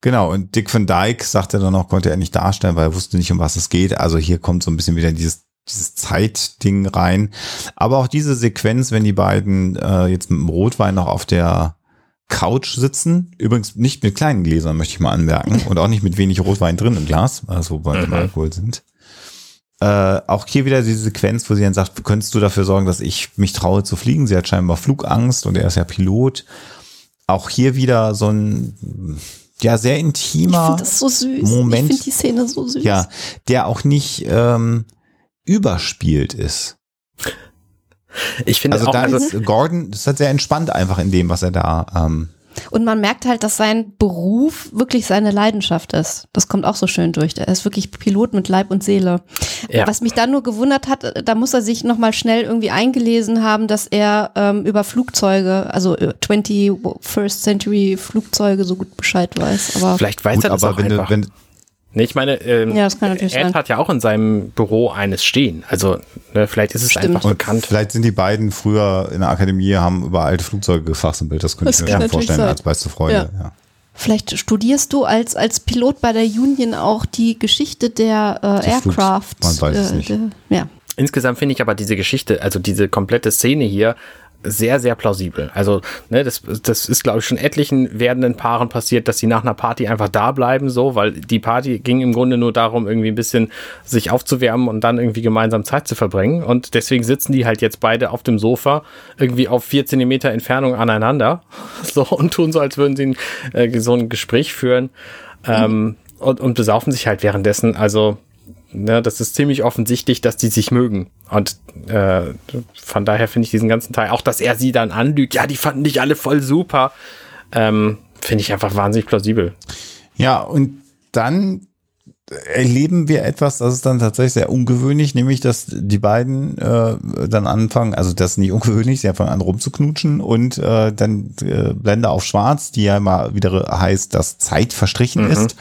[0.02, 3.18] Genau, und Dick van Dyke sagte dann noch, konnte er nicht darstellen, weil er wusste
[3.18, 3.98] nicht, um was es geht.
[3.98, 7.30] Also hier kommt so ein bisschen wieder dieses, dieses Zeitding rein.
[7.76, 11.78] Aber auch diese Sequenz, wenn die beiden äh, jetzt mit dem Rotwein noch auf der
[12.28, 13.32] Couch sitzen.
[13.38, 15.62] Übrigens nicht mit kleinen Gläsern, möchte ich mal anmerken.
[15.68, 18.14] Und auch nicht mit wenig Rotwein drin im Glas, also weil mhm.
[18.14, 18.84] Alkohol sind.
[19.84, 23.02] Äh, auch hier wieder diese Sequenz, wo sie dann sagt, könntest du dafür sorgen, dass
[23.02, 24.28] ich mich traue zu fliegen?
[24.28, 26.46] Sie hat scheinbar Flugangst und er ist ja Pilot.
[27.28, 29.20] Auch hier wieder so ein
[29.62, 31.50] ja sehr intimer ich das so süß.
[31.50, 31.84] Moment.
[31.84, 32.82] Ich finde die Szene so süß.
[32.82, 33.10] Ja,
[33.50, 34.86] der auch nicht ähm,
[35.44, 36.78] überspielt ist.
[38.46, 41.12] Ich finde also auch, da also ist Gordon, das ist halt sehr entspannt einfach in
[41.12, 42.30] dem, was er da ähm,
[42.72, 46.28] und man merkt halt, dass sein Beruf wirklich seine Leidenschaft ist.
[46.34, 47.34] Das kommt auch so schön durch.
[47.38, 49.22] Er ist wirklich Pilot mit Leib und Seele.
[49.70, 49.88] Ja.
[49.88, 53.68] Was mich dann nur gewundert hat, da muss er sich nochmal schnell irgendwie eingelesen haben,
[53.68, 59.78] dass er ähm, über Flugzeuge, also 21st äh, Century Flugzeuge so gut Bescheid weiß.
[59.78, 61.08] Aber Vielleicht weiß gut, er das aber auch wenn, einfach.
[61.08, 61.28] Du, wenn,
[61.96, 63.54] Nee, ich meine, ähm, ja, Ed sein.
[63.54, 65.64] hat ja auch in seinem Büro eines stehen.
[65.68, 66.00] Also
[66.34, 67.16] ne, vielleicht ist es Stimmt.
[67.16, 67.68] einfach bekannt.
[67.68, 71.44] vielleicht sind die beiden früher in der Akademie, haben über alte Flugzeuge gefachsimpelt.
[71.44, 72.48] Das könnte Das ich mir schon vorstellen sein.
[72.48, 73.30] als beste Freunde.
[73.38, 73.52] Ja.
[73.94, 78.70] Vielleicht studierst du als, als Pilot bei der Union auch die Geschichte der äh.
[78.72, 79.36] Aircraft.
[79.44, 80.10] Man weiß es äh, nicht.
[80.10, 80.68] Der, ja.
[80.96, 83.96] Insgesamt finde ich aber diese Geschichte, also diese komplette Szene hier,
[84.44, 85.52] sehr, sehr plausibel.
[85.54, 89.44] Also, ne, das, das ist, glaube ich, schon etlichen werdenden Paaren passiert, dass sie nach
[89.44, 93.10] einer Party einfach da bleiben, so, weil die Party ging im Grunde nur darum, irgendwie
[93.10, 93.52] ein bisschen
[93.84, 96.44] sich aufzuwärmen und dann irgendwie gemeinsam Zeit zu verbringen.
[96.44, 98.84] Und deswegen sitzen die halt jetzt beide auf dem Sofa,
[99.18, 101.44] irgendwie auf vier Zentimeter Entfernung aneinander,
[101.84, 103.16] so, und tun so, als würden sie ein,
[103.54, 104.90] äh, so ein Gespräch führen,
[105.46, 107.76] ähm, und, und besaufen sich halt währenddessen.
[107.76, 108.18] Also,
[108.74, 111.10] ne, das ist ziemlich offensichtlich, dass die sich mögen.
[111.30, 112.34] Und äh,
[112.74, 115.56] von daher finde ich diesen ganzen Teil, auch dass er sie dann anlügt, ja, die
[115.58, 116.92] fanden dich alle voll super,
[117.52, 119.54] ähm, finde ich einfach wahnsinnig plausibel.
[120.16, 120.82] Ja, und
[121.12, 121.68] dann
[122.54, 126.96] erleben wir etwas, das ist dann tatsächlich sehr ungewöhnlich, nämlich dass die beiden äh,
[127.28, 131.74] dann anfangen, also das ist nicht ungewöhnlich, sie fangen an rumzuknutschen und äh, dann äh,
[131.74, 135.32] Blende auf Schwarz, die ja mal wieder heißt, dass Zeit verstrichen Mhm.
[135.32, 135.56] ist.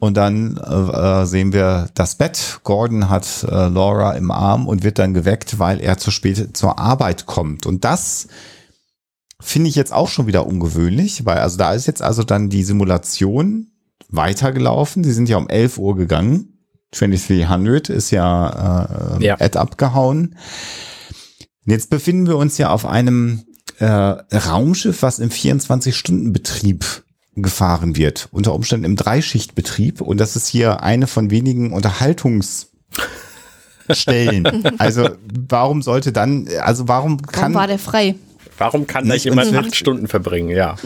[0.00, 2.60] Und dann äh, äh, sehen wir das Bett.
[2.64, 6.78] Gordon hat äh, Laura im Arm und wird dann geweckt, weil er zu spät zur
[6.78, 7.64] Arbeit kommt.
[7.64, 8.28] Und das
[9.40, 12.64] finde ich jetzt auch schon wieder ungewöhnlich, weil also da ist jetzt also dann die
[12.64, 13.68] Simulation
[14.08, 15.04] weitergelaufen.
[15.04, 16.58] Sie sind ja um 11 Uhr gegangen.
[16.92, 19.40] 2300 ist ja, äh, Ja.
[19.40, 20.36] Ad abgehauen.
[21.66, 23.42] Und Jetzt befinden wir uns ja auf einem
[23.78, 27.03] äh, Raumschiff, was im 24-Stunden-Betrieb
[27.36, 28.28] gefahren wird.
[28.32, 30.00] Unter Umständen im Dreischichtbetrieb.
[30.00, 32.68] Und das ist hier eine von wenigen Unterhaltungsstellen.
[34.78, 35.10] also
[35.48, 38.14] warum sollte dann, also warum Warum kann war der frei?
[38.56, 40.50] Warum kann da Nicht jemand acht Stunden verbringen?
[40.50, 40.76] Ja.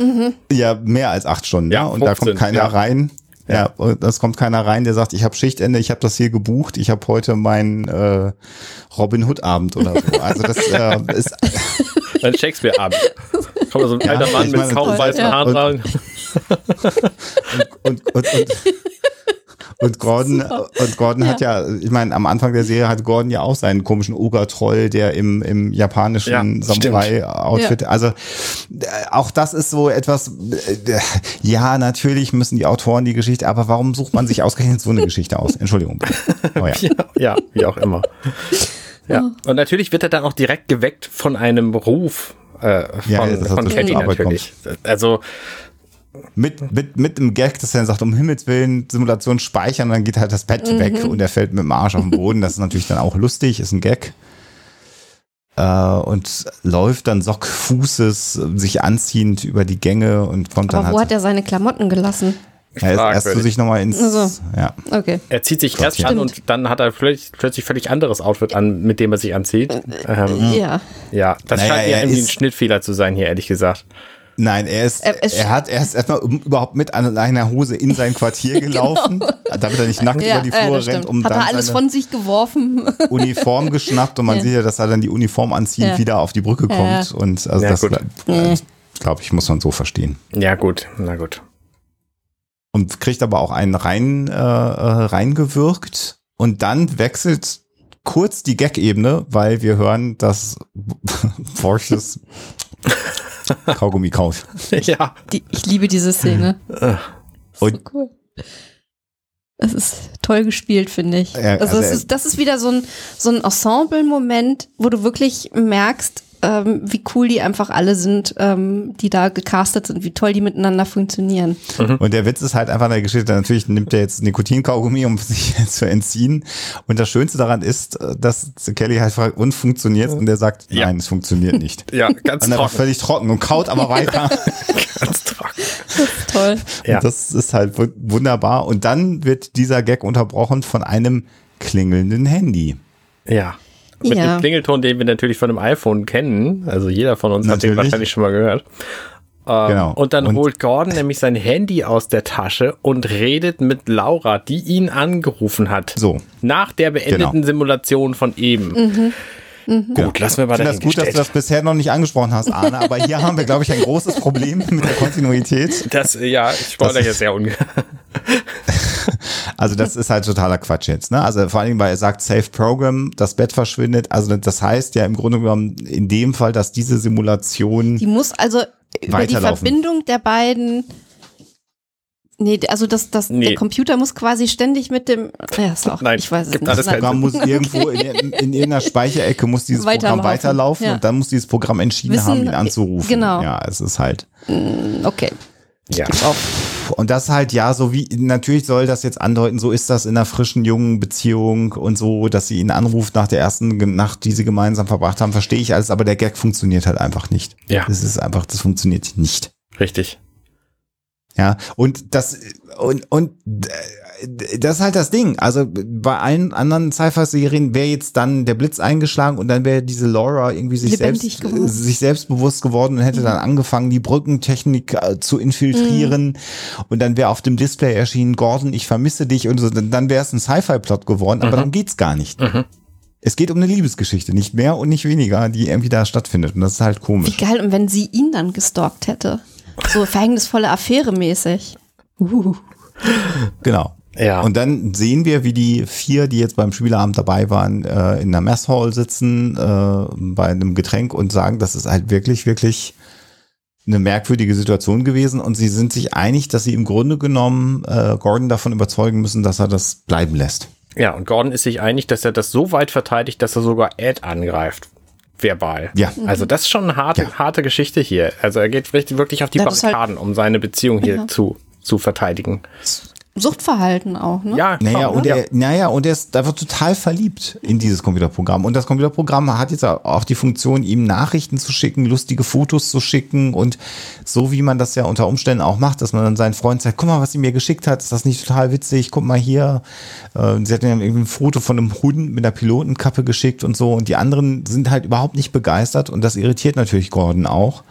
[0.50, 1.70] Ja, mehr als acht Stunden.
[1.70, 2.66] Ja, Ja, und da 15, kommt keiner ja.
[2.66, 3.10] rein.
[3.46, 6.28] Ja, und es kommt keiner rein, der sagt, ich habe Schichtende, ich habe das hier
[6.28, 8.32] gebucht, ich habe heute meinen äh,
[8.98, 10.20] Robin Hood Abend oder so.
[10.20, 11.34] Also das äh, ist
[12.22, 12.98] Ein Shakespeare-Abend.
[13.78, 15.30] Kommt so ein Ja, alter Mann ich mit meine, kaum weißen ja.
[15.30, 15.82] Haaren rein.
[17.82, 18.48] und, und, und,
[19.80, 20.42] und Gordon
[20.78, 23.84] und Gordon hat ja, ich meine, am Anfang der Serie hat Gordon ja auch seinen
[23.84, 28.12] komischen Oger-Troll, der im, im japanischen Ja, Samurai-Outfit, also äh,
[29.10, 30.98] auch das ist so etwas, äh,
[31.42, 35.04] ja, natürlich müssen die Autoren die Geschichte, aber warum sucht man sich ausgerechnet so eine
[35.04, 35.54] Geschichte aus?
[35.54, 36.02] Entschuldigung.
[36.60, 36.74] Oh ja.
[36.80, 38.02] Ja, ja, wie auch immer.
[39.08, 39.30] Ja.
[39.46, 43.50] Und natürlich wird er dann auch direkt geweckt von einem Ruf äh, von, Ja, das
[43.50, 44.52] hat von Arbeit natürlich.
[44.82, 45.20] Also,
[46.34, 50.04] Mit, mit, mit dem Gag, dass er dann sagt, um Himmels Willen, Simulation speichern dann
[50.04, 52.40] geht halt das Bett weg und er fällt mit dem Arsch auf den Boden.
[52.40, 54.14] Das ist natürlich dann auch lustig, ist ein Gag.
[55.56, 60.98] Äh, und läuft dann Sockfußes, sich anziehend über die Gänge und kommt dann Aber wo
[60.98, 61.06] halt.
[61.06, 62.34] hat er seine Klamotten gelassen?
[62.82, 63.42] Er ist erst zu fragwürdig.
[63.42, 64.02] sich nochmal ins.
[64.02, 64.40] Also.
[64.56, 64.74] Ja.
[64.90, 65.20] Okay.
[65.28, 66.08] er zieht sich Gott, erst ja.
[66.08, 69.34] an und dann hat er plötzlich, plötzlich völlig anderes Outfit an, mit dem er sich
[69.34, 69.72] anzieht.
[70.06, 70.80] Ähm, Ja.
[71.12, 73.84] ja, das Naja, scheint er irgendwie ein ist- Schnittfehler zu sein hier, ehrlich gesagt.
[74.40, 77.92] Nein, er ist, Er- er, es- hat erst erstmal überhaupt mit an einer Hose in
[77.96, 79.18] sein Quartier gelaufen,
[79.58, 81.46] damit er nicht nackt Ja, über die ja, Flure das rennt, um Hat dann er
[81.48, 82.82] alles seine von sich geworfen?
[83.10, 84.42] Uniform geschnappt und man Ja.
[84.42, 85.98] sieht ja, dass er dann die Uniform anziehend Ja.
[85.98, 86.76] wieder auf die Brücke Ja.
[86.76, 87.12] kommt.
[87.14, 88.54] Und also Ja, das, äh,
[89.00, 90.16] glaube ich, muss man so verstehen.
[90.32, 91.42] Ja, gut, na gut.
[92.72, 96.20] Und kriegt aber auch einen rein, äh, äh, reingewirkt.
[96.36, 97.60] Und dann wechselt
[98.04, 100.56] kurz die Gag-Ebene, weil wir hören, dass
[101.60, 102.20] Porsches
[103.66, 104.46] Kaugummi kaut.
[104.70, 105.14] ja.
[105.32, 106.60] Die, ich liebe diese Szene.
[107.52, 108.10] so cool.
[109.58, 111.32] Es ist toll gespielt, finde ich.
[111.32, 112.84] Ja, also, also ist, das ist wieder so ein,
[113.18, 118.96] so ein Ensemble-Moment, wo du wirklich merkst, ähm, wie cool die einfach alle sind, ähm,
[118.98, 121.56] die da gecastet sind, wie toll die miteinander funktionieren.
[121.78, 121.96] Mhm.
[121.96, 125.18] Und der Witz ist halt einfach in der Geschichte, natürlich nimmt er jetzt Nikotinkaugummi, um
[125.18, 126.44] sich zu entziehen.
[126.86, 130.86] Und das Schönste daran ist, dass Kelly halt fragt, und funktioniert Und er sagt, ja.
[130.86, 131.92] nein, es funktioniert nicht.
[131.92, 132.76] ja, ganz und trocken.
[132.76, 134.28] völlig trocken und kaut aber weiter.
[135.00, 135.62] ganz trocken.
[135.86, 136.56] Das ist toll.
[136.86, 137.00] Ja.
[137.00, 138.66] das ist halt wunderbar.
[138.66, 141.24] Und dann wird dieser Gag unterbrochen von einem
[141.58, 142.76] klingelnden Handy.
[143.26, 143.56] Ja.
[144.02, 144.36] Mit ja.
[144.36, 146.64] dem Klingelton, den wir natürlich von einem iPhone kennen.
[146.66, 147.76] Also jeder von uns natürlich.
[147.76, 148.64] hat den wahrscheinlich schon mal gehört.
[149.46, 149.92] Ähm, genau.
[149.94, 154.38] Und dann und holt Gordon nämlich sein Handy aus der Tasche und redet mit Laura,
[154.38, 155.94] die ihn angerufen hat.
[155.96, 156.18] So.
[156.42, 157.46] Nach der beendeten genau.
[157.46, 158.68] Simulation von eben.
[158.68, 159.12] Mhm.
[159.66, 159.94] Mhm.
[159.94, 162.32] Gut, lassen wir mal Ich finde das gut, dass du das bisher noch nicht angesprochen
[162.32, 165.92] hast, Arne, aber hier haben wir, glaube ich, ein großes Problem mit der Kontinuität.
[165.92, 167.54] Das, ja, ich spoilere jetzt sehr ungern.
[169.58, 171.10] Also das ist halt totaler Quatsch jetzt.
[171.10, 171.20] Ne?
[171.20, 174.12] Also vor allem, weil er sagt Safe Program, das Bett verschwindet.
[174.12, 177.96] Also das heißt ja im Grunde genommen in dem Fall, dass diese Simulation.
[177.96, 178.62] Die muss also
[179.02, 180.84] über die Verbindung der beiden.
[182.40, 183.46] Nee, also das, das, nee.
[183.46, 186.64] der Computer muss quasi ständig mit dem, ja, ist auch, Nein, ich weiß es nicht.
[186.64, 190.20] Das Programm muss irgendwo in, in, in irgendeiner Speicherecke muss dieses weiterlaufen.
[190.20, 190.94] Programm weiterlaufen ja.
[190.94, 193.08] und dann muss dieses Programm entschieden Wissen, haben, ihn anzurufen.
[193.08, 193.42] Genau.
[193.42, 194.28] Ja, es ist halt.
[194.46, 195.32] Mm, okay.
[195.90, 196.06] Ja.
[196.90, 200.16] Und das halt, ja, so wie, natürlich soll das jetzt andeuten, so ist das in
[200.16, 204.32] einer frischen, jungen Beziehung und so, dass sie ihn anruft nach der ersten Nacht, die
[204.32, 207.56] sie gemeinsam verbracht haben, verstehe ich alles, aber der Gag funktioniert halt einfach nicht.
[207.68, 207.84] Ja.
[207.86, 209.50] Das ist einfach, das funktioniert nicht.
[209.80, 210.18] Richtig.
[211.38, 212.36] Ja, und das,
[212.78, 213.30] und, und
[214.26, 215.38] das ist halt das Ding.
[215.38, 220.08] Also bei allen anderen Sci-Fi-Serien wäre jetzt dann der Blitz eingeschlagen und dann wäre diese
[220.08, 223.24] Laura irgendwie sich selbst, sich selbstbewusst geworden und hätte mhm.
[223.24, 226.26] dann angefangen, die Brückentechnik äh, zu infiltrieren.
[226.26, 226.34] Mhm.
[226.88, 229.70] Und dann wäre auf dem Display erschienen, Gordon, ich vermisse dich und so.
[229.70, 231.56] Dann wäre es ein Sci-Fi-Plot geworden, aber mhm.
[231.56, 232.40] darum geht's gar nicht.
[232.40, 232.64] Mhm.
[233.20, 236.54] Es geht um eine Liebesgeschichte, nicht mehr und nicht weniger, die irgendwie da stattfindet.
[236.54, 237.32] Und das ist halt komisch.
[237.38, 239.40] Wie geil, und wenn sie ihn dann gestalkt hätte.
[239.86, 241.76] So verhängnisvolle Affäre mäßig.
[242.18, 242.54] Uh.
[243.62, 243.94] Genau.
[244.16, 244.40] Ja.
[244.40, 248.32] Und dann sehen wir, wie die vier, die jetzt beim Spieleabend dabei waren, äh, in
[248.32, 252.94] der Messhall sitzen, äh, bei einem Getränk und sagen, das ist halt wirklich, wirklich
[253.86, 258.16] eine merkwürdige Situation gewesen und sie sind sich einig, dass sie im Grunde genommen äh,
[258.18, 260.68] Gordon davon überzeugen müssen, dass er das bleiben lässt.
[260.96, 263.90] Ja, und Gordon ist sich einig, dass er das so weit verteidigt, dass er sogar
[263.98, 264.88] Ed angreift.
[265.38, 265.90] Verbal.
[265.94, 266.12] Ja.
[266.26, 267.32] Also das ist schon eine harte, ja.
[267.38, 268.32] harte Geschichte hier.
[268.42, 271.26] Also er geht wirklich auf die halt Barrikaden, halt um seine Beziehung hier ja.
[271.26, 272.62] zu, zu verteidigen.
[273.34, 274.56] Suchtverhalten auch, ne?
[274.56, 278.64] Ja, naja, und er, naja, und er ist einfach total verliebt in dieses Computerprogramm.
[278.64, 283.00] Und das Computerprogramm hat jetzt auch die Funktion, ihm Nachrichten zu schicken, lustige Fotos zu
[283.00, 283.78] schicken und
[284.24, 286.96] so wie man das ja unter Umständen auch macht, dass man dann seinen Freund sagt,
[286.96, 289.10] guck mal, was sie mir geschickt hat, ist das nicht total witzig?
[289.10, 289.82] Guck mal hier.
[290.34, 293.76] Äh, sie hat mir irgendwie ein Foto von einem Hund mit einer Pilotenkappe geschickt und
[293.76, 293.94] so.
[293.94, 297.84] Und die anderen sind halt überhaupt nicht begeistert und das irritiert natürlich Gordon auch,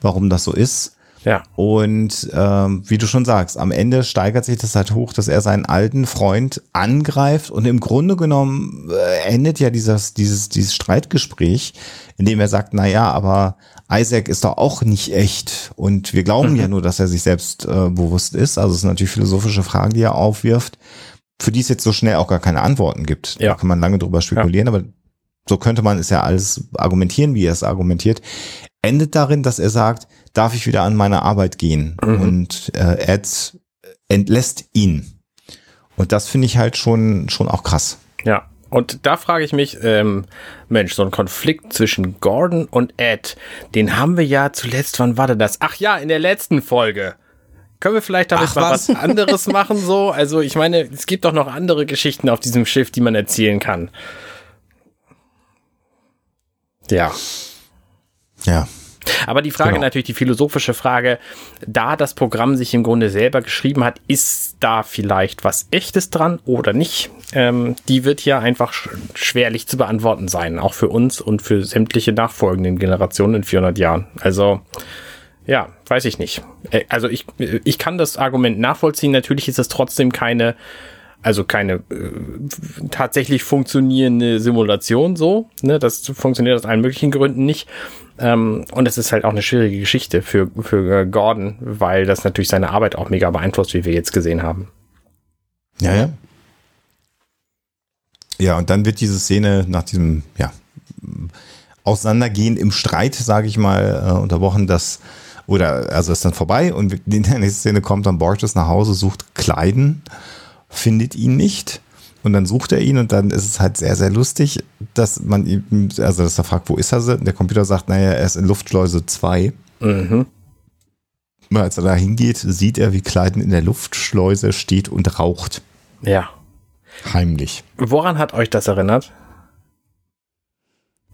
[0.00, 0.97] warum das so ist.
[1.28, 1.42] Ja.
[1.56, 5.42] Und ähm, wie du schon sagst, am Ende steigert sich das halt hoch, dass er
[5.42, 11.74] seinen alten Freund angreift und im Grunde genommen äh, endet ja dieses, dieses, dieses Streitgespräch,
[12.16, 13.58] in dem er sagt, na ja, aber
[13.92, 16.56] Isaac ist doch auch nicht echt und wir glauben mhm.
[16.56, 18.56] ja nur, dass er sich selbst äh, bewusst ist.
[18.56, 20.78] Also es sind natürlich philosophische Fragen, die er aufwirft,
[21.38, 23.36] für die es jetzt so schnell auch gar keine Antworten gibt.
[23.38, 23.50] Ja.
[23.50, 24.72] Da kann man lange drüber spekulieren, ja.
[24.72, 24.84] aber
[25.46, 28.22] so könnte man es ja alles argumentieren, wie er es argumentiert.
[28.82, 31.96] Endet darin, dass er sagt, darf ich wieder an meine Arbeit gehen.
[32.04, 32.20] Mhm.
[32.20, 33.58] Und äh, Ed
[34.08, 35.20] entlässt ihn.
[35.96, 37.98] Und das finde ich halt schon, schon auch krass.
[38.24, 38.48] Ja.
[38.70, 40.26] Und da frage ich mich, ähm,
[40.68, 43.36] Mensch, so ein Konflikt zwischen Gordon und Ed,
[43.74, 45.56] den haben wir ja zuletzt, wann war denn das?
[45.60, 47.14] Ach ja, in der letzten Folge.
[47.80, 48.88] Können wir vielleicht damit Ach, mal was?
[48.88, 50.10] was anderes machen so?
[50.10, 53.58] Also ich meine, es gibt doch noch andere Geschichten auf diesem Schiff, die man erzählen
[53.58, 53.90] kann.
[56.90, 57.12] Ja.
[58.44, 58.68] Ja.
[59.26, 59.82] Aber die Frage genau.
[59.82, 61.18] natürlich, die philosophische Frage,
[61.66, 66.40] da das Programm sich im Grunde selber geschrieben hat, ist da vielleicht was Echtes dran
[66.44, 67.10] oder nicht?
[67.32, 71.64] Ähm, die wird hier einfach sch schwerlich zu beantworten sein, auch für uns und für
[71.64, 74.06] sämtliche nachfolgenden Generationen in 400 Jahren.
[74.20, 74.60] Also,
[75.46, 76.42] ja, weiß ich nicht.
[76.70, 79.12] Äh, also ich, ich kann das Argument nachvollziehen.
[79.12, 80.54] Natürlich ist es trotzdem keine
[81.22, 82.10] also keine äh,
[82.90, 85.48] tatsächlich funktionierende Simulation so.
[85.62, 85.78] Ne?
[85.78, 87.68] Das funktioniert aus allen möglichen Gründen nicht.
[88.18, 92.24] Ähm, und es ist halt auch eine schwierige Geschichte für, für äh, Gordon, weil das
[92.24, 94.68] natürlich seine Arbeit auch mega beeinflusst, wie wir jetzt gesehen haben.
[95.80, 96.08] Ja, ja.
[98.40, 100.52] Ja, und dann wird diese Szene nach diesem, ja,
[101.82, 105.00] auseinandergehen im Streit, sage ich mal, äh, unterbrochen, dass
[105.46, 108.94] oder also ist dann vorbei und in der nächsten Szene kommt dann Borges nach Hause,
[108.94, 110.02] sucht Kleiden,
[110.68, 111.80] findet ihn nicht
[112.22, 114.64] und dann sucht er ihn und dann ist es halt sehr, sehr lustig,
[114.94, 117.16] dass man ihm, also dass er fragt, wo ist er?
[117.16, 119.52] Der Computer sagt, naja, er ist in Luftschleuse 2.
[119.80, 120.26] Mhm.
[121.54, 125.62] Als er da hingeht, sieht er, wie Kleiden in der Luftschleuse steht und raucht.
[126.02, 126.28] Ja.
[127.12, 127.64] Heimlich.
[127.76, 129.12] Woran hat euch das erinnert?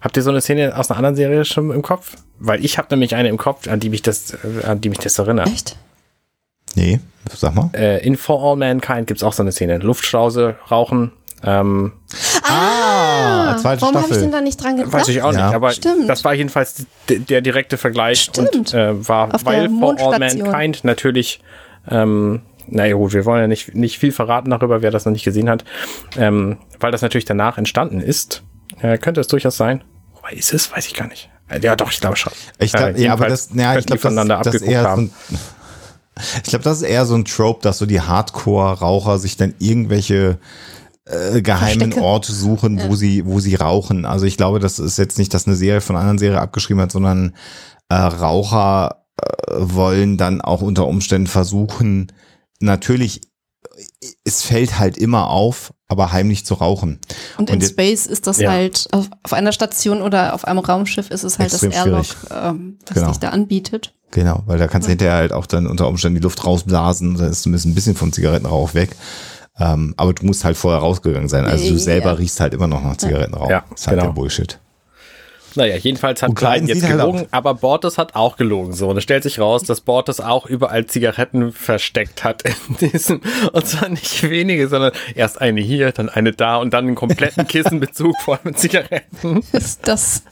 [0.00, 2.16] Habt ihr so eine Szene aus einer anderen Serie schon im Kopf?
[2.38, 5.18] Weil ich habe nämlich eine im Kopf, an die mich das, an die mich das
[5.18, 5.48] erinnert.
[5.48, 5.76] Echt?
[6.74, 7.00] Nee,
[7.32, 7.70] sag mal.
[7.74, 9.78] Äh, in For All Mankind gibt's auch so eine Szene.
[9.78, 11.12] Luftschlause, Rauchen.
[11.42, 11.92] Ähm,
[12.42, 14.94] ah, zweite warum habe ich denn da nicht dran gedacht?
[14.94, 15.46] Weiß ich auch ja.
[15.46, 16.08] nicht, aber Stimmt.
[16.08, 18.54] das war jedenfalls der direkte Vergleich Stimmt.
[18.54, 21.40] und äh, war, Auf weil For All Mankind natürlich
[21.90, 25.24] ähm, naja gut, wir wollen ja nicht, nicht viel verraten darüber, wer das noch nicht
[25.24, 25.64] gesehen hat,
[26.16, 28.42] ähm, weil das natürlich danach entstanden ist.
[28.80, 29.84] Äh, könnte es durchaus sein.
[30.14, 30.72] Wobei ist es?
[30.72, 31.30] Weiß ich gar nicht.
[31.48, 32.32] Äh, ja, doch, ich glaube schon.
[32.58, 35.12] Ich glaub, äh, ja, aber das, ja, ich glaube, das, das eher haben.
[35.28, 35.38] So ein,
[36.36, 40.38] ich glaube, das ist eher so ein Trope, dass so die Hardcore-Raucher sich dann irgendwelche
[41.06, 42.02] äh, geheimen Verstecke.
[42.02, 42.88] Orte suchen, ja.
[42.88, 44.04] wo sie, wo sie rauchen.
[44.04, 46.82] Also ich glaube, das ist jetzt nicht, dass eine Serie von einer anderen Serie abgeschrieben
[46.82, 47.34] hat, sondern
[47.88, 52.12] äh, Raucher äh, wollen dann auch unter Umständen versuchen,
[52.60, 53.20] natürlich,
[54.24, 57.00] es fällt halt immer auf, aber heimlich zu rauchen.
[57.36, 58.50] Und, und in Space ist das ja.
[58.50, 62.78] halt, auf, auf, einer Station oder auf einem Raumschiff ist es halt das Airlock, ähm,
[62.84, 63.08] das genau.
[63.08, 63.94] sich da anbietet.
[64.14, 67.26] Genau, weil da kannst du hinterher halt auch dann unter Umständen die Luft rausblasen, da
[67.26, 68.90] ist zumindest ein bisschen vom Zigarettenrauch weg.
[69.58, 71.44] Ähm, aber du musst halt vorher rausgegangen sein.
[71.44, 72.12] Also du selber ja.
[72.12, 73.50] riechst halt immer noch nach Zigarettenrauch.
[73.50, 74.10] Ja, das ist halt genau.
[74.10, 74.60] der Bullshit.
[75.56, 78.72] Naja, jedenfalls hat Klein jetzt halt gelogen, halt aber Bortes hat auch gelogen.
[78.72, 83.20] So, und es stellt sich raus, dass Bortes auch überall Zigaretten versteckt hat in diesem,
[83.52, 87.46] und zwar nicht wenige, sondern erst eine hier, dann eine da und dann einen kompletten
[87.46, 89.42] Kissenbezug voll mit Zigaretten.
[89.52, 90.22] Ist das?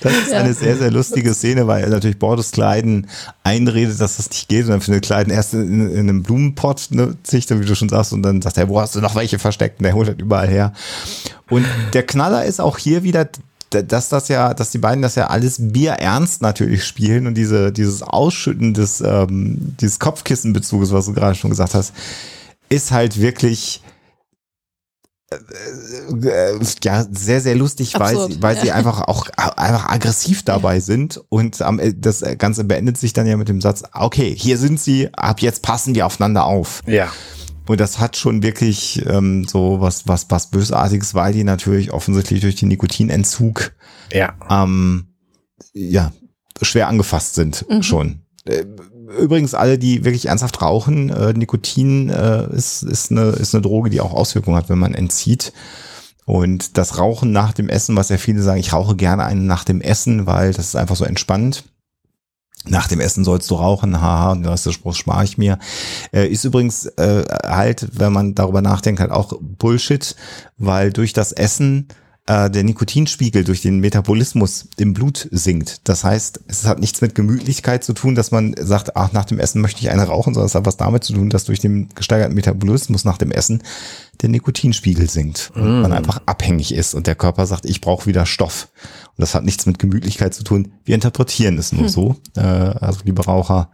[0.00, 0.40] Das ist ja.
[0.40, 3.08] eine sehr, sehr lustige Szene, weil er natürlich Bortes Kleiden
[3.42, 7.16] einredet, dass das nicht geht und dann findet Kleiden erst in, in einem Blumenpott, ne,
[7.22, 9.80] sich wie du schon sagst, und dann sagt er, wo hast du noch welche versteckt?
[9.80, 10.72] Und der holt halt überall her.
[11.50, 13.28] Und der Knaller ist auch hier wieder
[13.82, 18.02] dass das ja, dass die beiden das ja alles bierernst natürlich spielen und diese, dieses
[18.02, 21.92] Ausschütten des, ähm, dieses Kopfkissenbezuges, was du gerade schon gesagt hast,
[22.68, 23.82] ist halt wirklich
[25.30, 25.36] äh,
[26.28, 28.62] äh, ja sehr sehr lustig, Absurd, weil sie, weil ja.
[28.62, 30.80] sie einfach auch einfach aggressiv dabei ja.
[30.80, 34.80] sind und am, das Ganze beendet sich dann ja mit dem Satz: Okay, hier sind
[34.80, 36.82] sie, ab jetzt passen wir aufeinander auf.
[36.86, 37.10] Ja.
[37.66, 42.40] Und das hat schon wirklich ähm, so was, was, was Bösartiges, weil die natürlich offensichtlich
[42.40, 43.72] durch den Nikotinentzug
[44.12, 45.06] ja, ähm,
[45.72, 46.12] ja
[46.60, 47.82] schwer angefasst sind mhm.
[47.82, 48.22] schon.
[48.44, 48.64] Äh,
[49.18, 53.90] übrigens, alle, die wirklich ernsthaft rauchen, äh, Nikotin äh, ist, ist, eine, ist eine Droge,
[53.90, 55.52] die auch Auswirkungen hat, wenn man entzieht.
[56.26, 59.64] Und das Rauchen nach dem Essen, was ja viele sagen, ich rauche gerne einen nach
[59.64, 61.64] dem Essen, weil das ist einfach so entspannend
[62.66, 65.58] nach dem Essen sollst du rauchen, haha, das ist der Spruch spare ich mir.
[66.12, 70.16] Äh, ist übrigens äh, halt, wenn man darüber nachdenkt, halt auch Bullshit,
[70.56, 71.88] weil durch das Essen
[72.26, 75.86] äh, der Nikotinspiegel durch den Metabolismus im Blut sinkt.
[75.88, 79.38] Das heißt, es hat nichts mit Gemütlichkeit zu tun, dass man sagt, ach, nach dem
[79.38, 81.88] Essen möchte ich eine rauchen, sondern es hat was damit zu tun, dass durch den
[81.94, 83.62] gesteigerten Metabolismus nach dem Essen
[84.22, 85.82] der Nikotinspiegel sinkt und mm.
[85.82, 88.68] man einfach abhängig ist und der Körper sagt, ich brauche wieder Stoff.
[89.16, 90.72] Und das hat nichts mit Gemütlichkeit zu tun.
[90.84, 91.88] Wir interpretieren es nur hm.
[91.88, 92.16] so.
[92.36, 93.70] Äh, also liebe Raucher,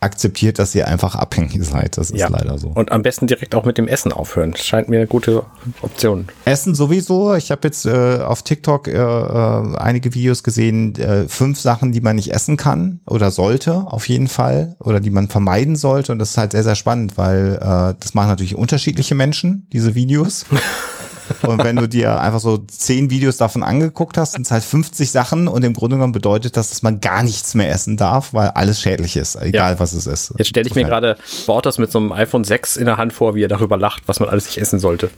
[0.00, 1.98] akzeptiert, dass ihr einfach abhängig seid.
[1.98, 2.28] Das ist ja.
[2.28, 2.68] leider so.
[2.68, 4.52] Und am besten direkt auch mit dem Essen aufhören.
[4.52, 5.44] Das scheint mir eine gute
[5.82, 6.28] Option.
[6.44, 7.34] Essen sowieso.
[7.34, 12.00] Ich habe jetzt äh, auf TikTok äh, äh, einige Videos gesehen, äh, fünf Sachen, die
[12.00, 16.12] man nicht essen kann oder sollte, auf jeden Fall, oder die man vermeiden sollte.
[16.12, 19.96] Und das ist halt sehr, sehr spannend, weil äh, das machen natürlich unterschiedliche Menschen, diese
[19.96, 20.46] Videos.
[21.42, 25.10] Und wenn du dir einfach so zehn Videos davon angeguckt hast, sind es halt 50
[25.10, 28.48] Sachen und im Grunde genommen bedeutet das, dass man gar nichts mehr essen darf, weil
[28.48, 29.80] alles schädlich ist, egal ja.
[29.80, 30.34] was es ist.
[30.38, 33.34] Jetzt stelle ich mir gerade Bortas mit so einem iPhone 6 in der Hand vor,
[33.34, 35.10] wie er darüber lacht, was man alles nicht essen sollte.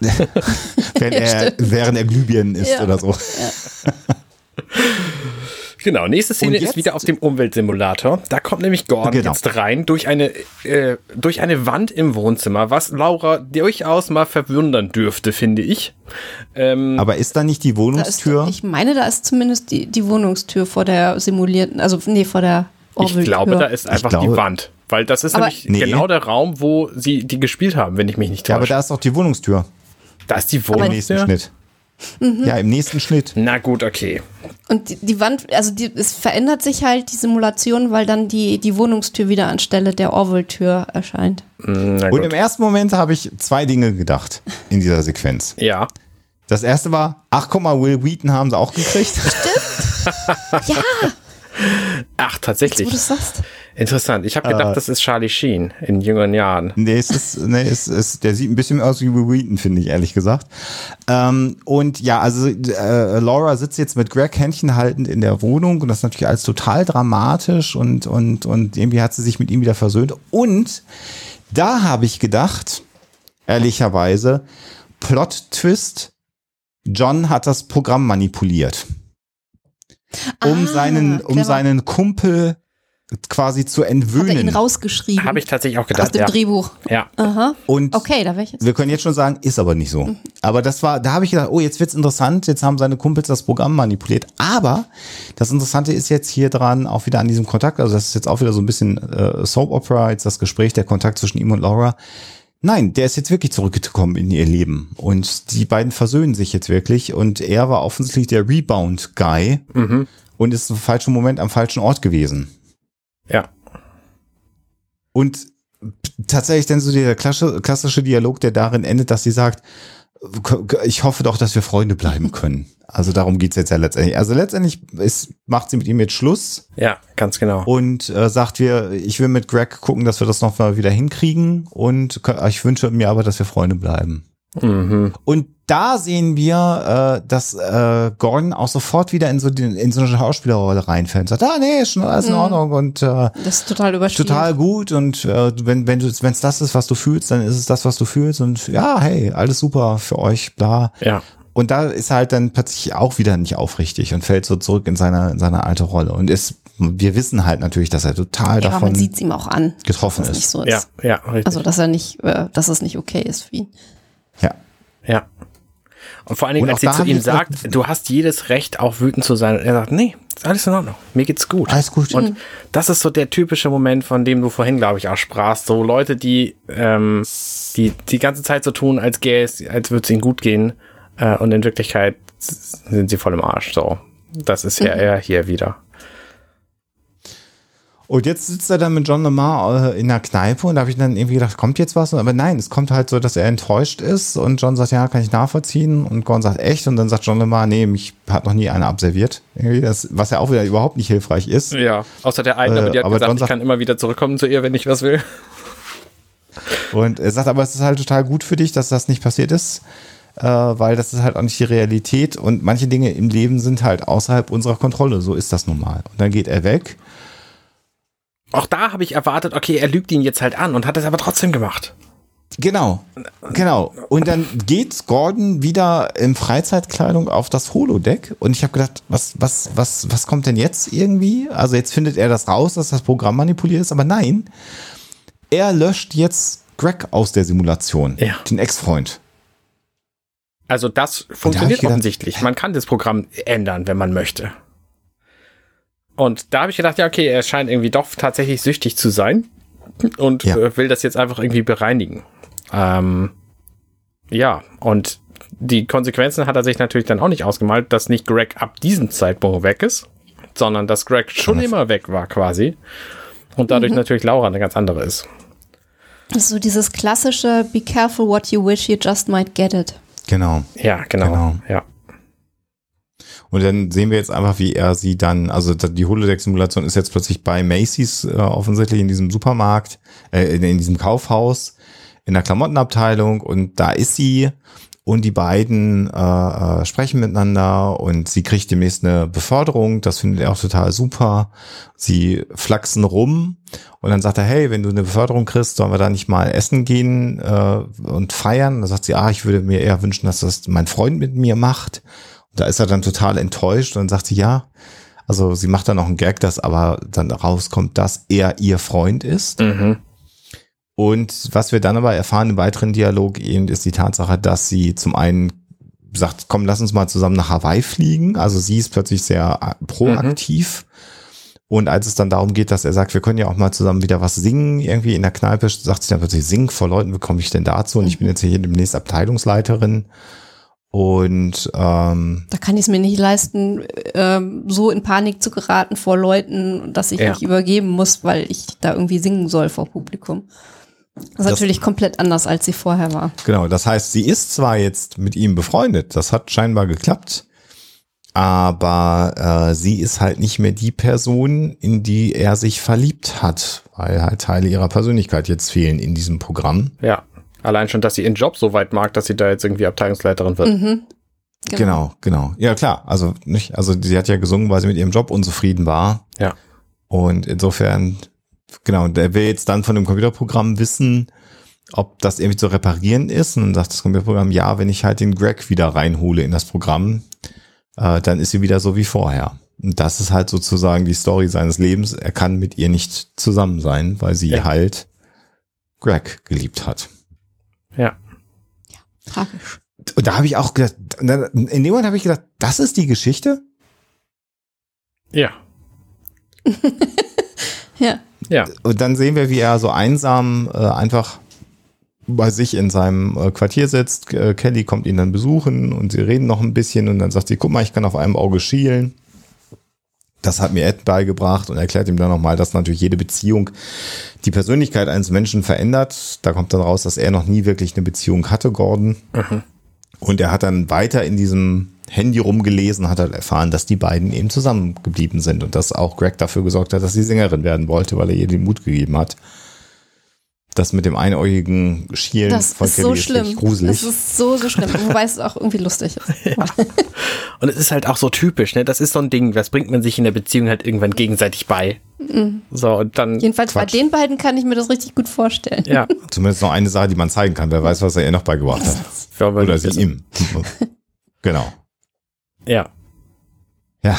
[0.00, 2.82] Wenn er, während er Glühbirnen isst ja.
[2.82, 3.10] oder so.
[3.10, 3.92] Ja.
[5.82, 8.22] Genau, nächste Szene ist wieder auf dem Umweltsimulator.
[8.28, 9.32] Da kommt nämlich Gordon genau.
[9.32, 10.30] jetzt rein durch eine,
[10.64, 15.94] äh, durch eine Wand im Wohnzimmer, was Laura durchaus mal verwundern dürfte, finde ich.
[16.54, 18.44] Ähm, Aber ist da nicht die Wohnungstür?
[18.44, 22.42] Ist, ich meine, da ist zumindest die, die Wohnungstür vor der simulierten, also nee, vor
[22.42, 23.20] der Orwell-Tür.
[23.20, 24.70] Ich glaube, da ist einfach glaube, die Wand.
[24.88, 25.80] Weil das ist nämlich nee.
[25.80, 28.52] genau der Raum, wo sie die gespielt haben, wenn ich mich nicht täusche.
[28.52, 29.64] Ja, aber da ist auch die Wohnungstür.
[30.26, 30.86] Da ist die Wohnungstür.
[30.86, 31.52] Im nächsten Schnitt.
[32.20, 32.44] Mhm.
[32.44, 33.32] Ja, im nächsten Schnitt.
[33.34, 34.22] Na gut, okay.
[34.68, 38.58] Und die, die Wand, also die, es verändert sich halt die Simulation, weil dann die,
[38.58, 41.44] die Wohnungstür wieder anstelle der Orwell-Tür erscheint.
[41.58, 45.54] Und im ersten Moment habe ich zwei Dinge gedacht in dieser Sequenz.
[45.58, 45.88] Ja.
[46.46, 49.12] Das erste war, ach guck mal, Will Wheaton haben sie auch gekriegt.
[49.12, 50.68] Stimmt.
[50.68, 50.82] ja.
[52.16, 52.88] Ach, tatsächlich.
[52.90, 53.42] Jetzt, wo du sagst.
[53.74, 54.26] Interessant.
[54.26, 56.72] Ich habe gedacht, äh, das ist Charlie Sheen in jüngeren Jahren.
[56.76, 59.88] Nee, es ist, nee, es ist, der sieht ein bisschen aus wie Wheaton, finde ich,
[59.88, 60.46] ehrlich gesagt.
[61.08, 65.80] Ähm, und ja, also äh, Laura sitzt jetzt mit Greg Händchen haltend in der Wohnung
[65.80, 69.50] und das ist natürlich alles total dramatisch und, und, und irgendwie hat sie sich mit
[69.50, 70.14] ihm wieder versöhnt.
[70.30, 70.82] Und
[71.52, 72.82] da habe ich gedacht,
[73.46, 74.44] ehrlicherweise,
[75.00, 76.12] Plot-Twist,
[76.84, 78.86] John hat das Programm manipuliert.
[80.44, 82.56] Um ah, seinen, um seinen Kumpel
[83.28, 84.28] quasi zu entwöhnen.
[84.28, 85.24] Hat er ihn rausgeschrieben?
[85.24, 86.06] Habe ich tatsächlich auch gedacht.
[86.06, 86.26] Aus dem ja.
[86.26, 86.70] Drehbuch.
[86.88, 87.10] Ja.
[87.16, 87.54] Aha.
[87.66, 88.64] Und okay, da ich jetzt.
[88.64, 90.04] wir können jetzt schon sagen, ist aber nicht so.
[90.04, 90.16] Mhm.
[90.42, 92.46] Aber das war, da habe ich gedacht, oh, jetzt wird's interessant.
[92.46, 94.26] Jetzt haben seine Kumpels das Programm manipuliert.
[94.38, 94.84] Aber
[95.36, 97.80] das Interessante ist jetzt hier dran auch wieder an diesem Kontakt.
[97.80, 100.10] Also das ist jetzt auch wieder so ein bisschen äh, Soap Opera.
[100.10, 101.96] Jetzt das Gespräch, der Kontakt zwischen ihm und Laura.
[102.62, 106.68] Nein, der ist jetzt wirklich zurückgekommen in ihr Leben und die beiden versöhnen sich jetzt
[106.68, 110.06] wirklich und er war offensichtlich der Rebound-Guy mhm.
[110.36, 112.48] und ist im falschen Moment am falschen Ort gewesen.
[113.30, 113.48] Ja.
[115.12, 115.46] Und
[116.26, 119.62] tatsächlich dann so der klassische Dialog, der darin endet, dass sie sagt,
[120.84, 122.66] ich hoffe doch, dass wir Freunde bleiben können.
[122.86, 124.18] Also darum geht's jetzt ja letztendlich.
[124.18, 126.68] Also letztendlich ist, macht sie mit ihm jetzt Schluss.
[126.76, 127.64] Ja, ganz genau.
[127.64, 130.90] Und äh, sagt wir, ich will mit Greg gucken, dass wir das noch mal wieder
[130.90, 131.66] hinkriegen.
[131.70, 134.24] Und ich wünsche mir aber, dass wir Freunde bleiben.
[134.60, 135.14] Mhm.
[135.24, 139.92] Und da sehen wir, äh, dass äh, Gordon auch sofort wieder in so, den, in
[139.92, 141.28] so eine Schauspielerrolle reinfällt.
[141.28, 142.38] Sagt, ah nee, ist schon alles in mhm.
[142.40, 144.28] Ordnung und äh, das ist total überspielt.
[144.28, 147.42] Total gut und äh, wenn wenn du wenn es das ist, was du fühlst, dann
[147.42, 150.92] ist es das, was du fühlst und ja, hey, alles super für euch, bla.
[151.00, 151.22] Ja.
[151.52, 154.96] Und da ist halt dann plötzlich auch wieder nicht aufrichtig und fällt so zurück in
[154.96, 158.70] seine in seine alte Rolle und ist wir wissen halt natürlich, dass er total ja,
[158.70, 160.50] davon man sieht's ihm auch an, getroffen ist.
[160.50, 160.88] So ist.
[161.00, 161.46] Ja, ja, richtig.
[161.46, 163.68] Also dass er nicht, äh, dass es nicht okay ist für ihn.
[164.40, 164.54] Ja.
[165.06, 165.26] Ja.
[166.30, 169.24] Und vor allen Dingen, als sie zu ihm sagt, du hast jedes Recht, auch wütend
[169.24, 169.58] zu sein.
[169.58, 170.94] Und er sagt, nee, ist alles in Ordnung.
[171.12, 171.72] Mir geht's gut.
[171.72, 172.14] Alles gut.
[172.14, 172.36] Und mhm.
[172.70, 175.66] das ist so der typische Moment, von dem du vorhin, glaube ich, auch sprachst.
[175.66, 177.24] So Leute, die, ähm,
[177.74, 180.74] die die ganze Zeit so tun, als gäbe es, als würde es ihnen gut gehen.
[181.16, 183.72] Äh, und in Wirklichkeit sind sie voll im Arsch.
[183.72, 183.98] So.
[184.32, 185.00] Das ist ja mhm.
[185.00, 185.78] er hier wieder.
[188.10, 190.90] Und jetzt sitzt er dann mit John Lamar äh, in der Kneipe und da habe
[190.90, 192.12] ich dann irgendwie gedacht, kommt jetzt was?
[192.12, 195.22] Aber nein, es kommt halt so, dass er enttäuscht ist und John sagt, ja, kann
[195.22, 196.04] ich nachvollziehen.
[196.04, 196.88] Und Gordon sagt, echt?
[196.88, 199.42] Und dann sagt John Lamar, nee, mich hat noch nie einer abserviert.
[199.54, 201.72] Irgendwie das, was ja auch wieder überhaupt nicht hilfreich ist.
[201.72, 204.38] Ja, außer der eine, äh, die hat aber gesagt, John ich kann immer wieder zurückkommen
[204.38, 205.22] zu ihr, wenn ich was will.
[206.90, 209.52] Und er sagt, aber es ist halt total gut für dich, dass das nicht passiert
[209.52, 209.82] ist.
[210.34, 213.84] Äh, weil das ist halt auch nicht die Realität und manche Dinge im Leben sind
[213.84, 215.20] halt außerhalb unserer Kontrolle.
[215.20, 216.02] So ist das nun mal.
[216.10, 216.96] Und dann geht er weg
[218.52, 221.04] auch da habe ich erwartet, okay, er lügt ihn jetzt halt an und hat es
[221.04, 221.94] aber trotzdem gemacht.
[222.58, 223.04] Genau,
[223.54, 223.94] genau.
[224.08, 229.34] Und dann geht Gordon wieder in Freizeitkleidung auf das Holodeck und ich habe gedacht, was,
[229.38, 231.48] was, was, was kommt denn jetzt irgendwie?
[231.48, 234.46] Also jetzt findet er das raus, dass das Programm manipuliert ist, aber nein,
[235.50, 238.34] er löscht jetzt Greg aus der Simulation, ja.
[238.50, 239.20] den Ex-Freund.
[240.66, 242.42] Also das funktioniert da offensichtlich.
[242.42, 244.52] Man kann das Programm ändern, wenn man möchte.
[246.20, 249.46] Und da habe ich gedacht, ja, okay, er scheint irgendwie doch tatsächlich süchtig zu sein
[250.18, 250.54] und ja.
[250.54, 252.24] Äh, will das jetzt einfach irgendwie bereinigen.
[252.74, 253.30] Ähm,
[254.28, 255.18] ja, und
[255.60, 259.10] die Konsequenzen hat er sich natürlich dann auch nicht ausgemalt, dass nicht Greg ab diesem
[259.10, 260.10] Zeitpunkt weg ist,
[260.54, 261.64] sondern dass Greg schon Was?
[261.64, 262.76] immer weg war quasi
[263.56, 263.96] und dadurch mhm.
[263.96, 265.26] natürlich Laura eine ganz andere ist.
[266.36, 269.94] So dieses klassische Be careful what you wish, you just might get it.
[270.28, 270.64] Genau.
[270.74, 271.26] Ja, genau.
[271.26, 271.54] genau.
[271.66, 271.82] Ja.
[273.50, 277.10] Und dann sehen wir jetzt einfach, wie er sie dann, also die Holodeck-Simulation ist jetzt
[277.10, 279.98] plötzlich bei Macy's äh, offensichtlich in diesem Supermarkt,
[280.30, 281.76] äh, in, in diesem Kaufhaus,
[282.24, 284.50] in der Klamottenabteilung und da ist sie
[285.02, 290.40] und die beiden äh, äh, sprechen miteinander und sie kriegt demnächst eine Beförderung, das findet
[290.40, 291.50] er auch total super.
[291.96, 293.56] Sie flachsen rum
[294.00, 296.52] und dann sagt er, hey, wenn du eine Beförderung kriegst, sollen wir da nicht mal
[296.52, 298.82] essen gehen äh, und feiern?
[298.82, 301.56] Da sagt sie, ah, ich würde mir eher wünschen, dass das mein Freund mit mir
[301.56, 302.02] macht.
[302.54, 304.64] Da ist er dann total enttäuscht und sagt sie, ja,
[305.26, 309.22] also sie macht dann noch einen Gag, dass aber dann rauskommt, dass er ihr Freund
[309.22, 309.60] ist.
[309.60, 309.98] Mhm.
[310.96, 314.94] Und was wir dann aber erfahren im weiteren Dialog eben ist die Tatsache, dass sie
[314.94, 315.52] zum einen
[316.12, 318.36] sagt, komm, lass uns mal zusammen nach Hawaii fliegen.
[318.36, 320.84] Also sie ist plötzlich sehr äh, proaktiv.
[320.84, 320.90] Mhm.
[321.68, 324.02] Und als es dann darum geht, dass er sagt, wir können ja auch mal zusammen
[324.02, 327.20] wieder was singen, irgendwie in der Kneipe, sagt sie dann plötzlich, sing vor Leuten, wie
[327.20, 328.00] komme ich denn dazu?
[328.00, 330.06] Und ich bin jetzt hier demnächst Abteilungsleiterin.
[330.92, 333.84] Und ähm, da kann ich es mir nicht leisten,
[334.14, 337.30] ähm, so in Panik zu geraten vor Leuten, dass ich ja.
[337.30, 340.48] mich übergeben muss, weil ich da irgendwie singen soll vor Publikum.
[341.14, 343.30] Das ist natürlich komplett anders, als sie vorher war.
[343.44, 347.46] Genau, das heißt, sie ist zwar jetzt mit ihm befreundet, das hat scheinbar geklappt,
[348.34, 353.84] aber äh, sie ist halt nicht mehr die Person, in die er sich verliebt hat,
[353.96, 356.92] weil halt Teile ihrer Persönlichkeit jetzt fehlen in diesem Programm.
[357.00, 357.22] Ja,
[357.62, 360.58] allein schon, dass sie ihren Job so weit mag, dass sie da jetzt irgendwie Abteilungsleiterin
[360.58, 360.68] wird.
[360.68, 361.02] Mhm.
[361.68, 361.76] Genau.
[361.76, 362.54] genau, genau.
[362.58, 363.04] Ja, klar.
[363.06, 366.26] Also nicht, also sie hat ja gesungen, weil sie mit ihrem Job unzufrieden war.
[366.38, 366.54] Ja.
[367.08, 368.16] Und insofern,
[368.84, 371.30] genau, der will jetzt dann von dem Computerprogramm wissen,
[371.92, 373.56] ob das irgendwie zu reparieren ist.
[373.56, 376.64] Und dann sagt das Computerprogramm, ja, wenn ich halt den Greg wieder reinhole in das
[376.64, 377.22] Programm,
[377.96, 379.58] äh, dann ist sie wieder so wie vorher.
[379.82, 382.12] Und das ist halt sozusagen die Story seines Lebens.
[382.12, 384.64] Er kann mit ihr nicht zusammen sein, weil sie ja.
[384.64, 385.08] halt
[386.00, 387.08] Greg geliebt hat.
[388.00, 388.16] Ja.
[388.88, 389.80] Ja, tragisch.
[390.16, 391.26] Und da habe ich auch gedacht, in
[391.84, 393.62] dem Moment habe ich gedacht, das ist die Geschichte?
[395.32, 395.50] Ja.
[397.98, 398.20] ja.
[398.48, 398.64] Ja.
[398.82, 401.38] Und dann sehen wir, wie er so einsam äh, einfach
[402.26, 404.32] bei sich in seinem äh, Quartier sitzt.
[404.32, 407.48] Äh, Kelly kommt ihn dann besuchen und sie reden noch ein bisschen und dann sagt
[407.48, 409.14] sie, guck mal, ich kann auf einem Auge schielen.
[410.42, 413.70] Das hat mir Ed beigebracht und erklärt ihm dann nochmal, dass natürlich jede Beziehung
[414.44, 416.38] die Persönlichkeit eines Menschen verändert.
[416.42, 419.16] Da kommt dann raus, dass er noch nie wirklich eine Beziehung hatte, Gordon.
[419.34, 419.62] Mhm.
[420.18, 424.32] Und er hat dann weiter in diesem Handy rumgelesen, hat halt erfahren, dass die beiden
[424.32, 428.16] eben zusammengeblieben sind und dass auch Greg dafür gesorgt hat, dass sie Sängerin werden wollte,
[428.16, 429.36] weil er ihr den Mut gegeben hat.
[430.74, 433.56] Das mit dem einäugigen Schielen das von ist Kelly so ist schlimm.
[433.56, 434.00] gruselig.
[434.00, 436.44] Das ist so, so schlimm, wobei es auch irgendwie lustig ist.
[436.44, 436.64] Ja.
[437.60, 438.84] Und es ist halt auch so typisch, ne?
[438.84, 441.66] Das ist so ein Ding, das bringt man sich in der Beziehung halt irgendwann gegenseitig
[441.66, 442.00] bei.
[442.18, 442.62] Mhm.
[442.70, 443.40] So, und dann.
[443.40, 443.92] Jedenfalls Quatsch.
[443.92, 445.84] bei den beiden kann ich mir das richtig gut vorstellen.
[445.86, 446.06] Ja.
[446.30, 447.70] Zumindest noch eine Sache, die man zeigen kann.
[447.70, 448.96] Wer weiß, was er ihr noch beigebracht hat.
[449.38, 450.22] Ja, Oder sie ihm.
[451.42, 451.72] genau.
[452.66, 452.90] Ja.
[454.04, 454.18] Ja.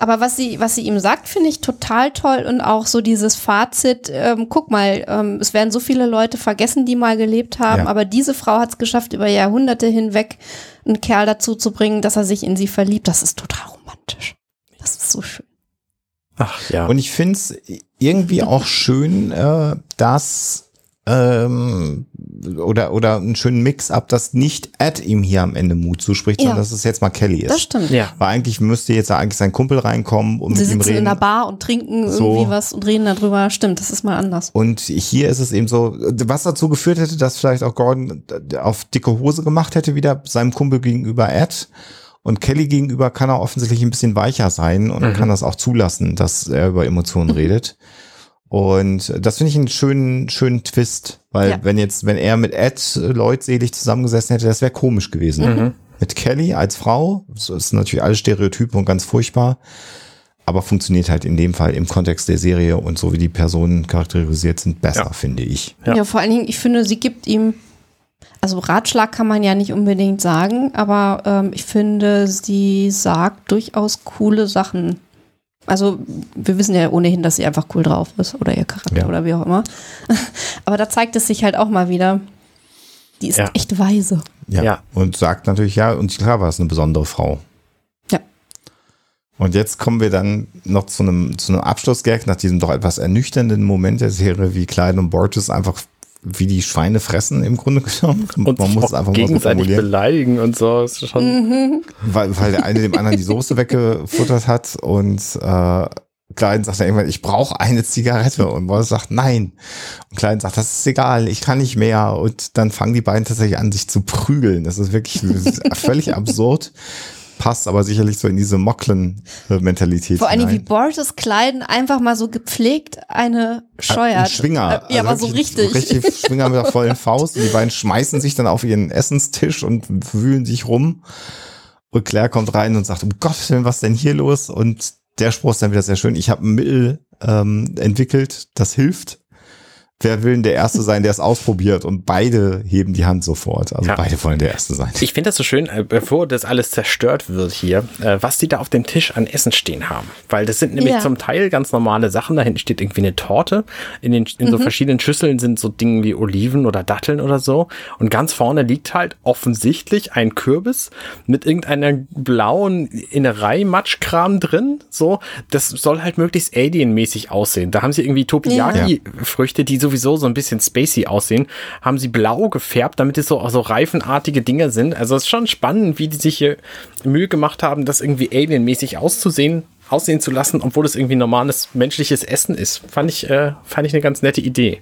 [0.00, 3.36] Aber was sie, was sie ihm sagt, finde ich total toll und auch so dieses
[3.36, 7.84] Fazit, ähm, guck mal, ähm, es werden so viele Leute vergessen, die mal gelebt haben,
[7.84, 7.86] ja.
[7.86, 10.38] aber diese Frau hat es geschafft, über Jahrhunderte hinweg
[10.86, 13.08] einen Kerl dazu zu bringen, dass er sich in sie verliebt.
[13.08, 14.36] Das ist total romantisch.
[14.78, 15.44] Das ist so schön.
[16.38, 16.86] Ach ja.
[16.86, 17.54] Und ich finde es
[17.98, 20.69] irgendwie auch schön, äh, dass
[21.10, 22.06] ähm,
[22.58, 26.48] oder, oder einen schönen Mix-up, dass nicht Ed ihm hier am Ende Mut zuspricht, ja.
[26.48, 27.50] sondern dass es jetzt mal Kelly ist.
[27.50, 27.90] Das stimmt.
[27.90, 28.12] Ja.
[28.18, 30.98] Weil eigentlich müsste jetzt eigentlich sein Kumpel reinkommen und Sie mit ihm reden.
[30.98, 32.34] in der Bar und trinken so.
[32.34, 33.50] irgendwie was und reden darüber.
[33.50, 34.50] Stimmt, das ist mal anders.
[34.52, 38.22] Und hier ist es eben so, was dazu geführt hätte, dass vielleicht auch Gordon
[38.60, 41.68] auf dicke Hose gemacht hätte, wieder seinem Kumpel gegenüber Ed.
[42.22, 45.14] Und Kelly gegenüber kann er offensichtlich ein bisschen weicher sein und mhm.
[45.14, 47.78] kann das auch zulassen, dass er über Emotionen redet.
[48.50, 51.58] Und das finde ich einen schönen, schönen Twist, weil ja.
[51.62, 55.44] wenn jetzt, wenn er mit Ed leutselig zusammengesessen hätte, das wäre komisch gewesen.
[55.44, 55.74] Mhm.
[56.00, 59.58] Mit Kelly als Frau, so ist natürlich alles Stereotypen und ganz furchtbar,
[60.46, 63.86] aber funktioniert halt in dem Fall im Kontext der Serie und so wie die Personen
[63.86, 65.12] charakterisiert sind, besser, ja.
[65.12, 65.76] finde ich.
[65.86, 65.94] Ja.
[65.94, 67.54] ja, vor allen Dingen, ich finde, sie gibt ihm,
[68.40, 74.02] also Ratschlag kann man ja nicht unbedingt sagen, aber ähm, ich finde, sie sagt durchaus
[74.02, 74.98] coole Sachen
[75.66, 75.98] also
[76.34, 79.06] wir wissen ja ohnehin, dass sie einfach cool drauf ist oder ihr Charakter ja.
[79.06, 79.62] oder wie auch immer.
[80.64, 82.20] Aber da zeigt es sich halt auch mal wieder.
[83.20, 83.50] Die ist ja.
[83.54, 84.22] echt weise.
[84.48, 84.62] Ja.
[84.62, 84.82] ja.
[84.94, 87.38] Und sagt natürlich, ja, und klar war es eine besondere Frau.
[88.10, 88.20] Ja.
[89.38, 92.98] Und jetzt kommen wir dann noch zu einem, zu einem Abschlussgag nach diesem doch etwas
[92.98, 95.82] ernüchternden Moment der Serie, wie Clyde und Borges einfach
[96.22, 98.28] wie die Schweine fressen im Grunde genommen.
[98.36, 100.82] Und man muss es einfach gegenseitig mal so beleidigen und so.
[100.82, 101.82] Ist schon mhm.
[102.02, 105.86] weil, weil der eine dem anderen die Soße weggefuttert hat und äh,
[106.36, 109.52] Klein sagt dann irgendwann, ich brauche eine Zigarette und Boris sagt nein.
[110.10, 112.16] Und Klein sagt, das ist egal, ich kann nicht mehr.
[112.16, 114.62] Und dann fangen die beiden tatsächlich an, sich zu prügeln.
[114.62, 115.22] Das ist wirklich
[115.72, 116.72] völlig absurd
[117.40, 120.18] passt aber sicherlich so in diese Mocklen-Mentalität.
[120.18, 124.26] Vor allem wie Borges Kleiden einfach mal so gepflegt eine scheuert.
[124.26, 124.82] Ein Schwinger.
[124.90, 125.74] Ja, also aber so richtig.
[125.74, 127.36] Richtig Schwinger mit der vollen Faust.
[127.36, 131.02] Und die beiden schmeißen sich dann auf ihren Essenstisch und wühlen sich rum.
[131.88, 134.50] Und Claire kommt rein und sagt, um Gottes Willen, was denn hier los?
[134.50, 136.16] Und der Spruch ist dann wieder sehr schön.
[136.16, 139.19] Ich habe ein Mittel ähm, entwickelt, das hilft
[140.02, 141.84] wer will denn der Erste sein, der es ausprobiert?
[141.84, 143.74] Und beide heben die Hand sofort.
[143.74, 143.96] Also ja.
[143.96, 144.90] beide wollen der Erste sein.
[145.00, 148.48] Ich finde das so schön, äh, bevor das alles zerstört wird hier, äh, was die
[148.48, 150.08] da auf dem Tisch an Essen stehen haben.
[150.28, 151.00] Weil das sind nämlich ja.
[151.00, 152.36] zum Teil ganz normale Sachen.
[152.36, 153.64] Da hinten steht irgendwie eine Torte.
[154.00, 154.62] In, den, in so mhm.
[154.62, 157.68] verschiedenen Schüsseln sind so Dinge wie Oliven oder Datteln oder so.
[157.98, 160.90] Und ganz vorne liegt halt offensichtlich ein Kürbis
[161.26, 164.80] mit irgendeiner blauen Innerei-Matschkram drin.
[164.88, 165.20] So,
[165.50, 167.70] das soll halt möglichst alienmäßig aussehen.
[167.70, 171.46] Da haben sie irgendwie Topiyaki-Früchte, die so sowieso so ein bisschen spacey aussehen,
[171.82, 174.94] haben sie blau gefärbt, damit es so, so reifenartige Dinge sind.
[174.94, 176.56] Also es ist schon spannend, wie die sich hier
[177.04, 182.22] Mühe gemacht haben, das irgendwie alienmäßig auszusehen, aussehen zu lassen, obwohl es irgendwie normales menschliches
[182.22, 182.82] Essen ist.
[182.90, 184.80] Fand ich, äh, fand ich eine ganz nette Idee.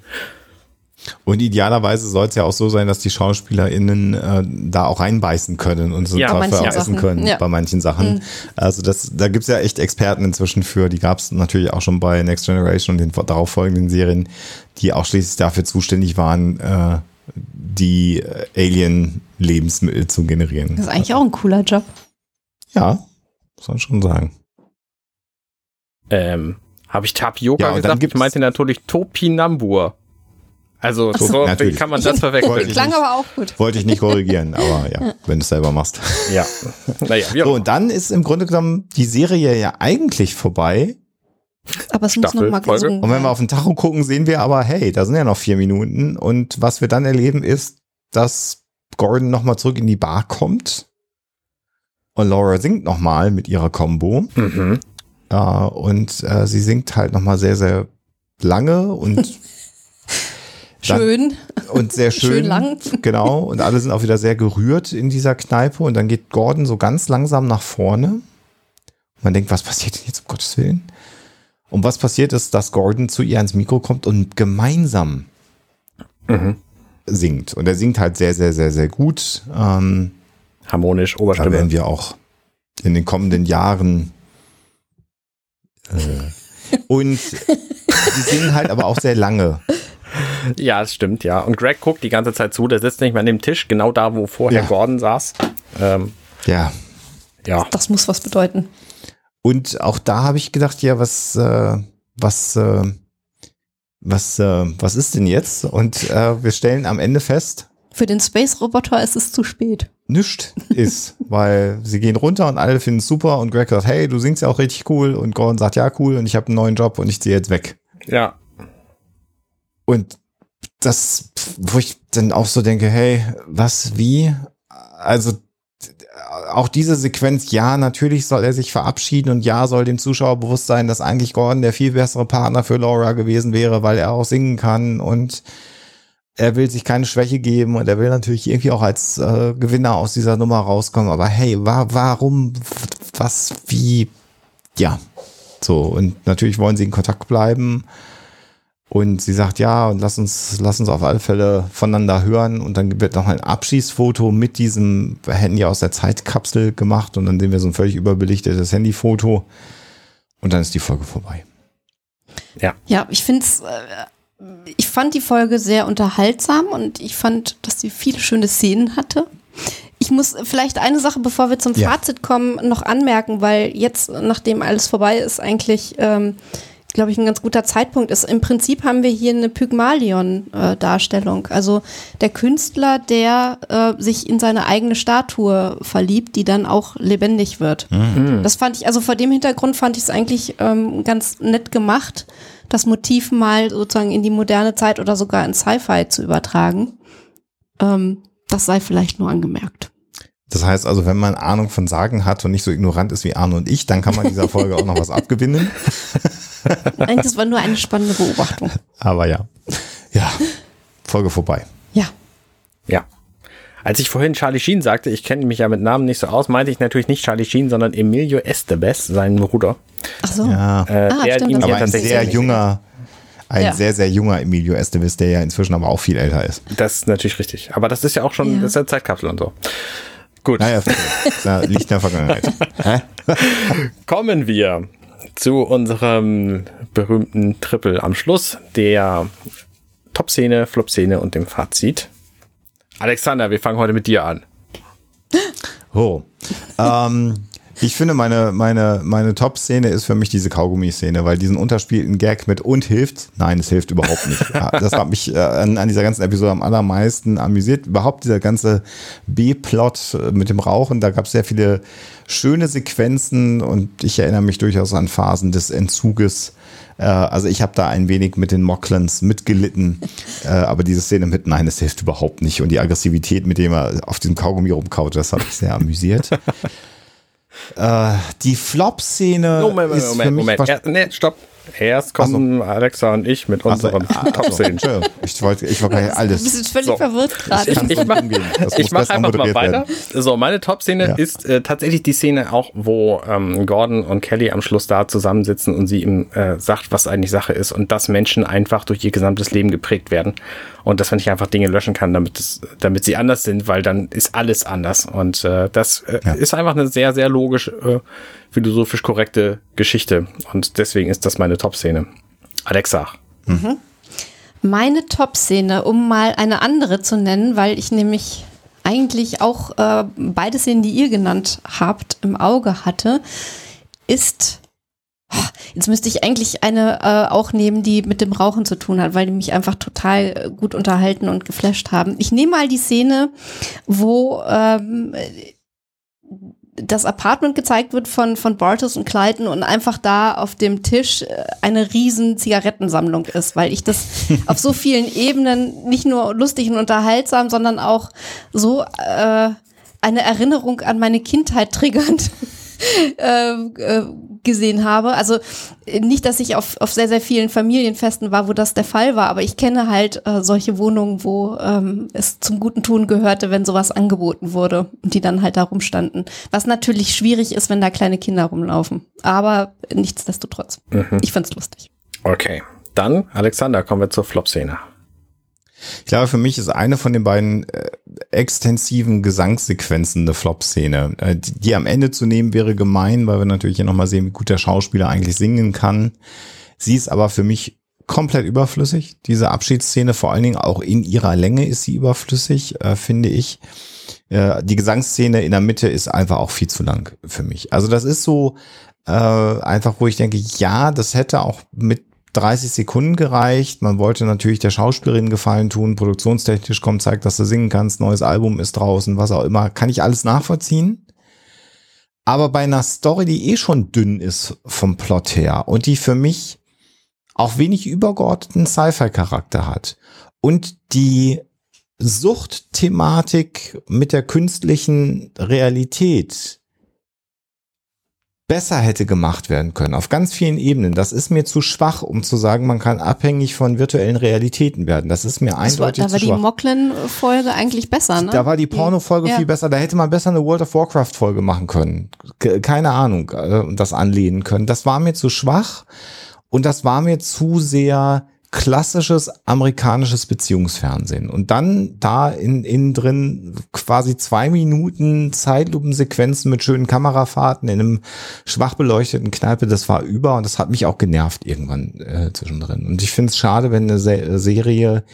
[1.24, 5.56] Und idealerweise soll es ja auch so sein, dass die SchauspielerInnen äh, da auch reinbeißen
[5.56, 7.36] können und so ja, vereisen können ja.
[7.36, 8.14] bei manchen Sachen.
[8.14, 8.20] Mhm.
[8.56, 12.22] Also das, da gibt's ja echt Experten inzwischen für, die gab's natürlich auch schon bei
[12.22, 14.28] Next Generation und den darauffolgenden Serien,
[14.78, 16.98] die auch schließlich dafür zuständig waren, äh,
[17.34, 18.24] die
[18.56, 20.76] Alien-Lebensmittel zu generieren.
[20.76, 21.84] Das ist eigentlich auch ein cooler Job.
[22.72, 22.98] Ja,
[23.56, 24.32] muss man schon sagen.
[26.10, 26.56] Ähm,
[26.88, 28.02] habe ich Tapioca ja, gesagt?
[28.02, 29.97] Ich meinte natürlich Topinambur.
[30.80, 32.68] Also so, so wie kann man das verwechseln?
[32.68, 33.58] Klang aber auch gut.
[33.58, 36.00] Wollte ich nicht korrigieren, aber ja, wenn du es selber machst.
[36.32, 36.46] Ja.
[37.00, 40.96] Naja, so, und dann ist im Grunde genommen die Serie ja eigentlich vorbei.
[41.90, 44.26] Aber es Staffel, muss noch mal gesungen Und wenn wir auf den Tacho gucken, sehen
[44.26, 46.16] wir aber, hey, da sind ja noch vier Minuten.
[46.16, 47.78] Und was wir dann erleben ist,
[48.10, 48.64] dass
[48.96, 50.86] Gordon nochmal zurück in die Bar kommt.
[52.14, 54.26] Und Laura singt nochmal mit ihrer Combo.
[54.34, 54.80] Mhm.
[55.28, 57.88] Äh, und äh, sie singt halt nochmal sehr, sehr
[58.40, 59.38] lange und
[60.96, 61.34] schön.
[61.72, 62.30] Und sehr schön.
[62.30, 62.78] schön lang.
[63.02, 63.40] Genau.
[63.40, 65.82] Und alle sind auch wieder sehr gerührt in dieser Kneipe.
[65.82, 68.20] Und dann geht Gordon so ganz langsam nach vorne.
[69.22, 70.82] Man denkt, was passiert denn jetzt, um Gottes Willen?
[71.70, 75.26] Und was passiert ist, dass Gordon zu ihr ans Mikro kommt und gemeinsam
[76.26, 76.56] mhm.
[77.06, 77.54] singt.
[77.54, 79.42] Und er singt halt sehr, sehr, sehr, sehr gut.
[79.54, 80.12] Ähm,
[80.66, 81.50] Harmonisch, Oberstimme.
[81.50, 82.16] Da werden wir auch
[82.82, 84.12] in den kommenden Jahren
[85.90, 89.60] äh, und sie singen halt aber auch sehr lange.
[90.56, 91.40] Ja, das stimmt, ja.
[91.40, 93.92] Und Greg guckt die ganze Zeit zu, der sitzt nicht mehr an dem Tisch, genau
[93.92, 94.66] da, wo vorher ja.
[94.66, 95.34] Gordon saß.
[95.80, 96.12] Ähm,
[96.46, 96.72] ja.
[97.46, 97.66] Ja.
[97.70, 98.68] Das muss was bedeuten.
[99.42, 101.78] Und auch da habe ich gedacht, ja, was, äh,
[102.16, 102.82] was, äh,
[104.00, 105.64] was, äh, was ist denn jetzt?
[105.64, 107.68] Und äh, wir stellen am Ende fest.
[107.92, 109.90] Für den Space-Roboter ist es zu spät.
[110.06, 114.08] Nischt ist, weil sie gehen runter und alle finden es super und Greg sagt, hey,
[114.08, 116.54] du singst ja auch richtig cool und Gordon sagt, ja, cool und ich habe einen
[116.54, 117.78] neuen Job und ich ziehe jetzt weg.
[118.06, 118.38] Ja.
[119.88, 120.18] Und
[120.80, 124.34] das, wo ich dann auch so denke, hey, was, wie?
[124.68, 125.38] Also
[126.50, 130.66] auch diese Sequenz, ja, natürlich soll er sich verabschieden und ja, soll dem Zuschauer bewusst
[130.66, 134.26] sein, dass eigentlich Gordon der viel bessere Partner für Laura gewesen wäre, weil er auch
[134.26, 135.42] singen kann und
[136.34, 139.94] er will sich keine Schwäche geben und er will natürlich irgendwie auch als äh, Gewinner
[139.94, 141.10] aus dieser Nummer rauskommen.
[141.10, 142.52] Aber hey, wa warum,
[143.16, 144.10] was, wie,
[144.76, 145.00] ja,
[145.64, 147.84] so und natürlich wollen sie in Kontakt bleiben
[148.90, 152.60] und sie sagt, ja, und lass uns, lass uns auf alle Fälle voneinander hören.
[152.60, 157.18] Und dann wird noch ein Abschießfoto mit diesem Handy aus der Zeitkapsel gemacht.
[157.18, 159.44] Und dann sehen wir so ein völlig überbelichtetes Handyfoto.
[160.40, 161.44] Und dann ist die Folge vorbei.
[162.60, 162.74] Ja.
[162.86, 164.44] Ja, ich finde es, äh,
[164.78, 169.26] ich fand die Folge sehr unterhaltsam und ich fand, dass sie viele schöne Szenen hatte.
[169.98, 171.90] Ich muss vielleicht eine Sache, bevor wir zum ja.
[171.90, 176.36] Fazit kommen, noch anmerken, weil jetzt, nachdem alles vorbei ist, eigentlich ähm,
[176.98, 178.24] glaube ich, ein ganz guter Zeitpunkt ist.
[178.24, 181.46] Im Prinzip haben wir hier eine Pygmalion-Darstellung.
[181.46, 181.82] also
[182.20, 187.86] der Künstler, der äh, sich in seine eigene Statue verliebt, die dann auch lebendig wird.
[187.92, 188.42] Mhm.
[188.42, 192.26] Das fand ich, also vor dem Hintergrund fand ich es eigentlich ähm, ganz nett gemacht,
[192.68, 196.98] das Motiv mal sozusagen in die moderne Zeit oder sogar in Sci-Fi zu übertragen.
[197.80, 199.92] Ähm, das sei vielleicht nur angemerkt.
[200.50, 203.36] Das heißt also, wenn man Ahnung von Sagen hat und nicht so ignorant ist wie
[203.36, 205.70] Arne und ich, dann kann man dieser Folge auch noch was abgewinnen.
[206.96, 208.70] Nein, das war nur eine spannende Beobachtung.
[208.98, 209.46] Aber ja.
[210.12, 210.30] Ja,
[211.04, 211.66] Folge vorbei.
[211.92, 212.08] Ja.
[212.86, 213.04] Ja.
[213.84, 216.48] Als ich vorhin Charlie Sheen sagte, ich kenne mich ja mit Namen nicht so aus,
[216.48, 219.76] meinte ich natürlich nicht Charlie Sheen, sondern Emilio Estebes, seinen Bruder.
[220.22, 220.44] Ach so.
[220.46, 220.84] Ja.
[220.88, 222.80] Äh, ah, der stimmt, aber ein sehr junger,
[223.48, 223.72] ein ja.
[223.72, 226.62] sehr, sehr junger Emilio Estevez, der ja inzwischen aber auch viel älter ist.
[226.76, 227.70] Das ist natürlich richtig.
[227.74, 228.60] Aber das ist ja auch schon, ja.
[228.60, 229.52] das ist ja Zeitkapsel und so.
[230.48, 230.60] Gut.
[230.60, 230.80] Naja,
[231.66, 232.50] liegt in der Vergangenheit.
[234.06, 234.88] Kommen wir
[235.34, 236.64] zu unserem
[236.94, 239.28] berühmten Triple am Schluss, der
[240.14, 242.08] Top-Szene, Flop-Szene und dem Fazit.
[242.98, 244.42] Alexander, wir fangen heute mit dir an.
[245.92, 246.22] Oh.
[246.78, 247.47] ähm,
[247.80, 252.48] ich finde, meine, meine, meine Top-Szene ist für mich diese Kaugummi-Szene, weil diesen unterspielten Gag
[252.48, 254.44] mit und hilft, nein, es hilft überhaupt nicht.
[254.78, 257.86] Das hat mich äh, an, an, dieser ganzen Episode am allermeisten amüsiert.
[257.86, 258.82] Überhaupt dieser ganze
[259.26, 261.80] B-Plot äh, mit dem Rauchen, da gab es sehr viele
[262.26, 266.52] schöne Sequenzen und ich erinnere mich durchaus an Phasen des Entzuges.
[266.98, 270.00] Äh, also ich habe da ein wenig mit den Mocklans mitgelitten,
[270.44, 273.72] äh, aber diese Szene mit Nein, es hilft überhaupt nicht und die Aggressivität, mit dem
[273.72, 276.30] er auf diesem Kaugummi rumkaut, das hat mich sehr amüsiert.
[277.76, 280.68] Äh, die Flop-Szene Moment, Moment, Moment, Moment.
[280.68, 281.36] Ja, nee, stopp.
[281.78, 282.64] Erst kommen so.
[282.64, 284.78] Alexa und ich mit unseren also, Top-Szenen.
[285.22, 286.44] ich wollte ich wollte alles.
[286.44, 286.96] Du bist völlig so.
[286.96, 287.70] verwirrt gerade.
[287.70, 289.72] Ich, ich, ich mache einfach mal weiter.
[289.72, 289.94] Werden.
[290.12, 291.14] So, meine Top-Szene ja.
[291.14, 295.74] ist äh, tatsächlich die Szene auch, wo ähm, Gordon und Kelly am Schluss da zusammensitzen
[295.74, 299.10] und sie ihm äh, sagt, was eigentlich Sache ist und dass Menschen einfach durch ihr
[299.10, 300.34] gesamtes Leben geprägt werden
[300.84, 303.82] und dass man nicht einfach Dinge löschen kann, damit es, damit sie anders sind, weil
[303.82, 306.32] dann ist alles anders und äh, das äh, ja.
[306.32, 307.98] ist einfach eine sehr, sehr logisch äh,
[308.50, 310.26] philosophisch korrekte Geschichte.
[310.52, 312.06] Und deswegen ist das meine Top-Szene.
[312.64, 313.08] Alexa.
[313.46, 313.76] Mhm.
[314.62, 318.44] Meine Top-Szene, um mal eine andere zu nennen, weil ich nämlich
[318.82, 323.20] eigentlich auch äh, beide Szenen, die ihr genannt habt, im Auge hatte,
[324.06, 324.60] ist
[325.74, 329.14] Jetzt müsste ich eigentlich eine äh, auch nehmen, die mit dem Rauchen zu tun hat,
[329.14, 332.16] weil die mich einfach total gut unterhalten und geflasht haben.
[332.18, 333.30] Ich nehme mal die Szene,
[333.86, 335.14] wo ähm,
[336.82, 341.22] das Apartment gezeigt wird von, von Bartos und Clayton und einfach da auf dem Tisch
[341.22, 344.06] äh, eine riesen Zigarettensammlung ist, weil ich das
[344.46, 348.10] auf so vielen Ebenen nicht nur lustig und unterhaltsam, sondern auch
[348.52, 349.50] so äh,
[350.00, 352.30] eine Erinnerung an meine Kindheit triggernd
[353.16, 354.04] äh, äh,
[354.44, 355.14] gesehen habe.
[355.14, 355.38] Also
[355.86, 359.16] äh, nicht, dass ich auf, auf sehr, sehr vielen Familienfesten war, wo das der Fall
[359.16, 363.50] war, aber ich kenne halt äh, solche Wohnungen, wo ähm, es zum guten Tun gehörte,
[363.50, 366.24] wenn sowas angeboten wurde und die dann halt da rumstanden.
[366.50, 369.06] Was natürlich schwierig ist, wenn da kleine Kinder rumlaufen.
[369.22, 370.80] Aber nichtsdestotrotz.
[370.90, 371.18] Mhm.
[371.22, 371.90] Ich fand's lustig.
[372.24, 372.62] Okay.
[372.94, 374.78] Dann, Alexander, kommen wir zur Flop-Szene.
[376.00, 377.90] Ich glaube, für mich ist eine von den beiden äh,
[378.30, 381.14] extensiven Gesangssequenzen eine Flop-Szene.
[381.18, 384.26] Äh, die, die, am Ende zu nehmen wäre gemein, weil wir natürlich hier nochmal sehen,
[384.26, 386.12] wie gut der Schauspieler eigentlich singen kann.
[386.76, 389.18] Sie ist aber für mich komplett überflüssig.
[389.26, 393.60] Diese Abschiedsszene, vor allen Dingen auch in ihrer Länge ist sie überflüssig, äh, finde ich.
[394.30, 397.72] Äh, die Gesangsszene in der Mitte ist einfach auch viel zu lang für mich.
[397.72, 398.56] Also das ist so
[399.06, 403.82] äh, einfach, wo ich denke, ja, das hätte auch mit 30 Sekunden gereicht.
[403.82, 405.96] Man wollte natürlich der Schauspielerin Gefallen tun.
[405.96, 408.00] Produktionstechnisch kommt, zeigt, dass du singen kannst.
[408.00, 409.70] Neues Album ist draußen, was auch immer.
[409.70, 411.06] Kann ich alles nachvollziehen.
[412.24, 416.14] Aber bei einer Story, die eh schon dünn ist vom Plot her und die für
[416.14, 416.58] mich
[417.34, 419.96] auch wenig übergeordneten Sci-Fi-Charakter hat
[420.40, 421.40] und die
[421.98, 426.60] Suchtthematik mit der künstlichen Realität
[428.48, 430.94] besser hätte gemacht werden können, auf ganz vielen Ebenen.
[430.94, 435.10] Das ist mir zu schwach, um zu sagen, man kann abhängig von virtuellen Realitäten werden.
[435.10, 438.30] Das ist mir das eindeutig war, Da war die Mocklin-Folge eigentlich besser, ne?
[438.32, 439.36] Da war die Porno-Folge ja.
[439.36, 439.68] viel besser.
[439.68, 442.10] Da hätte man besser eine World of Warcraft-Folge machen können.
[442.62, 444.66] Keine Ahnung, äh, das anlehnen können.
[444.66, 445.84] Das war mir zu schwach
[446.48, 451.28] und das war mir zu sehr klassisches amerikanisches Beziehungsfernsehen.
[451.28, 458.00] Und dann da in, innen drin quasi zwei Minuten Zeitlupensequenzen mit schönen Kamerafahrten in einem
[458.46, 462.86] schwach beleuchteten Kneipe, das war über und das hat mich auch genervt irgendwann äh, zwischendrin.
[462.86, 465.04] Und ich finde es schade, wenn eine Se Serie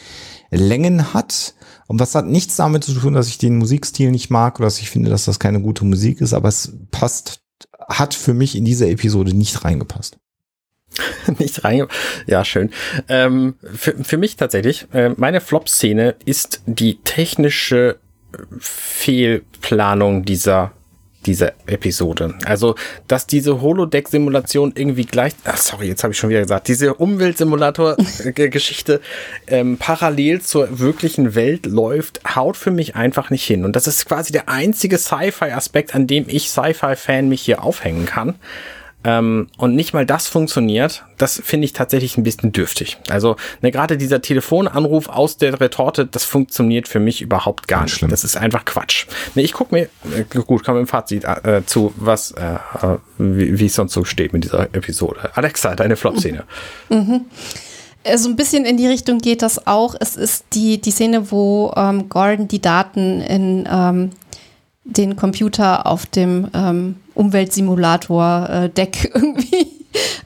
[0.50, 1.54] Längen hat.
[1.86, 4.78] Und was hat nichts damit zu tun, dass ich den Musikstil nicht mag oder dass
[4.78, 7.40] ich finde, dass das keine gute Musik ist, aber es passt,
[7.88, 10.18] hat für mich in diese Episode nicht reingepasst.
[11.38, 11.86] nicht rein.
[12.26, 12.70] Ja, schön.
[13.08, 17.96] Ähm, für, für mich tatsächlich, äh, meine Flop-Szene ist die technische
[18.58, 20.72] Fehlplanung dieser
[21.26, 22.34] dieser Episode.
[22.44, 22.74] Also,
[23.08, 29.00] dass diese Holodeck-Simulation irgendwie gleich, ach, sorry, jetzt habe ich schon wieder gesagt, diese Umweltsimulator-Geschichte
[29.46, 33.64] ähm, parallel zur wirklichen Welt läuft, haut für mich einfach nicht hin.
[33.64, 38.34] Und das ist quasi der einzige Sci-Fi-Aspekt, an dem ich Sci-Fi-Fan mich hier aufhängen kann
[39.04, 42.96] ähm, und nicht mal das funktioniert, das finde ich tatsächlich ein bisschen dürftig.
[43.08, 47.94] Also ne, gerade dieser Telefonanruf aus der Retorte, das funktioniert für mich überhaupt gar nicht.
[47.94, 48.10] Schlimm.
[48.10, 49.06] Das ist einfach Quatsch.
[49.34, 52.98] Ne, ich gucke mir, äh, gut, kommen wir im Fazit äh, zu, was, äh, äh,
[53.18, 55.30] wie es sonst so steht mit dieser Episode.
[55.34, 56.44] Alexa, deine Flop-Szene.
[56.88, 57.26] Mhm.
[58.04, 59.94] Äh, so ein bisschen in die Richtung geht das auch.
[59.98, 64.10] Es ist die, die Szene, wo ähm, Gordon die Daten in ähm,
[64.84, 69.66] den Computer auf dem ähm, Umweltsimulator-Deck äh, irgendwie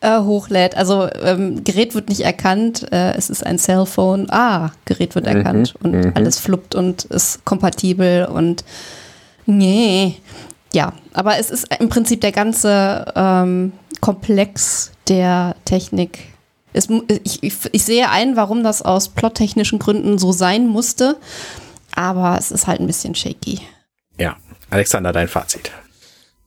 [0.00, 0.76] äh, hochlädt.
[0.76, 4.28] Also ähm, Gerät wird nicht erkannt, äh, es ist ein Cellphone.
[4.30, 6.12] Ah, Gerät wird erkannt mhm, und mhm.
[6.14, 8.64] alles fluppt und ist kompatibel und
[9.46, 10.16] nee.
[10.72, 16.18] Ja, aber es ist im Prinzip der ganze ähm, Komplex der Technik.
[16.74, 16.88] Es,
[17.24, 21.16] ich, ich, ich sehe ein, warum das aus plottechnischen Gründen so sein musste,
[21.94, 23.60] aber es ist halt ein bisschen shaky.
[24.18, 24.36] Ja,
[24.70, 25.70] Alexander, dein Fazit.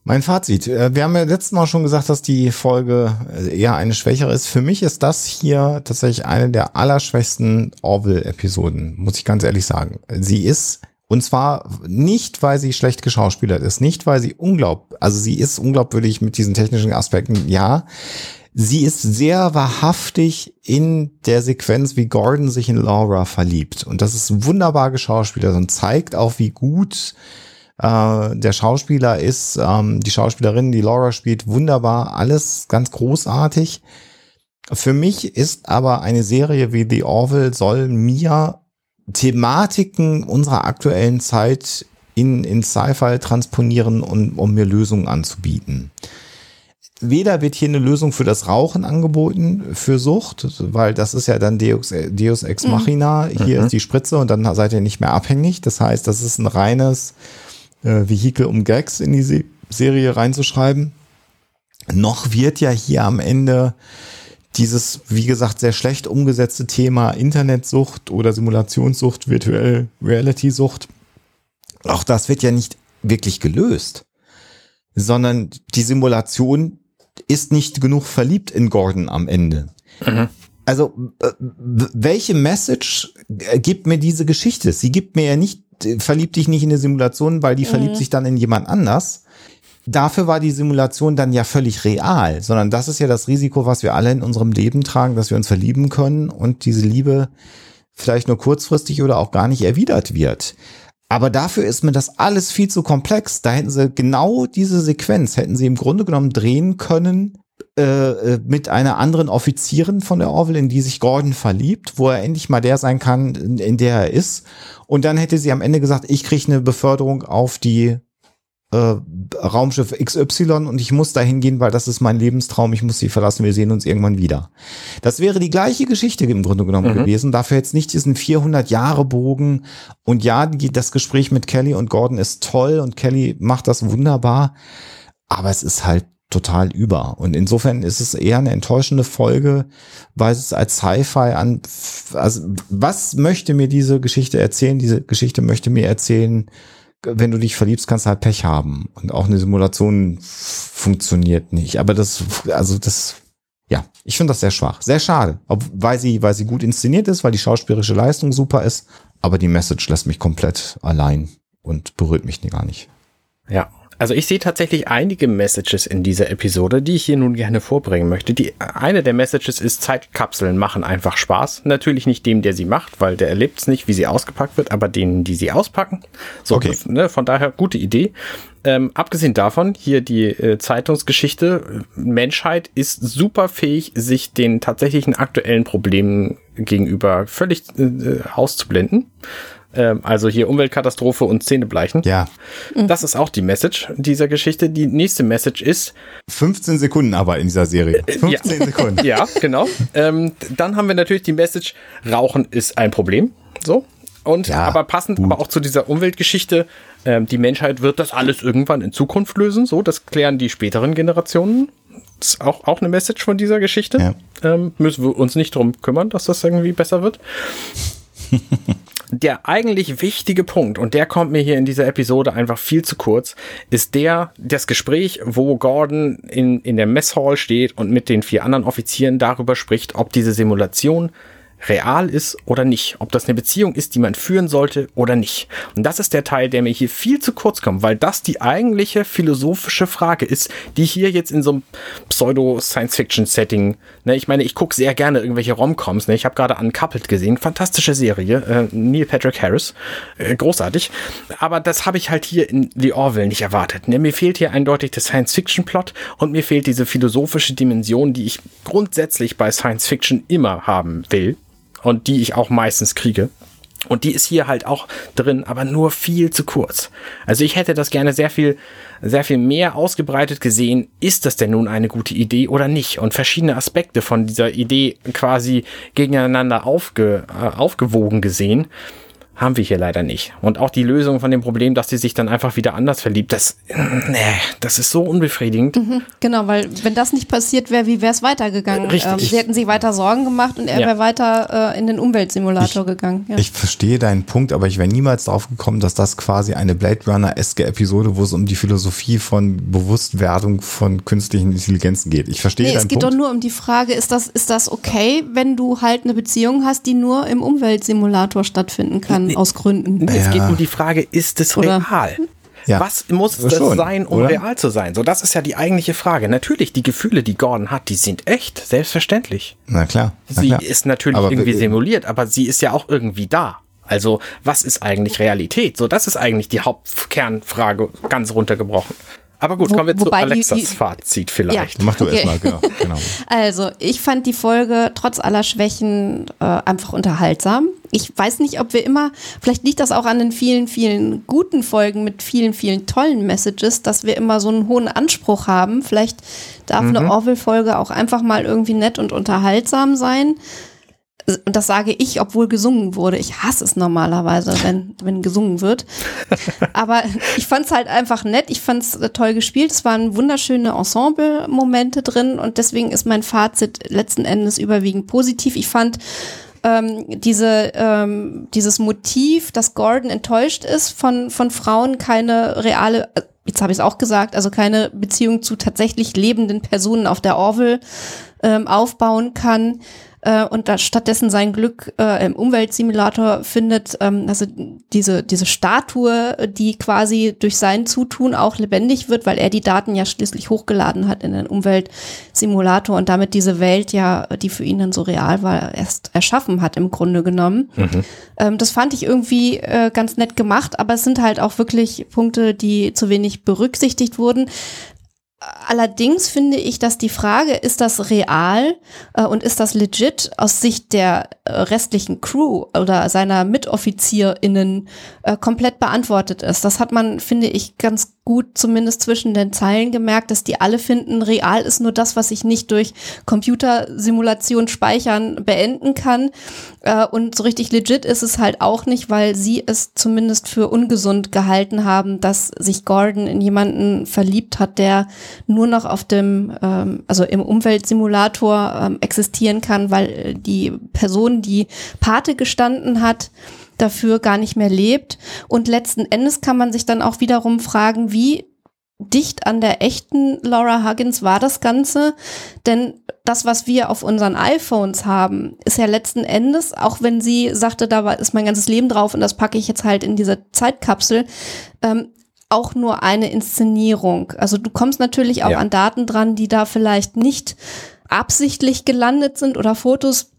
[0.04, 0.66] Mein Fazit.
[0.66, 4.32] Äh, wir haben ja letztes Mal schon gesagt, dass die Folge äh, eher eine schwächere
[4.32, 4.46] ist.
[4.46, 10.00] Für mich ist das hier tatsächlich eine der allerschwächsten Orville-Episoden, muss ich ganz ehrlich sagen.
[10.08, 15.18] Sie ist, und zwar nicht, weil sie schlecht geschauspielert ist, nicht, weil sie unglaub, also
[15.18, 17.86] sie ist unglaubwürdig mit diesen technischen Aspekten, ja.
[18.54, 23.84] sie ist sehr wahrhaftig in der Sequenz, wie Gordon sich in Laura verliebt.
[23.84, 27.14] Und das ist wunderbar geschauspielert und zeigt auch, wie gut
[27.82, 29.58] äh, der Schauspieler ist.
[29.60, 32.14] Ähm, die Schauspielerin, die Laura spielt, wunderbar.
[32.14, 33.82] Alles ganz großartig.
[34.72, 38.60] Für mich ist aber eine Serie wie The Orville soll mir
[39.12, 41.84] Thematiken unserer aktuellen Zeit
[42.14, 45.90] in, in Sci-Fi transponieren, um, um mir Lösungen anzubieten.
[47.00, 51.40] Weder wird hier eine Lösung für das Rauchen angeboten, für Sucht, weil das ist ja
[51.40, 52.70] dann Deus, Deus Ex mhm.
[52.70, 53.26] Machina.
[53.26, 53.44] Mhm.
[53.44, 53.66] Hier mhm.
[53.66, 55.62] ist die Spritze und dann seid ihr nicht mehr abhängig.
[55.62, 57.14] Das heißt, das ist ein reines
[57.82, 60.92] äh, Vehikel, um Gags in die Se Serie reinzuschreiben.
[61.90, 63.74] Noch wird ja hier am Ende
[64.56, 70.88] dieses, wie gesagt, sehr schlecht umgesetzte Thema Internetsucht oder Simulationssucht, Virtual Reality Sucht,
[71.84, 74.04] auch das wird ja nicht wirklich gelöst,
[74.94, 76.78] sondern die Simulation
[77.28, 79.68] ist nicht genug verliebt in Gordon am Ende.
[80.04, 80.28] Mhm.
[80.64, 84.72] Also, äh, welche Message äh, gibt mir diese Geschichte?
[84.72, 85.61] Sie gibt mir ja nicht,
[85.98, 87.68] verliebt dich nicht in eine Simulation, weil die mhm.
[87.68, 89.24] verliebt sich dann in jemand anders,
[89.86, 93.82] dafür war die Simulation dann ja völlig real, sondern das ist ja das Risiko, was
[93.82, 97.28] wir alle in unserem Leben tragen, dass wir uns verlieben können und diese Liebe
[97.92, 100.54] vielleicht nur kurzfristig oder auch gar nicht erwidert wird.
[101.08, 103.42] Aber dafür ist mir das alles viel zu komplex.
[103.42, 107.36] Da hätten sie genau diese Sequenz, hätten sie im Grunde genommen drehen können
[107.78, 112.10] äh, äh mit einer anderen Offizierin von der Orville, in die sich Gordon verliebt, wo
[112.10, 114.46] er endlich mal der sein kann, in, in der er ist.
[114.86, 117.98] Und dann hätte sie am Ende gesagt, ich kriege eine Beförderung auf die
[118.72, 118.96] äh,
[119.36, 123.10] Raumschiff XY und ich muss dahin gehen, weil das ist mein Lebenstraum, ich muss sie
[123.10, 124.50] verlassen, wir sehen uns irgendwann wieder.
[125.02, 127.00] Das wäre die gleiche Geschichte im Grunde genommen mhm.
[127.00, 129.64] gewesen, dafür jetzt nicht diesen 400 Jahre Bogen
[130.04, 134.54] und ja, das Gespräch mit Kelly und Gordon ist toll und Kelly macht das wunderbar,
[135.28, 137.18] aber es ist halt total über.
[137.18, 139.66] Und insofern ist es eher eine enttäuschende Folge,
[140.14, 141.60] weil es als Sci-Fi an,
[142.14, 144.78] also was möchte mir diese Geschichte erzählen?
[144.78, 146.50] Diese Geschichte möchte mir erzählen,
[147.04, 148.88] wenn du dich verliebst, kannst du halt Pech haben.
[148.94, 151.78] Und auch eine Simulation funktioniert nicht.
[151.78, 153.16] Aber das, also das,
[153.68, 154.82] ja, ich finde das sehr schwach.
[154.82, 155.40] Sehr schade.
[155.48, 158.86] Ob, weil sie, weil sie gut inszeniert ist, weil die schauspielerische Leistung super ist.
[159.20, 161.28] Aber die Message lässt mich komplett allein
[161.62, 162.88] und berührt mich gar nicht.
[163.48, 163.70] Ja,
[164.02, 168.08] also ich sehe tatsächlich einige Messages in dieser Episode, die ich hier nun gerne vorbringen
[168.08, 168.34] möchte.
[168.34, 171.62] Die eine der Messages ist, Zeitkapseln machen einfach Spaß.
[171.66, 174.72] Natürlich nicht dem, der sie macht, weil der erlebt es nicht, wie sie ausgepackt wird,
[174.72, 176.00] aber denen, die sie auspacken.
[176.42, 176.66] So, okay.
[176.66, 178.12] das, ne, von daher gute Idee.
[178.64, 185.62] Ähm, abgesehen davon, hier die äh, Zeitungsgeschichte, Menschheit ist super fähig, sich den tatsächlichen aktuellen
[185.62, 189.12] Problemen gegenüber völlig äh, auszublenden.
[189.74, 192.02] Ähm, also hier Umweltkatastrophe und Zähnebleichen.
[192.04, 192.26] Ja.
[192.74, 194.68] Das ist auch die Message dieser Geschichte.
[194.68, 195.94] Die nächste Message ist
[196.28, 198.02] 15 Sekunden aber in dieser Serie.
[198.06, 198.66] 15 ja.
[198.66, 198.92] Sekunden.
[199.02, 199.66] Ja, genau.
[199.94, 201.74] Ähm, dann haben wir natürlich die Message,
[202.08, 203.32] Rauchen ist ein Problem.
[203.64, 203.84] So.
[204.24, 205.26] Und ja, aber passend gut.
[205.26, 206.66] aber auch zu dieser Umweltgeschichte,
[207.04, 209.66] ähm, die Menschheit wird das alles irgendwann in Zukunft lösen.
[209.66, 211.70] So, das klären die späteren Generationen.
[212.20, 213.98] Das ist auch, auch eine Message von dieser Geschichte.
[213.98, 214.14] Ja.
[214.54, 217.18] Ähm, müssen wir uns nicht drum kümmern, dass das irgendwie besser wird.
[219.10, 222.96] Der eigentlich wichtige Punkt, und der kommt mir hier in dieser Episode einfach viel zu
[222.96, 223.36] kurz,
[223.70, 228.44] ist der, das Gespräch, wo Gordon in, in der Messhall steht und mit den vier
[228.44, 231.10] anderen Offizieren darüber spricht, ob diese Simulation
[231.68, 235.48] real ist oder nicht, ob das eine Beziehung ist, die man führen sollte oder nicht.
[235.76, 238.40] Und das ist der Teil, der mir hier viel zu kurz kommt, weil das die
[238.40, 241.62] eigentliche philosophische Frage ist, die hier jetzt in so einem
[242.08, 247.08] Pseudo-Science-Fiction-Setting, ne, ich meine, ich gucke sehr gerne irgendwelche Romcoms, ne, ich habe gerade Uncoupled
[247.08, 249.74] gesehen, fantastische Serie, äh, Neil Patrick Harris,
[250.18, 250.90] äh, großartig,
[251.38, 253.88] aber das habe ich halt hier in The Orville nicht erwartet.
[253.88, 253.98] Ne?
[253.98, 259.36] Mir fehlt hier eindeutig der Science-Fiction-Plot und mir fehlt diese philosophische Dimension, die ich grundsätzlich
[259.36, 261.36] bei Science-Fiction immer haben will
[261.82, 263.28] und die ich auch meistens kriege.
[263.88, 264.86] Und die ist hier halt auch
[265.16, 266.90] drin, aber nur viel zu kurz.
[267.26, 268.56] Also ich hätte das gerne sehr viel,
[269.00, 270.88] sehr viel mehr ausgebreitet gesehen.
[271.00, 273.00] Ist das denn nun eine gute Idee oder nicht?
[273.00, 275.64] Und verschiedene Aspekte von dieser Idee quasi
[275.96, 278.68] gegeneinander aufge, äh, aufgewogen gesehen
[279.42, 280.32] haben wir hier leider nicht.
[280.40, 283.32] Und auch die Lösung von dem Problem, dass sie sich dann einfach wieder anders verliebt,
[283.32, 284.18] das, nee,
[284.60, 285.76] das ist so unbefriedigend.
[285.76, 288.90] Mhm, genau, weil wenn das nicht passiert wäre, wie wäre es weitergegangen?
[288.90, 289.12] Richtig.
[289.12, 290.86] Ähm, sie hätten sich weiter Sorgen gemacht und er ja.
[290.86, 293.26] wäre weiter äh, in den Umweltsimulator ich, gegangen.
[293.28, 293.36] Ja.
[293.38, 297.00] Ich verstehe deinen Punkt, aber ich wäre niemals darauf gekommen, dass das quasi eine Blade
[297.06, 302.28] Runner-eske Episode, wo es um die Philosophie von Bewusstwerdung von künstlichen Intelligenzen geht.
[302.28, 302.92] Ich verstehe nee, deinen Punkt.
[302.92, 306.04] Es geht doch nur um die Frage, ist das, ist das okay, wenn du halt
[306.04, 309.31] eine Beziehung hast, die nur im Umweltsimulator stattfinden kann?
[309.36, 310.06] Aus Gründen.
[310.08, 311.84] Es geht um die Frage, ist es Oder?
[311.90, 312.16] real?
[312.66, 312.80] Ja.
[312.80, 314.28] Was muss das schon, sein, um oder?
[314.28, 314.94] real zu sein?
[314.94, 316.28] So, das ist ja die eigentliche Frage.
[316.28, 319.56] Natürlich, die Gefühle, die Gordon hat, die sind echt, selbstverständlich.
[319.66, 320.12] Na klar.
[320.28, 320.62] Na sie klar.
[320.62, 323.58] ist natürlich aber irgendwie simuliert, aber sie ist ja auch irgendwie da.
[323.82, 325.76] Also, was ist eigentlich Realität?
[325.76, 328.94] So, das ist eigentlich die Hauptkernfrage, ganz runtergebrochen.
[329.42, 331.80] Aber gut, kommen wir Wo, zu Alexas die, die, Fazit vielleicht.
[331.80, 332.14] Ja, Mach du okay.
[332.14, 332.94] erstmal, genau, genau.
[333.26, 337.66] Also, ich fand die Folge trotz aller Schwächen äh, einfach unterhaltsam.
[337.90, 339.10] Ich weiß nicht, ob wir immer,
[339.40, 343.82] vielleicht liegt das auch an den vielen, vielen guten Folgen mit vielen, vielen tollen Messages,
[343.82, 345.82] dass wir immer so einen hohen Anspruch haben.
[345.82, 346.18] Vielleicht
[346.66, 346.96] darf mhm.
[346.96, 350.36] eine Orville-Folge auch einfach mal irgendwie nett und unterhaltsam sein
[351.26, 353.16] und das sage ich, obwohl gesungen wurde.
[353.16, 355.86] Ich hasse es normalerweise, wenn, wenn gesungen wird.
[356.72, 357.02] Aber
[357.36, 358.46] ich fand es halt einfach nett.
[358.48, 359.70] Ich fand es äh, toll gespielt.
[359.70, 365.56] Es waren wunderschöne Ensemble-Momente drin und deswegen ist mein Fazit letzten Endes überwiegend positiv.
[365.56, 365.98] Ich fand
[366.64, 373.22] ähm, diese, ähm, dieses Motiv, dass Gordon enttäuscht ist von, von Frauen, keine reale, äh,
[373.44, 377.36] jetzt habe ich es auch gesagt, also keine Beziehung zu tatsächlich lebenden Personen auf der
[377.36, 377.80] Orville
[378.42, 379.80] ähm, aufbauen kann
[380.22, 384.46] äh, und da stattdessen sein Glück äh, im Umweltsimulator findet, ähm, also
[384.92, 389.96] diese, diese Statue, die quasi durch sein Zutun auch lebendig wird, weil er die Daten
[389.96, 394.78] ja schließlich hochgeladen hat in den Umweltsimulator und damit diese Welt ja, die für ihn
[394.78, 397.70] dann so real war, erst erschaffen hat im Grunde genommen.
[397.74, 398.04] Mhm.
[398.36, 402.06] Ähm, das fand ich irgendwie äh, ganz nett gemacht, aber es sind halt auch wirklich
[402.10, 404.48] Punkte, die zu wenig berücksichtigt wurden.
[405.66, 408.76] Allerdings finde ich, dass die Frage, ist das real
[409.14, 414.88] äh, und ist das legit aus Sicht der äh, restlichen Crew oder seiner MitoffizierInnen
[415.22, 416.64] äh, komplett beantwortet ist.
[416.64, 420.78] Das hat man, finde ich, ganz gut zumindest zwischen den Zeilen gemerkt, dass die alle
[420.78, 422.94] finden, real ist nur das, was ich nicht durch
[423.26, 426.30] Computersimulation speichern beenden kann.
[426.82, 430.68] Äh, und so richtig legit ist es halt auch nicht, weil sie es zumindest für
[430.68, 435.08] ungesund gehalten haben, dass sich Gordon in jemanden verliebt hat, der
[435.48, 441.66] nur noch auf dem, ähm, also im Umweltsimulator ähm, existieren kann, weil die Person, die
[441.98, 443.32] Pate gestanden hat,
[443.82, 445.18] dafür gar nicht mehr lebt.
[445.48, 448.46] Und letzten Endes kann man sich dann auch wiederum fragen, wie
[448.98, 452.14] dicht an der echten Laura Huggins war das Ganze.
[452.66, 457.54] Denn das, was wir auf unseren iPhones haben, ist ja letzten Endes, auch wenn sie
[457.54, 460.46] sagte, da ist mein ganzes Leben drauf und das packe ich jetzt halt in diese
[460.52, 461.26] Zeitkapsel,
[461.82, 462.08] ähm,
[462.48, 464.32] auch nur eine Inszenierung.
[464.36, 465.58] Also du kommst natürlich auch ja.
[465.58, 467.56] an Daten dran, die da vielleicht nicht
[468.08, 470.32] absichtlich gelandet sind oder Fotos,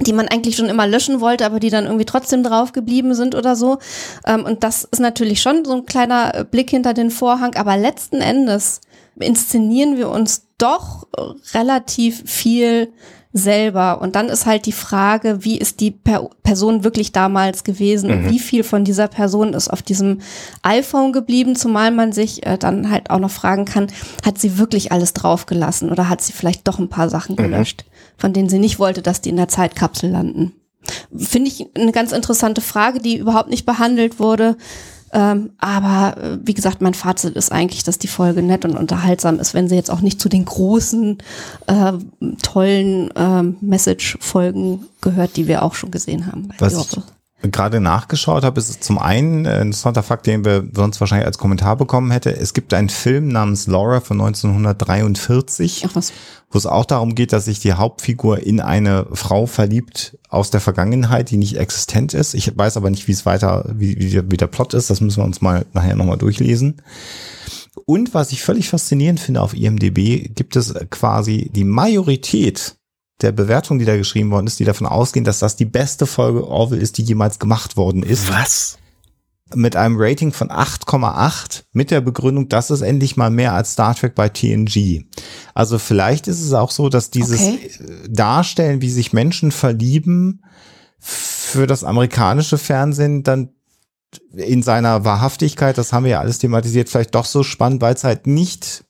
[0.00, 3.34] die man eigentlich schon immer löschen wollte, aber die dann irgendwie trotzdem drauf geblieben sind
[3.34, 3.78] oder so.
[4.26, 7.76] Ähm, und das ist natürlich schon so ein kleiner äh, Blick hinter den Vorhang, aber
[7.76, 8.80] letzten Endes
[9.18, 11.06] inszenieren wir uns doch
[11.52, 12.92] relativ viel
[13.32, 14.00] selber.
[14.00, 18.16] Und dann ist halt die Frage, wie ist die per Person wirklich damals gewesen mhm.
[18.16, 20.20] und wie viel von dieser Person ist auf diesem
[20.62, 23.86] iPhone geblieben, zumal man sich äh, dann halt auch noch fragen kann,
[24.24, 27.42] hat sie wirklich alles draufgelassen oder hat sie vielleicht doch ein paar Sachen mhm.
[27.42, 27.84] gelöscht,
[28.16, 30.52] von denen sie nicht wollte, dass die in der Zeitkapsel landen.
[31.16, 34.56] Finde ich eine ganz interessante Frage, die überhaupt nicht behandelt wurde.
[35.12, 39.40] Ähm, aber äh, wie gesagt, mein Fazit ist eigentlich, dass die Folge nett und unterhaltsam
[39.40, 41.18] ist, wenn sie jetzt auch nicht zu den großen,
[41.66, 41.92] äh,
[42.42, 46.48] tollen äh, Message-Folgen gehört, die wir auch schon gesehen haben.
[46.58, 51.26] Was ich gerade nachgeschaut habe, ist zum einen ein interessanter Fakt, den wir sonst wahrscheinlich
[51.26, 52.36] als Kommentar bekommen hätte.
[52.36, 55.86] Es gibt einen Film namens Laura von 1943,
[56.50, 60.60] wo es auch darum geht, dass sich die Hauptfigur in eine Frau verliebt aus der
[60.60, 62.34] Vergangenheit, die nicht existent ist.
[62.34, 64.90] Ich weiß aber nicht, wie es weiter, wie, wie, wie der Plot ist.
[64.90, 66.82] Das müssen wir uns mal nachher nochmal durchlesen.
[67.86, 72.76] Und was ich völlig faszinierend finde auf IMDB, gibt es quasi die Majorität
[73.22, 76.46] der Bewertung, die da geschrieben worden ist, die davon ausgehen, dass das die beste Folge
[76.46, 78.30] Orville ist, die jemals gemacht worden ist.
[78.30, 78.78] Was?
[79.54, 83.94] Mit einem Rating von 8,8 mit der Begründung, das ist endlich mal mehr als Star
[83.94, 85.06] Trek bei TNG.
[85.54, 87.70] Also vielleicht ist es auch so, dass dieses okay.
[88.08, 90.42] Darstellen, wie sich Menschen verlieben,
[91.00, 93.50] für das amerikanische Fernsehen dann
[94.32, 98.04] in seiner Wahrhaftigkeit, das haben wir ja alles thematisiert, vielleicht doch so spannend, weil es
[98.04, 98.84] halt nicht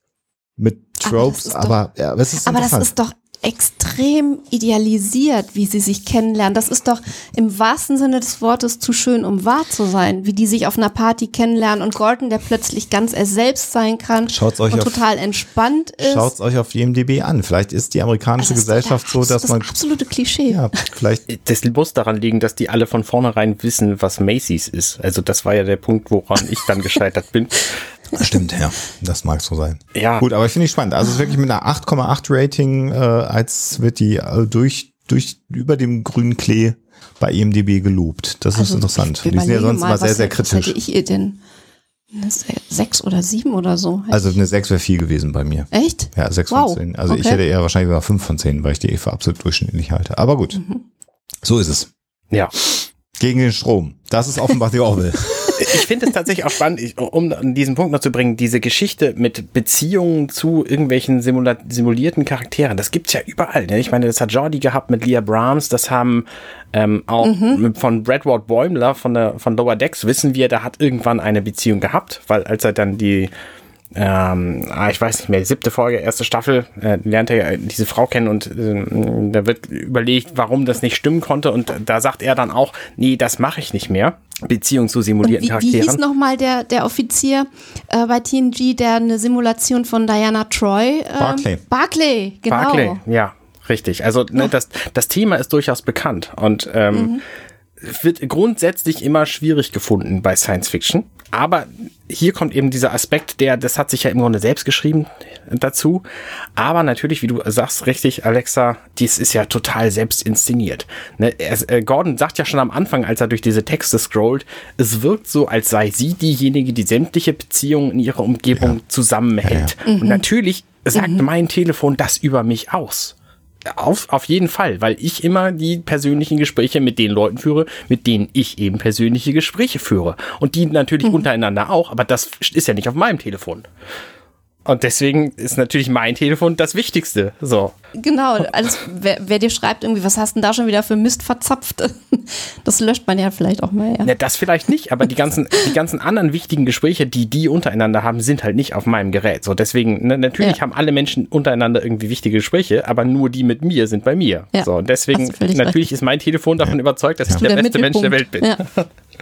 [0.57, 3.13] mit Tropes, aber, aber, ja, es ist aber das ist doch
[3.43, 6.55] extrem idealisiert, wie sie sich kennenlernen.
[6.55, 7.01] Das ist doch
[7.35, 10.77] im wahrsten Sinne des Wortes zu schön, um wahr zu sein, wie die sich auf
[10.77, 14.81] einer Party kennenlernen und Gordon, der plötzlich ganz er selbst sein kann Schaut's euch und
[14.81, 16.13] auf, total entspannt ist.
[16.13, 17.43] Schaut's euch auf IMDb an.
[17.43, 20.53] Vielleicht ist die amerikanische also Gesellschaft so, dass das man absolute Klischee.
[20.53, 21.41] Ja, vielleicht.
[21.51, 25.01] Das muss daran liegen, dass die alle von vornherein wissen, was Macy's ist.
[25.03, 27.49] Also das war ja der Punkt, woran ich dann gescheitert bin.
[28.21, 28.73] Stimmt, ja.
[29.01, 29.79] Das mag so sein.
[29.95, 30.19] Ja.
[30.19, 30.95] Gut, aber ich finde ich spannend.
[30.95, 35.41] Also es ist wirklich mit einer 8,8 Rating, äh, als wird die äh, durch, durch,
[35.49, 36.75] über dem grünen Klee
[37.19, 38.39] bei EMDB gelobt.
[38.45, 39.23] Das also ist interessant.
[39.25, 40.53] Die sind ja sonst mal sehr, sehr kritisch.
[40.53, 41.39] Was hätte ich ihr denn
[42.13, 42.31] Eine
[42.69, 44.03] sechs oder sieben oder so.
[44.09, 45.67] Also eine sechs wäre viel gewesen bei mir.
[45.71, 46.11] Echt?
[46.17, 46.71] Ja, sechs wow.
[46.71, 46.97] von zehn.
[46.97, 47.23] Also okay.
[47.23, 50.19] ich hätte eher wahrscheinlich sogar fünf von zehn, weil ich die für absolut durchschnittlich halte.
[50.19, 50.81] Aber gut, mhm.
[51.43, 51.93] so ist es.
[52.31, 52.49] Ja.
[53.19, 53.97] Gegen den Strom.
[54.09, 55.13] Das ist offenbar die Orwell.
[55.61, 59.53] ich finde es tatsächlich auch spannend, um diesen Punkt noch zu bringen, diese Geschichte mit
[59.53, 63.67] Beziehungen zu irgendwelchen simulierten Charakteren, das gibt's ja überall.
[63.67, 63.79] Ne?
[63.79, 66.27] Ich meine, das hat Jordi gehabt mit Leah Brahms, das haben
[66.73, 67.75] ähm, auch mhm.
[67.75, 71.81] von Bradward Bäumler von der von Lower Decks wissen wir, der hat irgendwann eine Beziehung
[71.81, 73.29] gehabt, weil als er dann die
[73.95, 77.87] ähm, ah, ich weiß nicht mehr, die siebte Folge, erste Staffel, äh, lernt er diese
[77.87, 78.85] Frau kennen und äh,
[79.33, 83.17] da wird überlegt, warum das nicht stimmen konnte und da sagt er dann auch, nee,
[83.17, 84.19] das mache ich nicht mehr.
[84.47, 85.75] Beziehung zu simulierten wie, Charakteren.
[85.75, 87.47] Wie hieß nochmal der, der Offizier
[87.89, 91.01] äh, bei TNG, der eine Simulation von Diana Troy?
[91.01, 91.59] Ähm, Barclay.
[91.69, 92.57] Barclay, genau.
[92.57, 93.35] Barclay, ja,
[93.69, 94.05] richtig.
[94.05, 97.21] Also ne, das, das Thema ist durchaus bekannt und ähm, mhm.
[98.03, 101.05] wird grundsätzlich immer schwierig gefunden bei Science Fiction.
[101.31, 101.67] Aber
[102.09, 105.07] hier kommt eben dieser Aspekt, der, das hat sich ja im Grunde selbst geschrieben
[105.51, 106.03] dazu.
[106.55, 110.87] Aber natürlich, wie du sagst, richtig, Alexa, dies ist ja total selbst inszeniert.
[111.19, 111.35] Ne?
[111.39, 114.45] Er, äh, Gordon sagt ja schon am Anfang, als er durch diese Texte scrollt,
[114.77, 118.89] es wirkt so, als sei sie diejenige, die sämtliche Beziehungen in ihrer Umgebung ja.
[118.89, 119.77] zusammenhält.
[119.81, 119.93] Ja, ja.
[119.95, 120.09] Und mhm.
[120.09, 121.25] natürlich sagt mhm.
[121.25, 123.17] mein Telefon das über mich aus.
[123.77, 128.07] Auf, auf jeden Fall, weil ich immer die persönlichen Gespräche mit den Leuten führe, mit
[128.07, 130.17] denen ich eben persönliche Gespräche führe.
[130.39, 131.15] Und die natürlich mhm.
[131.15, 133.65] untereinander auch, aber das ist ja nicht auf meinem Telefon.
[134.63, 137.33] Und deswegen ist natürlich mein Telefon das Wichtigste.
[137.41, 137.73] So.
[137.95, 141.23] Genau, also wer, wer, dir schreibt irgendwie, was hast denn da schon wieder für Mist
[141.23, 141.83] verzapft?
[142.65, 143.97] Das löscht man ja vielleicht auch mal.
[143.99, 144.05] Ja.
[144.05, 148.05] Ne, das vielleicht nicht, aber die ganzen, die ganzen anderen wichtigen Gespräche, die die untereinander
[148.05, 149.43] haben, sind halt nicht auf meinem Gerät.
[149.43, 150.61] So deswegen, ne, natürlich ja.
[150.61, 154.47] haben alle Menschen untereinander irgendwie wichtige Gespräche, aber nur die mit mir sind bei mir.
[154.53, 154.65] Ja.
[154.65, 155.93] So deswegen, natürlich recht.
[155.93, 158.45] ist mein Telefon davon überzeugt, dass ich der, der beste Mensch der Welt bin.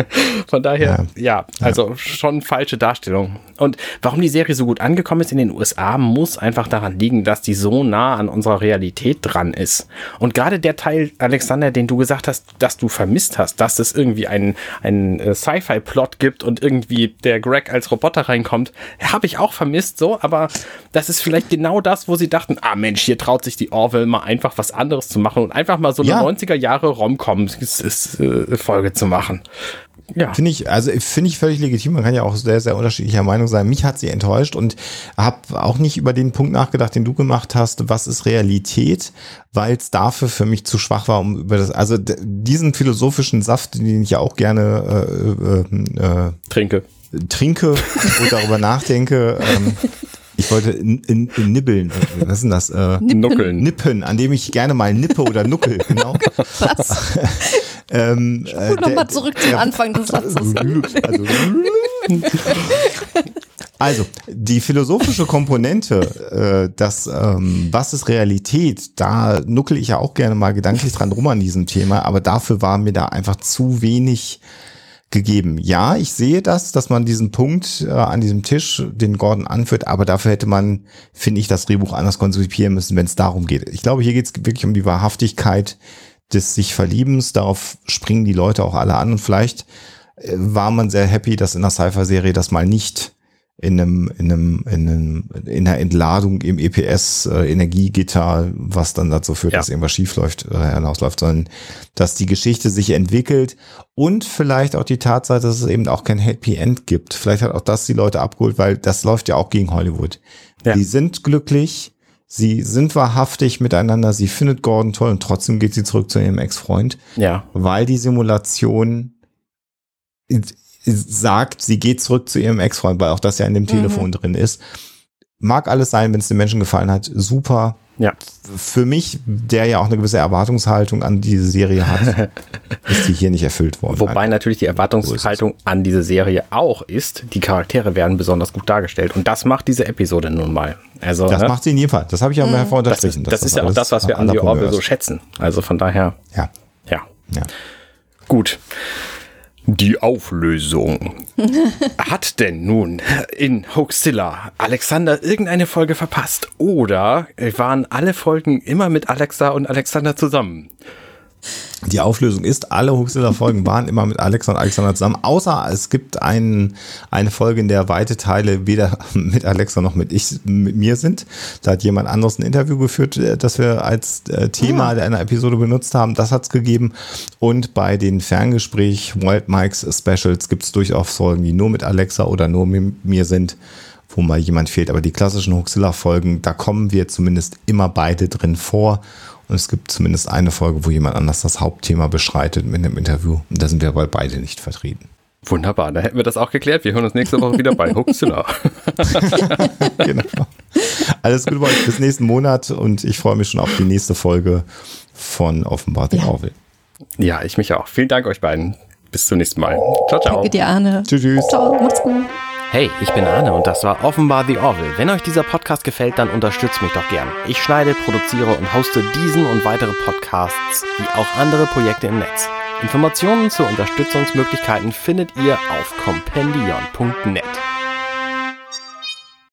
[0.47, 3.37] Von daher, ja, ja also schon falsche Darstellung.
[3.59, 7.25] Und warum die Serie so gut angekommen ist in den USA, muss einfach daran liegen,
[7.25, 9.89] dass die so nah an unserer Realität dran ist.
[10.19, 13.93] Und gerade der Teil, Alexander, den du gesagt hast, dass du vermisst hast, dass es
[13.93, 19.39] irgendwie einen, einen äh, Sci-Fi-Plot gibt und irgendwie der Greg als Roboter reinkommt, habe ich
[19.39, 20.49] auch vermisst, so, aber
[20.93, 24.07] das ist vielleicht genau das, wo sie dachten, ah Mensch, hier traut sich die Orwell
[24.07, 26.23] mal einfach was anderes zu machen und einfach mal so eine ja.
[26.23, 29.43] 90er Jahre Rom-Com-Folge zu machen.
[30.15, 30.33] Ja.
[30.33, 31.93] Finde ich, also finde ich völlig legitim.
[31.93, 33.69] Man kann ja auch sehr, sehr unterschiedlicher Meinung sein.
[33.69, 34.77] Mich hat sie enttäuscht und
[35.17, 37.89] habe auch nicht über den Punkt nachgedacht, den du gemacht hast.
[37.89, 39.13] Was ist Realität?
[39.53, 43.75] Weil es dafür für mich zu schwach war, um über das, also diesen philosophischen Saft,
[43.75, 45.65] den ich ja auch gerne
[45.99, 46.85] äh, äh, äh, trinke,
[47.29, 49.39] trinke und darüber nachdenke.
[49.41, 49.77] Ähm,
[50.39, 51.93] ich wollte in, in, in nibbeln.
[52.21, 52.71] Was ist denn das?
[52.71, 53.57] Äh, Nuckeln.
[53.57, 56.15] Nippen, an dem ich gerne mal nippe oder nuckel, genau.
[56.61, 57.19] Was?
[57.91, 60.37] ähm, ich äh, nochmal zurück zum Anfang des Satzes.
[60.37, 61.25] Also,
[63.79, 70.15] also, die philosophische Komponente, äh, das, ähm, was ist Realität, da nuckel ich ja auch
[70.15, 73.81] gerne mal gedanklich dran rum an diesem Thema, aber dafür war mir da einfach zu
[73.81, 74.41] wenig
[75.11, 75.57] gegeben.
[75.59, 79.87] Ja, ich sehe das, dass man diesen Punkt äh, an diesem Tisch, den Gordon anführt,
[79.87, 83.69] aber dafür hätte man, finde ich, das Drehbuch anders konzipieren müssen, wenn es darum geht.
[83.71, 85.79] Ich glaube, hier geht es wirklich um die Wahrhaftigkeit
[86.33, 87.33] des sich Verliebens.
[87.33, 89.67] Darauf springen die Leute auch alle an und vielleicht
[90.17, 93.15] äh, war man sehr happy, dass in der Cypher-Serie das mal nicht
[93.61, 99.11] in einem, in einem, in einem, in einer Entladung im EPS äh, Energiegitter, was dann
[99.11, 99.59] dazu führt, ja.
[99.59, 101.49] dass irgendwas schief läuft, äh, hinausläuft, sondern
[101.97, 103.57] dass die Geschichte sich entwickelt
[103.97, 107.15] und vielleicht auch die Tatsache, dass es eben auch kein Happy End gibt.
[107.15, 110.21] Vielleicht hat auch das die Leute abgeholt, weil das läuft ja auch gegen Hollywood.
[110.65, 110.75] Ja.
[110.75, 111.97] Die sind glücklich,
[112.29, 116.39] sie sind wahrhaftig miteinander, sie findet Gordon toll und trotzdem geht sie zurück zu ihrem
[116.39, 116.99] Ex-Freund.
[117.17, 117.45] Ja.
[117.55, 119.15] Weil die Simulation
[120.85, 123.69] sagt, sie geht zurück zu ihrem Ex-Freund, weil auch das ja in dem mhm.
[123.69, 124.61] Telefon drin ist.
[125.39, 127.77] Mag alles sein, wenn es den Menschen gefallen hat, super.
[127.99, 128.13] Ja.
[128.57, 132.31] Für mich, der ja auch eine gewisse Erwartungshaltung an diese Serie hat,
[132.89, 133.99] ist die hier nicht erfüllt worden.
[133.99, 134.29] Wobei Einfach.
[134.29, 139.17] natürlich die Erwartungshaltung an diese Serie auch ist, die Charaktere werden besonders gut dargestellt.
[139.17, 140.77] Und das macht diese Episode nun mal.
[141.01, 141.49] Also, das ne?
[141.49, 142.07] macht sie in jedem Fall.
[142.09, 142.55] Das habe ich auch mhm.
[142.55, 143.25] hervor unterstrichen.
[143.25, 145.21] Das, das, das ist ja auch das, was wir an die Orwell so schätzen.
[145.39, 146.15] Also von daher.
[146.37, 146.51] Ja.
[146.89, 147.01] Ja.
[147.35, 147.43] ja.
[148.29, 148.59] Gut.
[149.71, 151.27] Die Auflösung.
[151.99, 153.03] Hat denn nun
[153.37, 156.49] in Hoaxilla Alexander irgendeine Folge verpasst?
[156.57, 157.29] Oder
[157.59, 160.71] waren alle Folgen immer mit Alexa und Alexander zusammen?
[161.87, 166.21] Die Auflösung ist, alle Huxilla-Folgen waren immer mit Alexa und Alexander zusammen, außer es gibt
[166.21, 166.75] ein,
[167.11, 171.25] eine Folge, in der weite Teile weder mit Alexa noch mit ich mit mir sind.
[171.63, 175.05] Da hat jemand anderes ein Interview geführt, äh, das wir als äh, Thema ja.
[175.05, 176.15] einer Episode benutzt haben.
[176.15, 176.95] Das hat es gegeben.
[177.39, 182.25] Und bei den Ferngespräch Wild Mikes Specials gibt es durchaus Folgen, die nur mit Alexa
[182.25, 183.57] oder nur mit mir sind
[184.11, 184.91] wo mal jemand fehlt.
[184.91, 189.03] Aber die klassischen Huxilla-Folgen, da kommen wir zumindest immer beide drin vor.
[189.49, 193.41] Und es gibt zumindest eine Folge, wo jemand anders das Hauptthema beschreitet mit einem Interview.
[193.49, 195.09] Und da sind wir aber beide nicht vertreten.
[195.47, 196.85] Wunderbar, da hätten wir das auch geklärt.
[196.85, 198.45] Wir hören uns nächste Woche wieder bei Huxilla.
[199.99, 200.25] genau.
[201.23, 204.15] Alles Gute bei euch bis nächsten Monat und ich freue mich schon auf die nächste
[204.15, 204.65] Folge
[205.15, 206.27] von Offenbar den ja.
[206.27, 206.53] Orwell.
[207.17, 207.87] Ja, ich mich auch.
[207.87, 208.77] Vielen Dank euch beiden.
[209.11, 209.79] Bis zum nächsten Mal.
[210.09, 210.35] Ciao, ciao.
[210.35, 211.03] Danke dir, Arne.
[211.07, 211.23] Tschüss.
[211.23, 211.49] tschüss.
[211.49, 212.27] Ciao, macht's gut.
[212.71, 214.99] Hey, ich bin Arne und das war offenbar The Orville.
[214.99, 217.27] Wenn euch dieser Podcast gefällt, dann unterstützt mich doch gern.
[217.47, 222.51] Ich schneide, produziere und hoste diesen und weitere Podcasts, wie auch andere Projekte im Netz.
[222.83, 227.45] Informationen zu Unterstützungsmöglichkeiten findet ihr auf compendion.net.